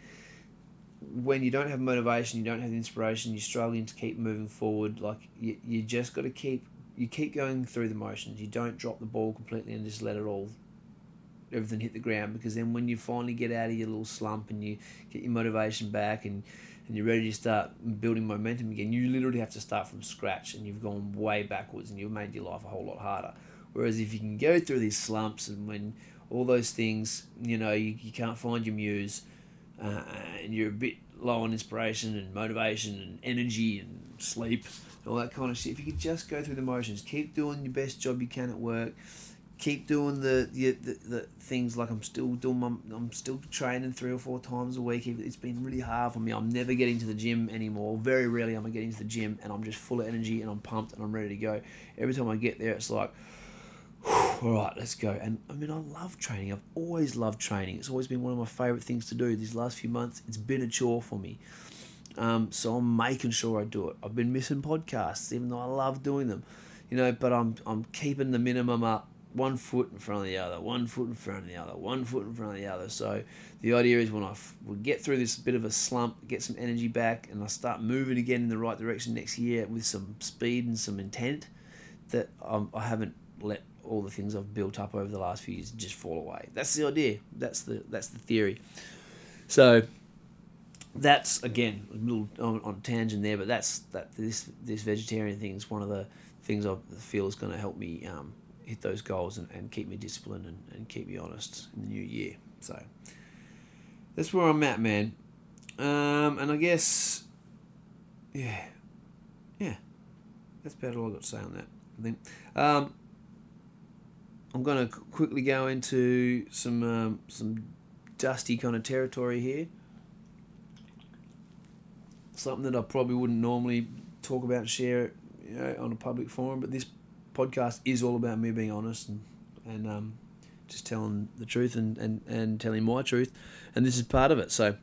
when 1.01 1.43
you 1.43 1.51
don't 1.51 1.69
have 1.69 1.81
motivation, 1.81 2.39
you 2.39 2.45
don't 2.45 2.61
have 2.61 2.73
inspiration, 2.73 3.33
you're 3.33 3.41
struggling 3.41 3.87
to 3.87 3.95
keep 3.95 4.19
moving 4.19 4.49
forward. 4.49 5.01
Like 5.01 5.29
you, 5.41 5.57
you 5.67 5.83
just 5.83 6.15
got 6.15 6.23
to 6.23 6.31
keep 6.31 6.67
you 6.97 7.07
keep 7.07 7.35
going 7.35 7.65
through 7.65 7.89
the 7.89 7.95
motions. 7.95 8.41
You 8.41 8.47
don't 8.47 8.79
drop 8.79 9.01
the 9.01 9.07
ball 9.07 9.35
completely 9.35 9.75
and 9.75 9.85
just 9.85 10.01
let 10.03 10.17
it 10.17 10.23
all 10.23 10.49
everything 11.53 11.79
hit 11.79 11.93
the 11.93 11.99
ground 11.99 12.33
because 12.33 12.57
then 12.57 12.73
when 12.73 12.89
you 12.89 12.97
finally 12.97 13.33
get 13.33 13.53
out 13.53 13.71
of 13.71 13.77
your 13.77 13.87
little 13.87 14.05
slump 14.05 14.51
and 14.51 14.65
you 14.65 14.77
get 15.11 15.23
your 15.23 15.31
motivation 15.31 15.91
back 15.91 16.25
and 16.25 16.43
and 16.89 16.97
you're 16.97 17.07
ready 17.07 17.29
to 17.29 17.35
start 17.35 17.71
building 18.01 18.25
momentum 18.25 18.71
again, 18.71 18.93
you 18.93 19.09
literally 19.11 19.41
have 19.41 19.51
to 19.51 19.61
start 19.61 19.89
from 19.89 20.03
scratch 20.03 20.55
and 20.55 20.65
you've 20.65 20.81
gone 20.81 21.13
way 21.17 21.43
backwards 21.43 21.91
and 21.91 21.99
you've 21.99 22.13
made 22.13 22.33
your 22.33 22.45
life 22.45 22.65
a 22.65 22.69
whole 22.69 22.85
lot 22.85 22.99
harder. 22.99 23.35
Whereas 23.73 23.99
if 23.99 24.13
you 24.13 24.21
can 24.21 24.37
go 24.37 24.61
through 24.61 24.79
these 24.79 24.97
slumps 24.97 25.49
and 25.49 25.67
when 25.67 25.95
all 26.31 26.45
those 26.45 26.71
things, 26.71 27.27
you 27.43 27.59
know, 27.59 27.73
you, 27.73 27.97
you 28.01 28.13
can't 28.13 28.39
find 28.39 28.65
your 28.65 28.77
muse 28.77 29.23
uh, 29.83 30.03
and 30.43 30.55
you're 30.55 30.69
a 30.69 30.73
bit 30.73 30.95
low 31.21 31.43
on 31.43 31.53
inspiration 31.53 32.17
and 32.17 32.35
motivation 32.35 32.95
and 33.01 33.19
energy 33.23 33.79
and 33.81 34.15
sleep 34.19 34.65
and 35.05 35.13
all 35.13 35.19
that 35.19 35.33
kind 35.33 35.51
of 35.51 35.57
shit, 35.57 35.73
if 35.73 35.79
you 35.79 35.87
could 35.87 35.99
just 35.99 36.29
go 36.29 36.43
through 36.43 36.55
the 36.55 36.63
motions, 36.63 37.03
keep 37.03 37.35
doing 37.35 37.63
your 37.63 37.73
best 37.73 38.01
job 38.01 38.21
you 38.21 38.29
can 38.29 38.51
at 38.51 38.59
work, 38.59 38.93
keep 39.59 39.87
doing 39.87 40.21
the, 40.21 40.49
the 40.53 40.73
the, 40.73 40.93
the 41.09 41.21
things 41.41 41.77
like 41.77 41.91
I'm 41.91 42.03
still 42.03 42.35
doing 42.35 42.59
my, 42.59 42.69
I'm 42.95 43.13
still 43.13 43.41
training 43.51 43.93
three 43.93 44.13
or 44.13 44.19
four 44.19 44.41
times 44.41 44.77
a 44.77 44.83
week. 44.83 45.07
It's 45.07 45.37
been 45.37 45.65
really 45.65 45.81
hard 45.81 46.13
for 46.13 46.19
me. 46.19 46.33
I'm 46.33 46.49
never 46.49 46.75
getting 46.75 46.99
to 46.99 47.07
the 47.07 47.15
gym 47.15 47.49
anymore. 47.51 47.97
Very 47.99 48.29
rarely 48.29 48.57
am 48.57 48.67
I 48.67 48.71
getting 48.71 48.93
to 48.93 48.99
the 48.99 49.05
gym 49.05 49.39
and 49.43 49.53
I'm 49.53 49.65
just 49.65 49.79
full 49.79 50.01
of 50.01 50.09
energy 50.09 50.43
and 50.43 50.51
I'm 50.51 50.59
pumped 50.59 50.95
and 50.95 51.03
I'm 51.03 51.13
ready 51.13 51.29
to 51.29 51.37
go. 51.37 51.61
Every 51.97 52.15
time 52.15 52.29
I 52.29 52.37
get 52.37 52.59
there, 52.59 52.73
it's 52.73 52.91
like, 52.91 53.13
all 54.43 54.53
right, 54.53 54.73
let's 54.77 54.95
go. 54.95 55.19
And 55.21 55.39
I 55.51 55.55
mean, 55.55 55.71
I 55.71 55.79
love 55.79 56.19
training. 56.19 56.53
I've 56.53 56.63
always 56.75 57.17
loved 57.17 57.41
training. 57.41 57.77
It's 57.79 57.91
always 57.91 58.07
been 58.07 58.23
one 58.23 58.33
of 58.33 58.39
my 58.39 58.47
favorite 58.47 58.85
things 58.85 59.07
to 59.07 59.15
do. 59.15 59.35
These 59.35 59.55
last 59.55 59.79
few 59.79 59.91
months, 59.91 60.23
it's 60.29 60.37
been 60.37 60.63
a 60.63 60.69
chore 60.69 61.03
for 61.03 61.19
me. 61.19 61.39
Um, 62.17 62.51
so 62.51 62.77
I'm 62.77 62.97
making 62.97 63.33
sure 63.33 63.61
I 63.61 63.65
do 63.65 63.89
it. 63.91 63.97
I've 64.03 64.15
been 64.15 64.33
missing 64.33 64.63
podcasts, 64.63 65.33
even 65.33 65.49
though 65.49 65.59
I 65.59 65.67
love 65.67 66.03
doing 66.03 66.29
them, 66.29 66.45
you 66.91 66.97
know. 66.97 67.13
But 67.13 67.33
I'm 67.33 67.57
I'm 67.67 67.85
keeping 67.93 68.31
the 68.31 68.39
minimum 68.39 68.85
up 68.85 69.09
one 69.35 69.59
foot 69.59 69.91
in 69.93 69.99
front 69.99 70.23
of 70.23 70.27
the 70.27 70.39
other, 70.39 70.59
one 70.59 70.87
foot 70.87 71.09
in 71.09 71.15
front 71.15 71.41
of 71.41 71.49
the 71.49 71.57
other, 71.57 71.77
one 71.77 72.05
foot 72.05 72.25
in 72.25 72.33
front 72.33 72.53
of 72.53 72.59
the 72.59 72.67
other. 72.67 72.89
So 72.89 73.23
the 73.61 73.75
idea 73.75 73.99
is 73.99 74.11
when 74.11 74.23
I 74.23 74.31
f- 74.31 74.55
get 74.83 75.03
through 75.03 75.19
this 75.19 75.37
bit 75.37 75.55
of 75.55 75.67
a 75.67 75.71
slump, 75.71 76.27
get 76.27 76.43
some 76.43 76.57
energy 76.59 76.89
back, 76.89 77.29
and 77.31 77.45
I 77.45 77.47
start 77.49 77.83
moving 77.83 78.17
again 78.17 78.43
in 78.43 78.49
the 78.49 78.57
right 78.57 78.79
direction 78.79 79.13
next 79.13 79.39
year 79.39 79.67
with 79.67 79.85
some 79.85 80.17
speed 80.21 80.67
and 80.67 80.79
some 80.79 80.99
intent, 80.99 81.49
that 82.11 82.31
um, 82.43 82.71
I 82.73 82.81
haven't 82.81 83.15
let 83.43 83.63
all 83.89 84.03
the 84.03 84.11
things 84.11 84.35
I've 84.35 84.53
built 84.53 84.79
up 84.79 84.95
over 84.95 85.11
the 85.11 85.19
last 85.19 85.43
few 85.43 85.55
years 85.55 85.71
just 85.71 85.95
fall 85.95 86.19
away. 86.19 86.49
That's 86.55 86.75
the 86.75 86.87
idea. 86.87 87.19
That's 87.37 87.63
the 87.63 87.83
that's 87.89 88.09
the 88.09 88.19
theory. 88.19 88.61
So 89.49 89.83
that's 90.95 91.43
again 91.43 91.87
a 91.93 91.97
little 91.97 92.29
on, 92.39 92.61
on 92.65 92.81
tangent 92.81 93.23
there, 93.23 93.37
but 93.37 93.49
that's 93.49 93.81
that 93.93 94.15
this 94.17 94.51
this 94.63 94.83
vegetarian 94.83 95.39
thing 95.39 95.55
is 95.55 95.71
one 95.71 95.83
of 95.83 95.89
the 95.89 96.07
things 96.43 96.67
I 96.67 96.77
feel 96.99 97.27
is 97.27 97.35
going 97.35 97.53
to 97.53 97.59
help 97.59 97.77
me 97.77 98.07
um, 98.07 98.33
hit 98.65 98.81
those 98.81 99.03
goals 99.03 99.39
and, 99.39 99.49
and 99.53 99.71
keep 99.71 99.89
me 99.89 99.97
disciplined 99.97 100.47
and, 100.47 100.59
and 100.73 100.89
keep 100.89 101.09
me 101.09 101.19
honest 101.19 101.69
in 101.75 101.83
the 101.83 101.89
new 101.89 102.03
year. 102.03 102.37
So 102.61 102.81
that's 104.15 104.33
where 104.33 104.47
I'm 104.47 104.63
at, 104.63 104.81
man. 104.81 105.15
Um, 105.79 106.39
and 106.39 106.51
I 106.51 106.57
guess, 106.57 107.25
yeah, 108.33 108.65
yeah, 109.59 109.75
that's 110.63 110.75
about 110.75 110.97
all 110.97 111.07
I've 111.07 111.13
got 111.15 111.23
to 111.23 111.27
say 111.27 111.39
on 111.39 111.55
that. 111.55 111.67
I 111.99 112.03
think. 112.03 112.19
Um, 112.55 112.95
I'm 114.57 114.63
going 114.63 114.89
to 114.89 114.97
quickly 115.13 115.43
go 115.43 115.67
into 115.67 116.47
some 116.51 116.83
um, 116.83 117.19
some 117.29 117.63
dusty 118.17 118.57
kind 118.57 118.75
of 118.75 118.85
territory 118.85 119.39
here. 119.39 119.67
Something 122.37 122.63
that 122.63 122.75
I 122.75 122.81
probably 122.81 123.17
wouldn't 123.17 123.39
normally 123.39 123.87
talk 124.23 124.45
about 124.45 124.61
and 124.61 124.71
share 124.71 125.13
you 125.47 125.59
know, 125.59 125.77
on 125.79 125.93
a 125.93 125.95
public 125.95 126.31
forum, 126.31 126.61
but 126.61 126.71
this 126.71 126.87
podcast 127.35 127.81
is 127.85 128.03
all 128.03 128.17
about 128.17 128.39
me 128.39 128.51
being 128.51 128.73
honest 128.73 129.11
and 129.11 129.21
and 129.67 129.87
um, 129.87 130.15
just 130.69 130.87
telling 130.87 131.29
the 131.37 131.45
truth 131.45 131.75
and, 131.75 131.99
and, 131.99 132.23
and 132.27 132.59
telling 132.59 132.83
my 132.83 133.03
truth, 133.03 133.31
and 133.75 133.85
this 133.85 133.97
is 133.97 134.05
part 134.05 134.31
of 134.31 134.39
it. 134.39 134.51
So, 134.51 134.75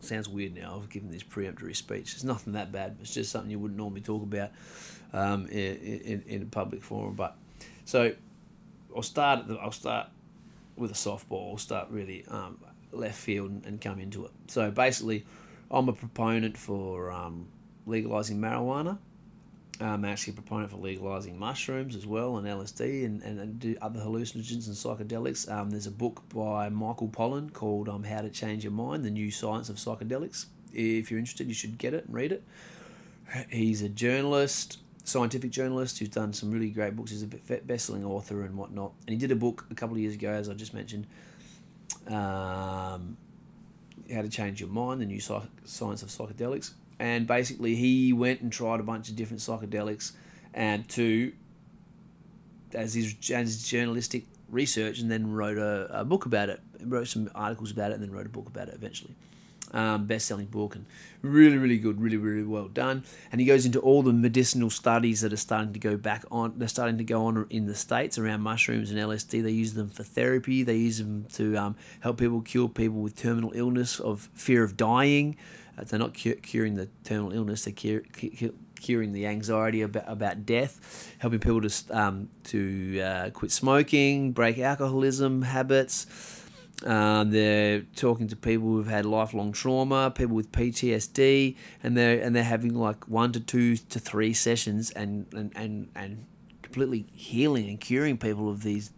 sounds 0.00 0.28
weird 0.28 0.56
now. 0.56 0.80
I've 0.82 0.90
given 0.90 1.12
this 1.12 1.22
preemptory 1.22 1.76
speech. 1.76 2.14
It's 2.14 2.24
nothing 2.24 2.54
that 2.54 2.72
bad. 2.72 2.96
It's 3.00 3.14
just 3.14 3.30
something 3.30 3.48
you 3.48 3.60
wouldn't 3.60 3.78
normally 3.78 4.00
talk 4.00 4.24
about 4.24 4.50
um, 5.12 5.46
in, 5.46 5.76
in, 5.76 6.24
in 6.26 6.42
a 6.42 6.46
public 6.46 6.82
forum. 6.82 7.14
But 7.14 7.36
so, 7.84 8.14
I'll 8.94 9.02
start. 9.02 9.46
I'll 9.60 9.72
start 9.72 10.08
with 10.76 10.90
a 10.90 10.94
softball. 10.94 11.52
I'll 11.52 11.58
start 11.58 11.88
really 11.90 12.24
um, 12.28 12.58
left 12.92 13.18
field 13.18 13.50
and, 13.50 13.66
and, 13.66 13.80
come 13.80 14.00
into 14.00 14.24
it. 14.24 14.30
So 14.46 14.70
basically, 14.70 15.24
I'm 15.70 15.88
a 15.88 15.92
proponent 15.92 16.56
for 16.56 17.10
um, 17.10 17.48
legalizing 17.86 18.38
marijuana. 18.38 18.98
I'm 19.80 20.04
actually 20.04 20.32
a 20.32 20.36
proponent 20.36 20.70
for 20.70 20.78
legalizing 20.78 21.38
mushrooms 21.38 21.94
as 21.94 22.04
well 22.04 22.38
and 22.38 22.46
LSD 22.46 23.04
and, 23.04 23.22
and, 23.22 23.38
and 23.38 23.60
do 23.60 23.76
other 23.80 24.00
hallucinogens 24.00 24.66
and 24.66 24.74
psychedelics. 24.74 25.50
Um, 25.50 25.70
there's 25.70 25.86
a 25.86 25.92
book 25.92 26.22
by 26.34 26.68
Michael 26.68 27.08
Pollan 27.08 27.52
called 27.52 27.88
um, 27.88 28.02
How 28.02 28.22
to 28.22 28.28
Change 28.28 28.64
Your 28.64 28.72
Mind 28.72 29.04
The 29.04 29.10
New 29.10 29.30
Science 29.30 29.68
of 29.68 29.76
Psychedelics. 29.76 30.46
If 30.72 31.10
you're 31.10 31.20
interested, 31.20 31.46
you 31.46 31.54
should 31.54 31.78
get 31.78 31.94
it 31.94 32.06
and 32.06 32.14
read 32.14 32.32
it. 32.32 32.42
He's 33.50 33.82
a 33.82 33.88
journalist, 33.88 34.78
scientific 35.08 35.50
journalist 35.50 35.98
who's 35.98 36.08
done 36.08 36.32
some 36.32 36.50
really 36.50 36.70
great 36.70 36.94
books. 36.94 37.10
He's 37.10 37.22
a 37.22 37.26
best-selling 37.26 38.04
author 38.04 38.42
and 38.42 38.56
whatnot. 38.56 38.92
And 39.06 39.10
he 39.10 39.16
did 39.16 39.32
a 39.32 39.36
book 39.36 39.66
a 39.70 39.74
couple 39.74 39.96
of 39.96 40.00
years 40.00 40.14
ago, 40.14 40.30
as 40.30 40.48
I 40.48 40.54
just 40.54 40.74
mentioned, 40.74 41.06
um, 42.06 43.16
How 44.12 44.22
to 44.22 44.28
Change 44.28 44.60
Your 44.60 44.68
Mind: 44.68 45.00
The 45.00 45.06
New 45.06 45.20
Science 45.20 46.02
of 46.02 46.08
Psychedelics 46.08 46.72
and 46.98 47.26
basically 47.26 47.76
he 47.76 48.12
went 48.12 48.40
and 48.40 48.52
tried 48.52 48.80
a 48.80 48.82
bunch 48.82 49.08
of 49.08 49.16
different 49.16 49.40
psychedelics 49.40 50.12
and 50.52 50.88
to 50.88 51.32
as 52.74 52.94
his, 52.94 53.14
as 53.30 53.48
his 53.48 53.62
journalistic 53.68 54.24
research 54.50 54.98
and 54.98 55.10
then 55.10 55.32
wrote 55.32 55.58
a, 55.58 56.00
a 56.00 56.04
book 56.04 56.26
about 56.26 56.48
it 56.48 56.60
wrote 56.82 57.08
some 57.08 57.30
articles 57.34 57.70
about 57.70 57.90
it, 57.90 57.94
and 57.94 58.02
then 58.02 58.10
wrote 58.10 58.26
a 58.26 58.30
book 58.30 58.46
about 58.46 58.68
it 58.68 58.74
eventually. 58.74 59.14
Um, 59.70 60.06
best-selling 60.06 60.46
book 60.46 60.76
and 60.76 60.86
really, 61.20 61.58
really 61.58 61.76
good, 61.76 62.00
really, 62.00 62.16
really 62.16 62.42
well 62.42 62.68
done. 62.68 63.04
And 63.30 63.38
he 63.40 63.46
goes 63.46 63.66
into 63.66 63.80
all 63.80 64.02
the 64.02 64.14
medicinal 64.14 64.70
studies 64.70 65.20
that 65.20 65.32
are 65.32 65.36
starting 65.36 65.74
to 65.74 65.78
go 65.78 65.96
back 65.98 66.24
on. 66.30 66.54
They're 66.56 66.68
starting 66.68 66.96
to 66.98 67.04
go 67.04 67.26
on 67.26 67.46
in 67.50 67.66
the 67.66 67.74
states 67.74 68.16
around 68.18 68.40
mushrooms 68.40 68.90
and 68.90 68.98
LSD. 68.98 69.42
They 69.42 69.50
use 69.50 69.74
them 69.74 69.90
for 69.90 70.04
therapy. 70.04 70.62
They 70.62 70.76
use 70.76 70.98
them 70.98 71.26
to 71.34 71.56
um, 71.56 71.76
help 72.00 72.18
people 72.18 72.40
cure 72.40 72.68
people 72.68 73.00
with 73.00 73.16
terminal 73.16 73.52
illness 73.54 74.00
of 74.00 74.30
fear 74.32 74.64
of 74.64 74.76
dying. 74.76 75.36
Uh, 75.76 75.84
they're 75.84 75.98
not 75.98 76.20
cu- 76.20 76.36
curing 76.36 76.74
the 76.74 76.88
terminal 77.04 77.32
illness. 77.32 77.64
They're 77.64 78.00
curing 78.80 79.12
the 79.12 79.26
anxiety 79.26 79.82
about, 79.82 80.04
about 80.06 80.46
death, 80.46 81.14
helping 81.18 81.40
people 81.40 81.60
to 81.60 81.70
um, 81.90 82.28
to 82.44 83.00
uh, 83.00 83.30
quit 83.30 83.52
smoking, 83.52 84.32
break 84.32 84.58
alcoholism 84.58 85.42
habits. 85.42 86.06
Um, 86.84 87.30
they're 87.32 87.80
talking 87.96 88.28
to 88.28 88.36
people 88.36 88.68
who've 88.68 88.86
had 88.86 89.04
lifelong 89.04 89.52
trauma, 89.52 90.12
people 90.12 90.36
with 90.36 90.52
PTSD, 90.52 91.56
and 91.82 91.96
they're 91.96 92.20
and 92.20 92.36
they're 92.36 92.44
having 92.44 92.74
like 92.74 93.08
one 93.08 93.32
to 93.32 93.40
two 93.40 93.76
to 93.76 93.98
three 93.98 94.32
sessions 94.32 94.90
and 94.90 95.26
and 95.34 95.52
and, 95.56 95.88
and 95.96 96.24
completely 96.62 97.06
healing 97.12 97.68
and 97.68 97.80
curing 97.80 98.16
people 98.16 98.48
of 98.48 98.62
these 98.62 98.92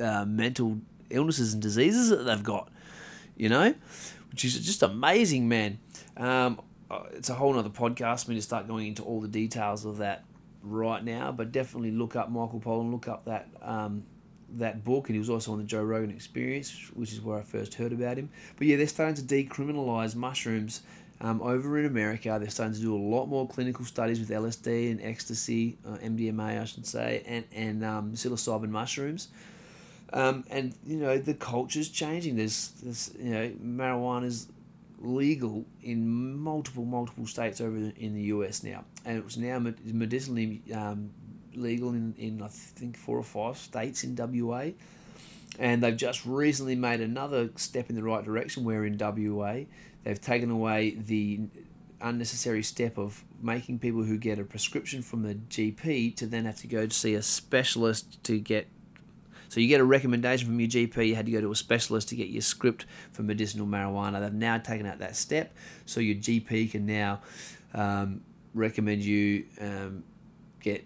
uh, 0.00 0.24
mental 0.24 0.78
illnesses 1.10 1.52
and 1.52 1.62
diseases 1.62 2.08
that 2.08 2.24
they've 2.24 2.42
got. 2.42 2.70
You 3.36 3.50
know, 3.50 3.74
which 4.30 4.44
is 4.44 4.58
just 4.64 4.82
amazing, 4.82 5.48
man. 5.48 5.78
Um, 6.16 6.60
uh, 6.90 7.04
it's 7.12 7.28
a 7.28 7.34
whole 7.34 7.58
other 7.58 7.70
podcast 7.70 8.24
for 8.24 8.30
me 8.30 8.36
to 8.36 8.42
start 8.42 8.66
going 8.66 8.88
into 8.88 9.02
all 9.02 9.20
the 9.20 9.28
details 9.28 9.84
of 9.84 9.98
that 9.98 10.24
right 10.62 11.04
now, 11.04 11.32
but 11.32 11.52
definitely 11.52 11.90
look 11.90 12.16
up 12.16 12.30
Michael 12.30 12.60
Pollan, 12.60 12.90
look 12.90 13.08
up 13.08 13.26
that 13.26 13.48
um, 13.62 14.04
that 14.58 14.84
book, 14.84 15.08
and 15.08 15.14
he 15.14 15.18
was 15.18 15.30
also 15.30 15.52
on 15.52 15.58
the 15.58 15.64
Joe 15.64 15.82
Rogan 15.82 16.10
Experience, 16.10 16.90
which 16.94 17.12
is 17.12 17.20
where 17.20 17.38
I 17.38 17.42
first 17.42 17.74
heard 17.74 17.92
about 17.92 18.16
him. 18.16 18.30
But 18.56 18.66
yeah, 18.66 18.76
they're 18.76 18.86
starting 18.86 19.14
to 19.16 19.22
decriminalize 19.22 20.14
mushrooms 20.14 20.82
um, 21.20 21.42
over 21.42 21.78
in 21.78 21.86
America. 21.86 22.36
They're 22.40 22.50
starting 22.50 22.74
to 22.74 22.80
do 22.80 22.94
a 22.94 22.98
lot 22.98 23.26
more 23.26 23.46
clinical 23.46 23.84
studies 23.84 24.18
with 24.18 24.30
LSD 24.30 24.90
and 24.90 25.02
ecstasy, 25.02 25.78
uh, 25.86 25.98
MDMA, 25.98 26.60
I 26.60 26.64
should 26.64 26.86
say, 26.86 27.22
and 27.26 27.44
and 27.54 27.84
um, 27.84 28.12
psilocybin 28.12 28.70
mushrooms. 28.70 29.28
Um, 30.12 30.44
and 30.50 30.74
you 30.84 30.96
know 30.96 31.18
the 31.18 31.34
culture's 31.34 31.88
changing. 31.88 32.36
There's, 32.36 32.70
there's 32.82 33.12
you 33.18 33.30
know 33.30 33.50
marijuana's 33.62 34.48
legal 34.98 35.64
in 35.82 36.36
multiple 36.38 36.84
multiple 36.84 37.26
states 37.26 37.60
over 37.60 37.76
in 37.76 38.14
the 38.14 38.22
US 38.22 38.62
now, 38.62 38.84
and 39.04 39.18
it's 39.18 39.36
now 39.36 39.58
medicinally 39.84 40.62
um, 40.74 41.10
legal 41.54 41.90
in, 41.90 42.14
in 42.18 42.42
I 42.42 42.48
think 42.48 42.96
four 42.96 43.18
or 43.18 43.22
five 43.22 43.58
states 43.58 44.04
in 44.04 44.16
WA, 44.16 44.70
and 45.58 45.82
they've 45.82 45.96
just 45.96 46.24
recently 46.26 46.76
made 46.76 47.00
another 47.00 47.50
step 47.56 47.90
in 47.90 47.96
the 47.96 48.02
right 48.02 48.24
direction. 48.24 48.64
Where 48.64 48.84
in 48.84 48.98
WA 48.98 49.64
they've 50.04 50.20
taken 50.20 50.50
away 50.50 50.90
the 50.90 51.40
unnecessary 52.00 52.62
step 52.62 52.96
of 52.98 53.24
making 53.42 53.78
people 53.78 54.02
who 54.02 54.16
get 54.16 54.38
a 54.38 54.44
prescription 54.44 55.02
from 55.02 55.22
the 55.22 55.34
GP 55.34 56.16
to 56.16 56.26
then 56.26 56.46
have 56.46 56.56
to 56.56 56.66
go 56.66 56.86
to 56.86 56.94
see 56.94 57.14
a 57.14 57.22
specialist 57.22 58.22
to 58.24 58.38
get 58.38 58.68
so 59.50 59.58
you 59.58 59.66
get 59.66 59.80
a 59.80 59.84
recommendation 59.84 60.46
from 60.46 60.60
your 60.60 60.68
GP. 60.68 61.08
You 61.08 61.16
had 61.16 61.26
to 61.26 61.32
go 61.32 61.40
to 61.40 61.50
a 61.50 61.56
specialist 61.56 62.08
to 62.10 62.16
get 62.16 62.28
your 62.28 62.40
script 62.40 62.86
for 63.10 63.24
medicinal 63.24 63.66
marijuana. 63.66 64.20
They've 64.20 64.32
now 64.32 64.58
taken 64.58 64.86
out 64.86 65.00
that 65.00 65.16
step, 65.16 65.52
so 65.86 65.98
your 65.98 66.14
GP 66.14 66.70
can 66.70 66.86
now 66.86 67.20
um, 67.74 68.20
recommend 68.54 69.02
you 69.02 69.46
um, 69.60 70.04
get. 70.60 70.84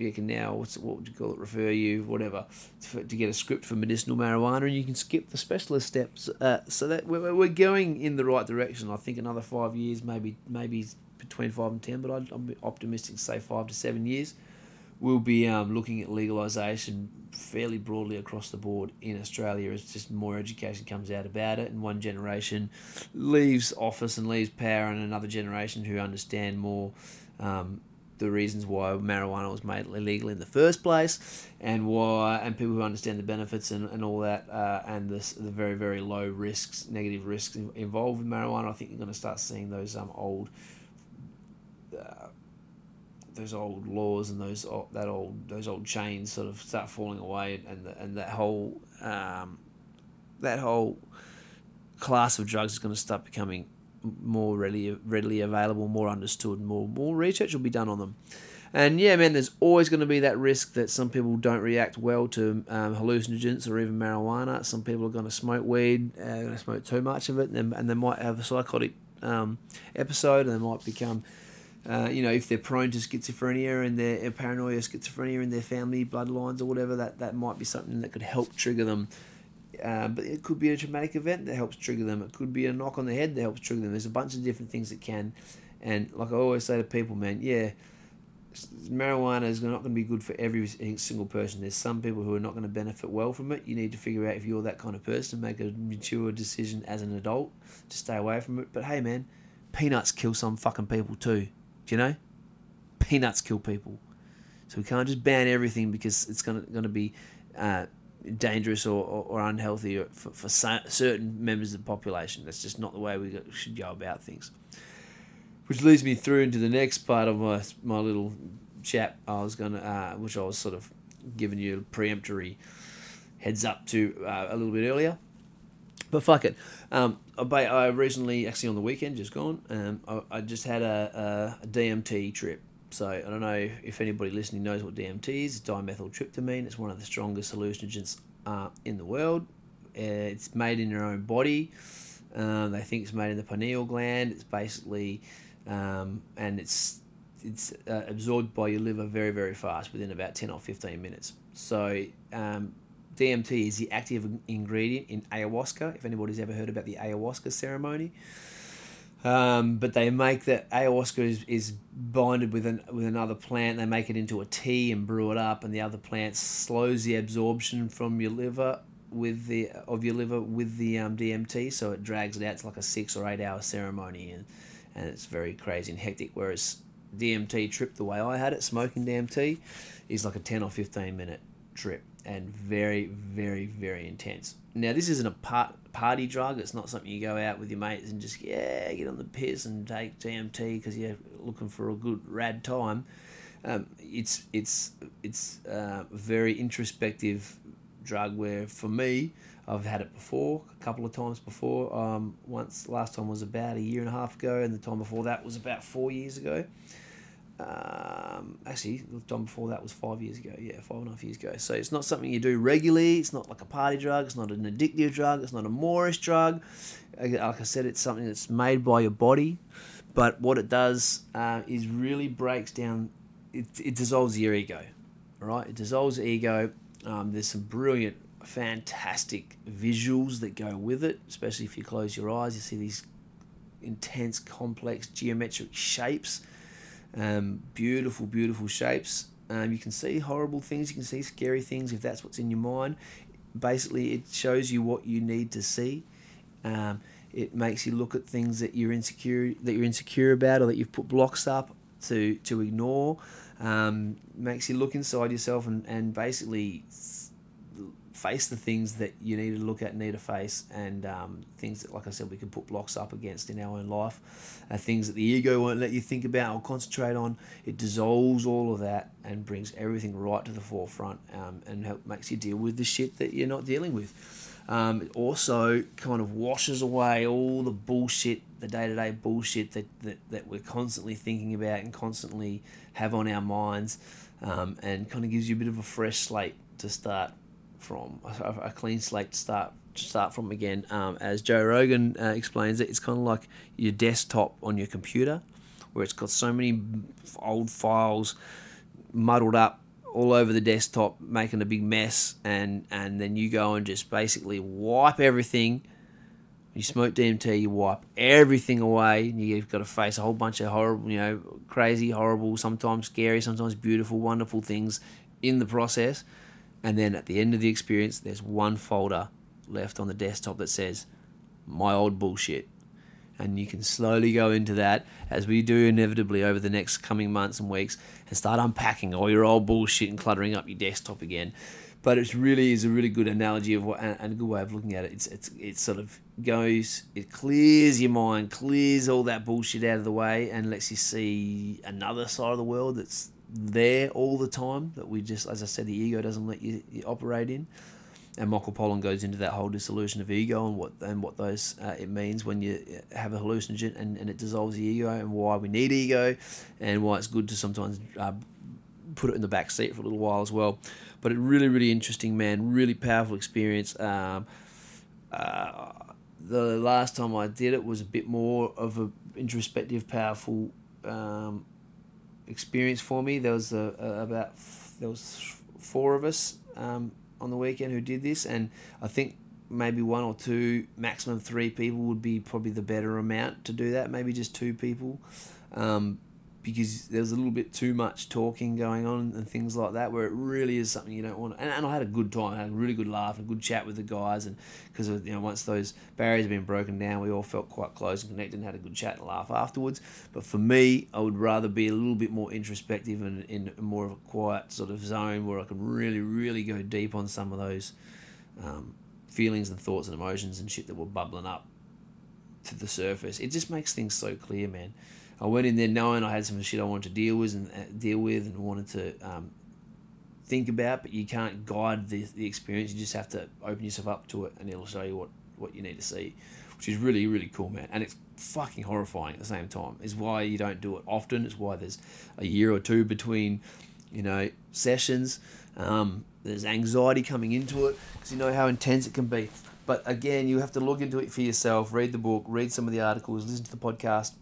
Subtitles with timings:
[0.00, 1.38] You can now what's what would you call it?
[1.38, 2.46] Refer you whatever
[2.90, 6.28] to, to get a script for medicinal marijuana, and you can skip the specialist steps.
[6.40, 8.90] Uh, so that we're, we're going in the right direction.
[8.90, 10.86] I think another five years, maybe maybe
[11.18, 14.34] between five and ten, but I'm optimistic say five to seven years
[15.00, 20.10] we'll be um, looking at legalisation fairly broadly across the board in Australia as just
[20.10, 22.68] more education comes out about it and one generation
[23.14, 26.92] leaves office and leaves power and another generation who understand more
[27.40, 27.80] um,
[28.20, 32.74] the reasons why marijuana was made illegal in the first place and why and people
[32.74, 36.28] who understand the benefits and, and all that uh, and the, the very very low
[36.28, 40.10] risks negative risks involved with marijuana I think you're going to start seeing those um,
[40.14, 40.50] old
[41.98, 42.26] uh,
[43.34, 47.62] those old laws and those that old those old chains sort of start falling away,
[47.66, 49.58] and the, and that whole um,
[50.40, 50.98] that whole
[51.98, 53.66] class of drugs is going to start becoming
[54.02, 58.16] more readily readily available, more understood, more more research will be done on them.
[58.72, 61.98] And yeah, man, there's always going to be that risk that some people don't react
[61.98, 64.64] well to um, hallucinogens or even marijuana.
[64.64, 67.50] Some people are going to smoke weed, uh, going to smoke too much of it,
[67.50, 68.92] and, and they might have a psychotic
[69.22, 69.58] um,
[69.96, 71.24] episode, and they might become
[71.88, 75.62] uh, you know, if they're prone to schizophrenia and they're uh, paranoia, schizophrenia in their
[75.62, 79.08] family bloodlines or whatever, that, that might be something that could help trigger them.
[79.82, 82.22] Uh, but it could be a traumatic event that helps trigger them.
[82.22, 83.92] It could be a knock on the head that helps trigger them.
[83.92, 85.32] There's a bunch of different things that can.
[85.80, 87.70] And like I always say to people, man, yeah,
[88.88, 91.60] marijuana is not going to be good for every single person.
[91.60, 93.62] There's some people who are not going to benefit well from it.
[93.64, 96.84] You need to figure out if you're that kind of person, make a mature decision
[96.86, 97.52] as an adult
[97.88, 98.68] to stay away from it.
[98.72, 99.26] But hey, man,
[99.72, 101.48] peanuts kill some fucking people too
[101.86, 102.16] Do you know?
[102.98, 103.98] Peanuts kill people.
[104.68, 107.12] So we can't just ban everything because it's going to, going to be
[107.56, 107.86] uh,
[108.36, 112.44] dangerous or, or, or unhealthy for, for certain members of the population.
[112.44, 114.50] That's just not the way we should go about things.
[115.66, 118.32] Which leads me through into the next part of my, my little
[118.82, 119.18] chat.
[119.28, 120.90] I was going to, uh, which I was sort of
[121.36, 122.56] giving you a preemptory
[123.38, 125.18] heads up to uh, a little bit earlier.
[126.10, 126.56] But fuck it.
[126.90, 130.82] Um, I, I recently, actually on the weekend, just gone, um, I, I just had
[130.82, 132.62] a, a DMT trip.
[132.90, 135.60] So I don't know if anybody listening knows what DMT is.
[135.60, 136.66] Dimethyltryptamine.
[136.66, 139.46] It's one of the strongest hallucinogens uh, in the world.
[139.96, 141.72] Uh, it's made in your own body.
[142.34, 144.32] Um, they think it's made in the pineal gland.
[144.32, 145.20] It's basically,
[145.66, 147.00] um, and it's
[147.42, 151.32] it's uh, absorbed by your liver very very fast within about ten or fifteen minutes.
[151.52, 152.74] So um,
[153.16, 155.96] DMT is the active ingredient in ayahuasca.
[155.96, 158.12] If anybody's ever heard about the ayahuasca ceremony,
[159.24, 163.78] um, but they make that ayahuasca is, is bonded with an with another plant.
[163.78, 167.04] They make it into a tea and brew it up, and the other plant slows
[167.04, 171.92] the absorption from your liver with the of your liver with the um, DMT, so
[171.92, 172.54] it drags it out.
[172.54, 174.46] It's like a six or eight hour ceremony, and
[174.94, 176.30] and it's very crazy and hectic.
[176.34, 176.78] Whereas
[177.16, 179.58] DMT trip, the way I had it, smoking DMT,
[180.08, 181.40] is like a ten or fifteen minute
[181.74, 184.56] trip and very, very, very intense.
[184.74, 186.58] Now, this isn't a part, party drug.
[186.58, 189.24] It's not something you go out with your mates and just, yeah, get on the
[189.24, 193.06] piss and take DMT because you're looking for a good rad time.
[193.62, 194.92] Um, it's it's
[195.22, 197.58] it's uh, a very introspective
[198.02, 199.32] drug where, for me,
[199.68, 201.94] I've had it before, a couple of times before.
[201.94, 204.98] Um, once, last time was about a year and a half ago, and the time
[204.98, 206.64] before that was about four years ago.
[207.60, 210.54] Um, actually, time before that was five years ago.
[210.58, 211.52] Yeah, five and a half years ago.
[211.58, 213.18] So it's not something you do regularly.
[213.18, 214.26] It's not like a party drug.
[214.26, 215.42] It's not an addictive drug.
[215.42, 216.62] It's not a moreish drug.
[217.20, 219.58] Like I said, it's something that's made by your body.
[220.14, 223.10] But what it does uh, is really breaks down.
[223.52, 224.80] It, it dissolves your ego,
[225.38, 225.66] right?
[225.66, 226.70] It dissolves the ego.
[227.04, 232.30] Um, there's some brilliant, fantastic visuals that go with it, especially if you close your
[232.30, 232.54] eyes.
[232.54, 233.04] You see these
[233.82, 236.42] intense, complex geometric shapes
[237.16, 239.26] um, beautiful, beautiful shapes.
[239.48, 242.50] Um, you can see horrible things, you can see scary things if that's what's in
[242.50, 242.96] your mind.
[243.58, 246.04] Basically, it shows you what you need to see.
[246.64, 247.00] Um,
[247.32, 250.76] it makes you look at things that you're insecure that you're insecure about or that
[250.76, 251.70] you've put blocks up
[252.02, 253.18] to to ignore.
[253.60, 256.84] Um, makes you look inside yourself and, and basically
[258.20, 261.80] face the things that you need to look at, need to face, and um, things
[261.80, 264.20] that, like I said, we can put blocks up against in our own life,
[264.70, 267.38] uh, things that the ego won't let you think about or concentrate on.
[267.64, 272.04] It dissolves all of that and brings everything right to the forefront um, and help,
[272.04, 274.12] makes you deal with the shit that you're not dealing with.
[274.68, 279.72] Um, it also kind of washes away all the bullshit, the day to day bullshit
[279.72, 282.62] that, that, that we're constantly thinking about and constantly
[282.92, 283.98] have on our minds,
[284.42, 287.32] um, and kind of gives you a bit of a fresh slate to start
[287.80, 290.86] from a, a clean slate to start start from again.
[290.90, 294.86] Um, as Joe Rogan uh, explains it, it's kind of like your desktop on your
[294.86, 295.42] computer,
[295.92, 296.80] where it's got so many
[297.38, 298.36] old files
[299.12, 299.80] muddled up
[300.12, 304.10] all over the desktop, making a big mess, and and then you go and just
[304.10, 305.82] basically wipe everything.
[306.74, 310.60] You smoke DMT, you wipe everything away, and you've got to face a whole bunch
[310.60, 315.00] of horrible, you know, crazy, horrible, sometimes scary, sometimes beautiful, wonderful things
[315.42, 316.22] in the process
[316.82, 319.28] and then at the end of the experience, there's one folder
[319.68, 321.06] left on the desktop that says,
[321.66, 322.68] My old bullshit.
[323.38, 327.32] And you can slowly go into that, as we do inevitably over the next coming
[327.32, 327.96] months and weeks,
[328.28, 331.54] and start unpacking all your old bullshit and cluttering up your desktop again.
[332.02, 334.72] But it really is a really good analogy of what, and a good way of
[334.72, 335.12] looking at it.
[335.12, 339.98] It's, it's, it sort of goes, it clears your mind, clears all that bullshit out
[339.98, 344.38] of the way, and lets you see another side of the world that's there all
[344.38, 347.50] the time that we just, as I said, the ego doesn't let you, you operate
[347.50, 347.66] in.
[348.38, 351.76] And Michael Pollan goes into that whole dissolution of ego and what and what those
[351.80, 355.32] uh, it means when you have a hallucinogen and, and it dissolves the ego and
[355.32, 356.36] why we need ego
[356.78, 358.32] and why it's good to sometimes uh,
[359.16, 360.78] put it in the back seat for a little while as well.
[361.20, 363.98] But it really really interesting man, really powerful experience.
[363.98, 364.46] Um,
[365.32, 365.92] uh,
[366.40, 370.70] the last time I did it was a bit more of a introspective, powerful
[371.04, 371.66] um,
[372.50, 373.38] experience for me.
[373.38, 374.52] There was a, about
[374.98, 378.70] there was four of us um, on the weekend who did this, and
[379.00, 379.36] I think
[379.70, 383.92] maybe one or two, maximum three people would be probably the better amount to do
[383.92, 384.10] that.
[384.10, 385.20] Maybe just two people.
[385.74, 386.18] Um,
[386.62, 390.26] because there's a little bit too much talking going on and things like that, where
[390.26, 391.56] it really is something you don't want.
[391.58, 393.48] And, and I had a good time, I had a really good laugh, and a
[393.48, 394.56] good chat with the guys, and
[394.92, 398.22] because you know once those barriers have been broken down, we all felt quite close
[398.22, 400.00] and connected, and had a good chat and laugh afterwards.
[400.32, 404.04] But for me, I would rather be a little bit more introspective and in more
[404.04, 407.52] of a quiet sort of zone where I can really, really go deep on some
[407.52, 407.94] of those
[408.62, 408.94] um,
[409.28, 411.66] feelings and thoughts and emotions and shit that were bubbling up
[412.64, 413.40] to the surface.
[413.40, 414.92] It just makes things so clear, man.
[415.40, 417.70] I went in there knowing I had some shit I wanted to deal with and
[417.70, 419.50] uh, deal with and wanted to um,
[420.44, 422.92] think about, but you can't guide the, the experience.
[422.92, 425.74] You just have to open yourself up to it, and it'll show you what, what
[425.74, 426.34] you need to see,
[426.76, 427.88] which is really really cool, man.
[427.90, 429.96] And it's fucking horrifying at the same time.
[430.02, 431.46] Is why you don't do it often.
[431.46, 431.98] It's why there's
[432.36, 433.62] a year or two between,
[434.12, 435.40] you know, sessions.
[435.76, 439.48] Um, there's anxiety coming into it because you know how intense it can be.
[439.86, 441.92] But again, you have to look into it for yourself.
[441.92, 444.32] Read the book, read some of the articles, listen to the podcast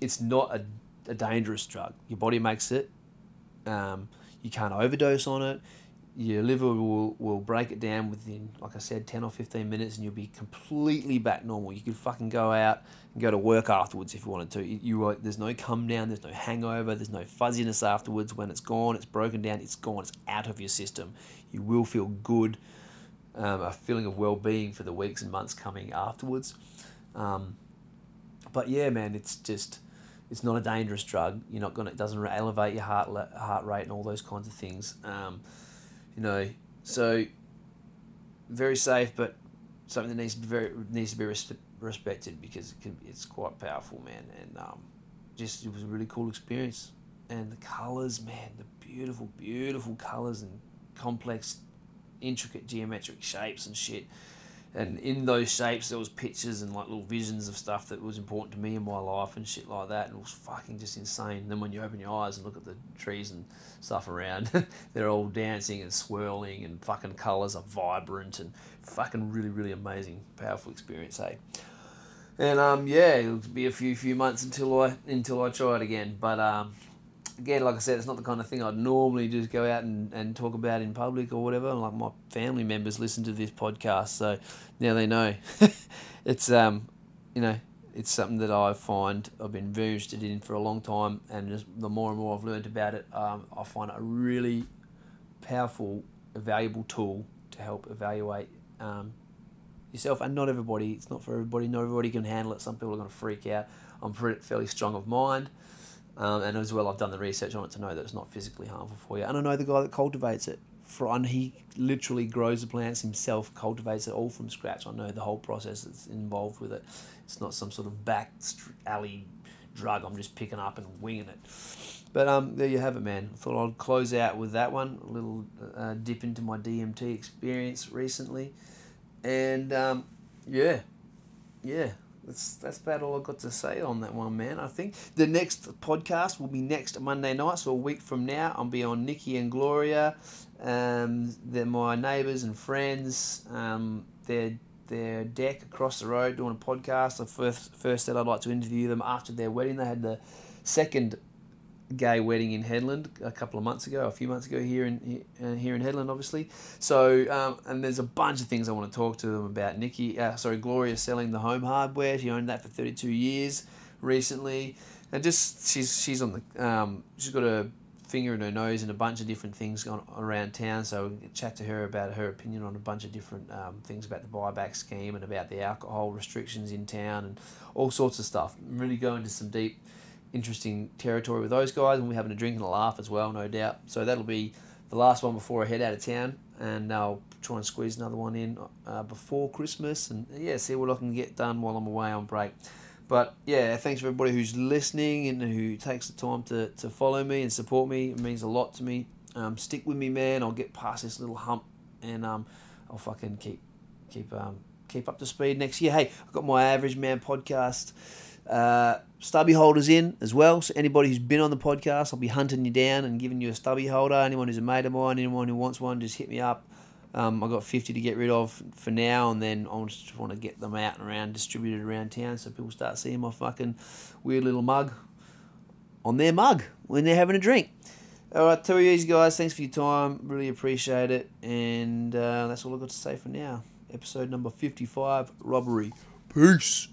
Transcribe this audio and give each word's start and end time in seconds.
it's 0.00 0.20
not 0.20 0.54
a, 0.54 0.64
a 1.10 1.14
dangerous 1.14 1.66
drug. 1.66 1.94
Your 2.08 2.18
body 2.18 2.38
makes 2.38 2.70
it. 2.72 2.90
Um, 3.66 4.08
you 4.42 4.50
can't 4.50 4.72
overdose 4.72 5.26
on 5.26 5.42
it. 5.42 5.60
Your 6.16 6.42
liver 6.42 6.66
will, 6.66 7.14
will 7.18 7.38
break 7.38 7.70
it 7.70 7.78
down 7.78 8.10
within, 8.10 8.48
like 8.60 8.74
I 8.74 8.80
said, 8.80 9.06
10 9.06 9.22
or 9.22 9.30
15 9.30 9.70
minutes 9.70 9.96
and 9.96 10.04
you'll 10.04 10.14
be 10.14 10.30
completely 10.36 11.18
back 11.18 11.44
normal. 11.44 11.72
You 11.72 11.80
could 11.80 11.96
fucking 11.96 12.30
go 12.30 12.50
out 12.50 12.82
and 13.14 13.22
go 13.22 13.30
to 13.30 13.38
work 13.38 13.70
afterwards 13.70 14.14
if 14.14 14.24
you 14.24 14.32
wanted 14.32 14.50
to. 14.52 14.64
You, 14.64 14.80
you 14.82 15.16
There's 15.22 15.38
no 15.38 15.54
come 15.54 15.86
down, 15.86 16.08
there's 16.08 16.24
no 16.24 16.32
hangover, 16.32 16.96
there's 16.96 17.10
no 17.10 17.24
fuzziness 17.24 17.84
afterwards. 17.84 18.34
When 18.34 18.50
it's 18.50 18.58
gone, 18.58 18.96
it's 18.96 19.04
broken 19.04 19.42
down, 19.42 19.60
it's 19.60 19.76
gone, 19.76 20.00
it's 20.00 20.12
out 20.26 20.48
of 20.48 20.58
your 20.58 20.68
system. 20.68 21.14
You 21.52 21.62
will 21.62 21.84
feel 21.84 22.06
good, 22.06 22.58
um, 23.36 23.60
a 23.60 23.72
feeling 23.72 24.06
of 24.06 24.18
well 24.18 24.34
being 24.34 24.72
for 24.72 24.82
the 24.82 24.92
weeks 24.92 25.22
and 25.22 25.30
months 25.30 25.54
coming 25.54 25.92
afterwards. 25.92 26.56
Um, 27.14 27.56
but 28.52 28.68
yeah, 28.68 28.90
man, 28.90 29.14
it's 29.14 29.36
just 29.36 29.78
it's 30.30 30.44
not 30.44 30.56
a 30.56 30.60
dangerous 30.60 31.02
drug. 31.04 31.42
You're 31.50 31.62
not 31.62 31.74
gonna. 31.74 31.90
It 31.90 31.96
doesn't 31.96 32.24
elevate 32.26 32.74
your 32.74 32.82
heart 32.82 33.08
heart 33.36 33.64
rate 33.64 33.82
and 33.82 33.92
all 33.92 34.02
those 34.02 34.22
kinds 34.22 34.46
of 34.46 34.52
things. 34.52 34.94
Um, 35.04 35.40
you 36.16 36.22
know, 36.22 36.48
So 36.82 37.24
very 38.48 38.76
safe, 38.76 39.12
but 39.14 39.36
something 39.86 40.14
that 40.14 40.22
needs 40.22 40.34
to 40.34 40.40
be 40.40 40.46
very 40.46 40.72
needs 40.90 41.12
to 41.12 41.18
be 41.18 41.24
res- 41.24 41.52
respected 41.80 42.40
because 42.40 42.72
it 42.72 42.80
can, 42.80 42.96
it's 43.06 43.24
quite 43.24 43.58
powerful, 43.58 44.02
man. 44.04 44.24
And 44.40 44.58
um, 44.58 44.80
just 45.36 45.64
it 45.64 45.72
was 45.72 45.82
a 45.82 45.86
really 45.86 46.06
cool 46.08 46.28
experience. 46.28 46.92
And 47.30 47.52
the 47.52 47.56
colors, 47.56 48.22
man, 48.22 48.50
the 48.56 48.64
beautiful, 48.86 49.28
beautiful 49.36 49.94
colors 49.96 50.42
and 50.42 50.60
complex, 50.94 51.58
intricate 52.20 52.66
geometric 52.66 53.22
shapes 53.22 53.66
and 53.66 53.76
shit 53.76 54.06
and 54.74 54.98
in 54.98 55.24
those 55.24 55.50
shapes 55.50 55.88
there 55.88 55.98
was 55.98 56.08
pictures 56.08 56.62
and 56.62 56.74
like 56.74 56.86
little 56.88 57.04
visions 57.04 57.48
of 57.48 57.56
stuff 57.56 57.88
that 57.88 58.02
was 58.02 58.18
important 58.18 58.52
to 58.52 58.58
me 58.58 58.76
in 58.76 58.84
my 58.84 58.98
life 58.98 59.36
and 59.36 59.48
shit 59.48 59.68
like 59.68 59.88
that 59.88 60.08
and 60.08 60.16
it 60.16 60.20
was 60.20 60.30
fucking 60.30 60.78
just 60.78 60.96
insane. 60.96 61.38
And 61.38 61.50
then 61.50 61.60
when 61.60 61.72
you 61.72 61.82
open 61.82 61.98
your 61.98 62.10
eyes 62.10 62.36
and 62.36 62.44
look 62.44 62.56
at 62.56 62.64
the 62.64 62.74
trees 62.98 63.30
and 63.30 63.44
stuff 63.80 64.08
around 64.08 64.50
they're 64.92 65.08
all 65.08 65.26
dancing 65.26 65.80
and 65.82 65.92
swirling 65.92 66.64
and 66.64 66.82
fucking 66.84 67.14
colours 67.14 67.56
are 67.56 67.64
vibrant 67.66 68.40
and 68.40 68.52
fucking 68.82 69.32
really 69.32 69.48
really 69.50 69.72
amazing 69.72 70.20
powerful 70.36 70.70
experience 70.70 71.16
hey? 71.16 71.38
And 72.38 72.60
um 72.60 72.86
yeah 72.86 73.16
it'll 73.16 73.36
be 73.36 73.66
a 73.66 73.72
few 73.72 73.96
few 73.96 74.14
months 74.14 74.44
until 74.44 74.82
I 74.82 74.96
until 75.06 75.42
I 75.42 75.48
try 75.48 75.76
it 75.76 75.82
again 75.82 76.16
but 76.20 76.38
um 76.38 76.74
again, 77.38 77.62
like 77.62 77.76
I 77.76 77.78
said, 77.78 77.98
it's 77.98 78.06
not 78.06 78.16
the 78.16 78.22
kind 78.22 78.40
of 78.40 78.48
thing 78.48 78.62
I'd 78.62 78.76
normally 78.76 79.28
just 79.28 79.50
go 79.50 79.70
out 79.70 79.84
and, 79.84 80.12
and 80.12 80.34
talk 80.34 80.54
about 80.54 80.82
in 80.82 80.92
public 80.92 81.32
or 81.32 81.42
whatever. 81.42 81.72
Like 81.72 81.94
my 81.94 82.10
family 82.30 82.64
members 82.64 82.98
listen 82.98 83.24
to 83.24 83.32
this 83.32 83.50
podcast, 83.50 84.08
so 84.08 84.38
now 84.80 84.94
they 84.94 85.06
know. 85.06 85.34
it's 86.24 86.50
um, 86.50 86.88
you 87.34 87.40
know, 87.40 87.58
it's 87.94 88.10
something 88.10 88.38
that 88.38 88.50
I 88.50 88.72
find 88.72 89.28
I've 89.42 89.52
been 89.52 89.72
very 89.72 89.94
interested 89.94 90.22
in 90.22 90.40
for 90.40 90.54
a 90.54 90.60
long 90.60 90.80
time, 90.80 91.20
and 91.30 91.48
just 91.48 91.66
the 91.76 91.88
more 91.88 92.10
and 92.10 92.18
more 92.18 92.36
I've 92.36 92.44
learned 92.44 92.66
about 92.66 92.94
it, 92.94 93.06
um, 93.12 93.46
I 93.56 93.64
find 93.64 93.90
it 93.90 93.96
a 93.98 94.02
really 94.02 94.64
powerful, 95.40 96.04
valuable 96.34 96.84
tool 96.88 97.24
to 97.52 97.62
help 97.62 97.88
evaluate 97.90 98.48
um, 98.80 99.12
yourself. 99.92 100.20
And 100.20 100.34
not 100.34 100.48
everybody, 100.48 100.92
it's 100.92 101.10
not 101.10 101.22
for 101.22 101.32
everybody. 101.32 101.68
Not 101.68 101.82
everybody 101.82 102.10
can 102.10 102.24
handle 102.24 102.52
it. 102.52 102.60
Some 102.60 102.74
people 102.74 102.94
are 102.94 102.96
going 102.96 103.08
to 103.08 103.14
freak 103.14 103.46
out. 103.46 103.68
I'm 104.02 104.12
fairly 104.12 104.66
strong 104.66 104.94
of 104.94 105.06
mind. 105.06 105.50
Um, 106.18 106.42
and 106.42 106.56
as 106.56 106.72
well, 106.72 106.88
I've 106.88 106.98
done 106.98 107.12
the 107.12 107.18
research 107.18 107.54
on 107.54 107.64
it 107.64 107.70
to 107.72 107.80
know 107.80 107.94
that 107.94 108.02
it's 108.02 108.12
not 108.12 108.32
physically 108.32 108.66
harmful 108.66 108.96
for 108.96 109.18
you. 109.18 109.24
And 109.24 109.38
I 109.38 109.40
know 109.40 109.56
the 109.56 109.64
guy 109.64 109.80
that 109.82 109.92
cultivates 109.92 110.48
it. 110.48 110.58
For, 110.84 111.16
he 111.20 111.52
literally 111.76 112.26
grows 112.26 112.62
the 112.62 112.66
plants 112.66 113.02
himself, 113.02 113.54
cultivates 113.54 114.08
it 114.08 114.14
all 114.14 114.30
from 114.30 114.48
scratch. 114.50 114.86
I 114.86 114.90
know 114.92 115.10
the 115.10 115.20
whole 115.20 115.38
process 115.38 115.82
that's 115.82 116.06
involved 116.06 116.60
with 116.60 116.72
it. 116.72 116.82
It's 117.24 117.40
not 117.40 117.54
some 117.54 117.70
sort 117.70 117.86
of 117.86 118.04
back 118.04 118.32
alley 118.86 119.26
drug 119.78 120.04
I'm 120.04 120.16
just 120.16 120.34
picking 120.34 120.58
up 120.58 120.78
and 120.78 120.86
winging 121.00 121.28
it. 121.28 121.38
But 122.12 122.26
um, 122.26 122.56
there 122.56 122.66
you 122.66 122.78
have 122.78 122.96
it, 122.96 123.02
man. 123.02 123.30
I 123.32 123.36
thought 123.36 123.66
I'd 123.66 123.78
close 123.78 124.12
out 124.12 124.36
with 124.36 124.52
that 124.52 124.72
one. 124.72 124.98
A 125.02 125.12
little 125.12 125.44
uh, 125.76 125.94
dip 125.94 126.24
into 126.24 126.42
my 126.42 126.58
DMT 126.58 127.14
experience 127.14 127.92
recently. 127.92 128.52
And 129.22 129.72
um, 129.72 130.04
yeah, 130.46 130.80
yeah, 131.62 131.90
that's 132.28 132.56
that's 132.56 132.78
about 132.78 133.02
all 133.02 133.16
I've 133.16 133.22
got 133.22 133.38
to 133.40 133.50
say 133.50 133.80
on 133.80 134.02
that 134.02 134.14
one, 134.14 134.36
man. 134.36 134.60
I 134.60 134.68
think 134.68 134.94
the 135.16 135.26
next 135.26 135.80
podcast 135.80 136.38
will 136.38 136.46
be 136.46 136.60
next 136.60 137.00
Monday 137.00 137.32
night, 137.32 137.58
so 137.58 137.70
a 137.72 137.74
week 137.74 138.02
from 138.02 138.26
now. 138.26 138.54
I'll 138.54 138.66
be 138.66 138.84
on 138.84 139.04
Nikki 139.04 139.38
and 139.38 139.50
Gloria. 139.50 140.14
Um, 140.62 141.34
they're 141.44 141.64
my 141.64 141.96
neighbours 141.96 142.42
and 142.44 142.56
friends. 142.56 143.46
Um, 143.50 144.04
their 144.26 144.58
their 144.88 145.24
deck 145.24 145.62
across 145.62 146.00
the 146.00 146.06
road 146.06 146.36
doing 146.36 146.52
a 146.52 146.64
podcast. 146.64 147.20
I 147.20 147.24
first 147.24 147.74
first 147.74 148.04
said 148.04 148.16
I'd 148.16 148.26
like 148.26 148.42
to 148.42 148.52
interview 148.52 148.88
them 148.88 149.02
after 149.04 149.32
their 149.32 149.50
wedding. 149.50 149.76
They 149.76 149.86
had 149.86 150.02
the 150.02 150.20
second 150.64 151.16
gay 151.96 152.20
wedding 152.20 152.52
in 152.52 152.62
Hedland 152.62 153.06
a 153.22 153.30
couple 153.30 153.58
of 153.58 153.64
months 153.64 153.86
ago, 153.86 154.06
a 154.06 154.10
few 154.10 154.28
months 154.28 154.46
ago 154.46 154.60
here 154.60 154.84
in 154.84 155.24
uh, 155.42 155.54
here 155.54 155.74
in 155.74 155.82
Hedland, 155.82 156.10
obviously. 156.10 156.50
So, 156.78 157.30
um, 157.30 157.58
and 157.66 157.82
there's 157.82 157.98
a 157.98 158.04
bunch 158.04 158.40
of 158.40 158.46
things 158.46 158.68
I 158.68 158.72
want 158.72 158.90
to 158.92 158.96
talk 158.96 159.18
to 159.18 159.26
them 159.26 159.46
about. 159.46 159.78
Nikki, 159.78 160.18
uh, 160.18 160.36
sorry, 160.36 160.58
Gloria 160.58 160.96
selling 160.96 161.32
the 161.32 161.38
home 161.38 161.62
hardware. 161.62 162.18
She 162.18 162.30
owned 162.30 162.48
that 162.48 162.62
for 162.62 162.68
32 162.68 163.10
years 163.10 163.66
recently, 164.00 164.76
and 165.12 165.22
just 165.22 165.68
she's 165.68 166.00
she's 166.00 166.22
on 166.22 166.42
the 166.54 166.64
um, 166.64 167.04
she's 167.16 167.32
got 167.32 167.44
a 167.44 167.68
finger 168.08 168.32
in 168.32 168.40
her 168.40 168.50
nose 168.50 168.80
and 168.82 168.90
a 168.90 168.94
bunch 168.94 169.20
of 169.20 169.26
different 169.26 169.54
things 169.54 169.84
going 169.84 170.00
around 170.16 170.52
town. 170.52 170.84
So 170.84 171.12
chat 171.34 171.56
to 171.56 171.64
her 171.64 171.84
about 171.84 172.14
her 172.14 172.28
opinion 172.28 172.62
on 172.64 172.74
a 172.74 172.78
bunch 172.78 173.04
of 173.04 173.12
different 173.12 173.50
um, 173.50 173.80
things 173.84 174.06
about 174.06 174.22
the 174.22 174.28
buyback 174.28 174.74
scheme 174.74 175.14
and 175.14 175.22
about 175.22 175.50
the 175.50 175.60
alcohol 175.60 176.10
restrictions 176.10 176.72
in 176.72 176.86
town 176.86 177.26
and 177.26 177.40
all 177.74 177.90
sorts 177.90 178.18
of 178.18 178.24
stuff. 178.24 178.56
Really 178.66 178.96
go 178.96 179.16
into 179.16 179.28
some 179.28 179.50
deep 179.50 179.78
interesting 180.32 180.90
territory 180.98 181.40
with 181.40 181.50
those 181.50 181.72
guys, 181.72 181.98
and 181.98 182.08
we're 182.08 182.14
having 182.14 182.32
a 182.32 182.36
drink 182.36 182.56
and 182.56 182.64
a 182.64 182.68
laugh 182.68 182.98
as 182.98 183.08
well, 183.08 183.32
no 183.32 183.48
doubt. 183.48 183.78
So 183.86 184.04
that'll 184.04 184.24
be 184.24 184.52
the 184.90 184.96
last 184.96 185.22
one 185.22 185.34
before 185.34 185.62
I 185.62 185.66
head 185.66 185.80
out 185.80 185.94
of 185.94 186.04
town, 186.04 186.38
and 186.58 186.92
I'll 186.92 187.22
try 187.42 187.56
and 187.56 187.66
squeeze 187.66 187.96
another 187.96 188.16
one 188.16 188.34
in 188.34 188.58
uh, 188.86 189.02
before 189.02 189.50
Christmas, 189.50 190.10
and 190.10 190.26
yeah, 190.36 190.56
see 190.56 190.74
what 190.74 190.90
I 190.90 190.94
can 190.94 191.14
get 191.14 191.36
done 191.36 191.60
while 191.60 191.76
I'm 191.76 191.86
away 191.86 192.10
on 192.10 192.24
break. 192.24 192.52
But 193.08 193.34
yeah, 193.46 193.76
thanks 193.76 194.02
for 194.02 194.08
everybody 194.08 194.32
who's 194.32 194.54
listening 194.54 195.28
and 195.28 195.40
who 195.42 195.76
takes 195.76 196.08
the 196.08 196.12
time 196.12 196.42
to, 196.44 196.68
to 196.68 196.90
follow 196.90 197.24
me 197.24 197.40
and 197.40 197.50
support 197.50 197.88
me. 197.88 198.10
It 198.10 198.20
means 198.20 198.42
a 198.42 198.48
lot 198.48 198.74
to 198.74 198.82
me. 198.82 199.06
Um, 199.34 199.56
stick 199.56 199.86
with 199.86 199.96
me, 199.96 200.10
man. 200.10 200.42
I'll 200.42 200.52
get 200.52 200.74
past 200.74 201.04
this 201.04 201.18
little 201.18 201.36
hump, 201.36 201.64
and 202.02 202.24
um, 202.26 202.44
I'll 202.90 202.98
fucking 202.98 203.38
keep 203.38 203.60
keep 204.10 204.32
um, 204.32 204.58
keep 204.88 205.08
up 205.08 205.18
to 205.20 205.26
speed 205.26 205.58
next 205.58 205.80
year. 205.80 205.92
Hey, 205.92 206.10
I've 206.26 206.32
got 206.32 206.44
my 206.44 206.64
Average 206.64 206.96
Man 206.96 207.20
podcast 207.20 207.92
uh, 208.48 208.98
stubby 209.20 209.52
holders 209.52 209.88
in 209.88 210.16
as 210.20 210.34
well. 210.34 210.62
So 210.62 210.72
anybody 210.76 211.08
who's 211.08 211.18
been 211.18 211.40
on 211.40 211.50
the 211.50 211.56
podcast, 211.56 212.12
I'll 212.12 212.20
be 212.20 212.28
hunting 212.28 212.64
you 212.64 212.70
down 212.70 213.04
and 213.04 213.18
giving 213.18 213.40
you 213.40 213.48
a 213.50 213.54
stubby 213.54 213.86
holder. 213.86 214.14
Anyone 214.14 214.48
who's 214.48 214.58
a 214.58 214.62
mate 214.62 214.86
of 214.86 214.92
mine, 214.92 215.18
anyone 215.18 215.48
who 215.48 215.54
wants 215.54 215.80
one, 215.80 216.00
just 216.00 216.16
hit 216.16 216.28
me 216.28 216.40
up. 216.40 216.66
Um, 217.14 217.42
I've 217.42 217.50
got 217.50 217.64
50 217.64 217.94
to 217.94 218.00
get 218.00 218.16
rid 218.16 218.30
of 218.30 218.62
for 218.74 218.90
now, 218.90 219.30
and 219.30 219.42
then 219.42 219.66
I 219.70 219.84
just 219.86 220.16
want 220.18 220.32
to 220.32 220.38
get 220.38 220.60
them 220.60 220.74
out 220.74 220.98
and 220.98 221.08
around, 221.08 221.32
distributed 221.32 221.80
around 221.80 222.12
town 222.12 222.36
so 222.36 222.50
people 222.50 222.70
start 222.70 222.98
seeing 222.98 223.20
my 223.20 223.30
fucking 223.30 223.76
weird 224.22 224.44
little 224.44 224.62
mug 224.62 224.92
on 226.04 226.16
their 226.18 226.32
mug 226.32 226.62
when 226.86 227.04
they're 227.04 227.16
having 227.16 227.34
a 227.34 227.40
drink. 227.40 227.70
All 228.34 228.44
right, 228.44 228.62
tell 228.62 228.78
you 228.78 229.04
guys, 229.06 229.38
thanks 229.38 229.54
for 229.54 229.62
your 229.62 229.70
time. 229.70 230.20
Really 230.24 230.48
appreciate 230.48 231.10
it. 231.10 231.30
And 231.42 232.14
uh, 232.14 232.46
that's 232.46 232.64
all 232.64 232.74
I've 232.74 232.80
got 232.80 232.90
to 232.90 232.96
say 232.96 233.16
for 233.16 233.30
now. 233.30 233.64
Episode 233.90 234.30
number 234.30 234.50
55 234.50 235.32
Robbery. 235.40 235.92
Peace. 236.32 236.88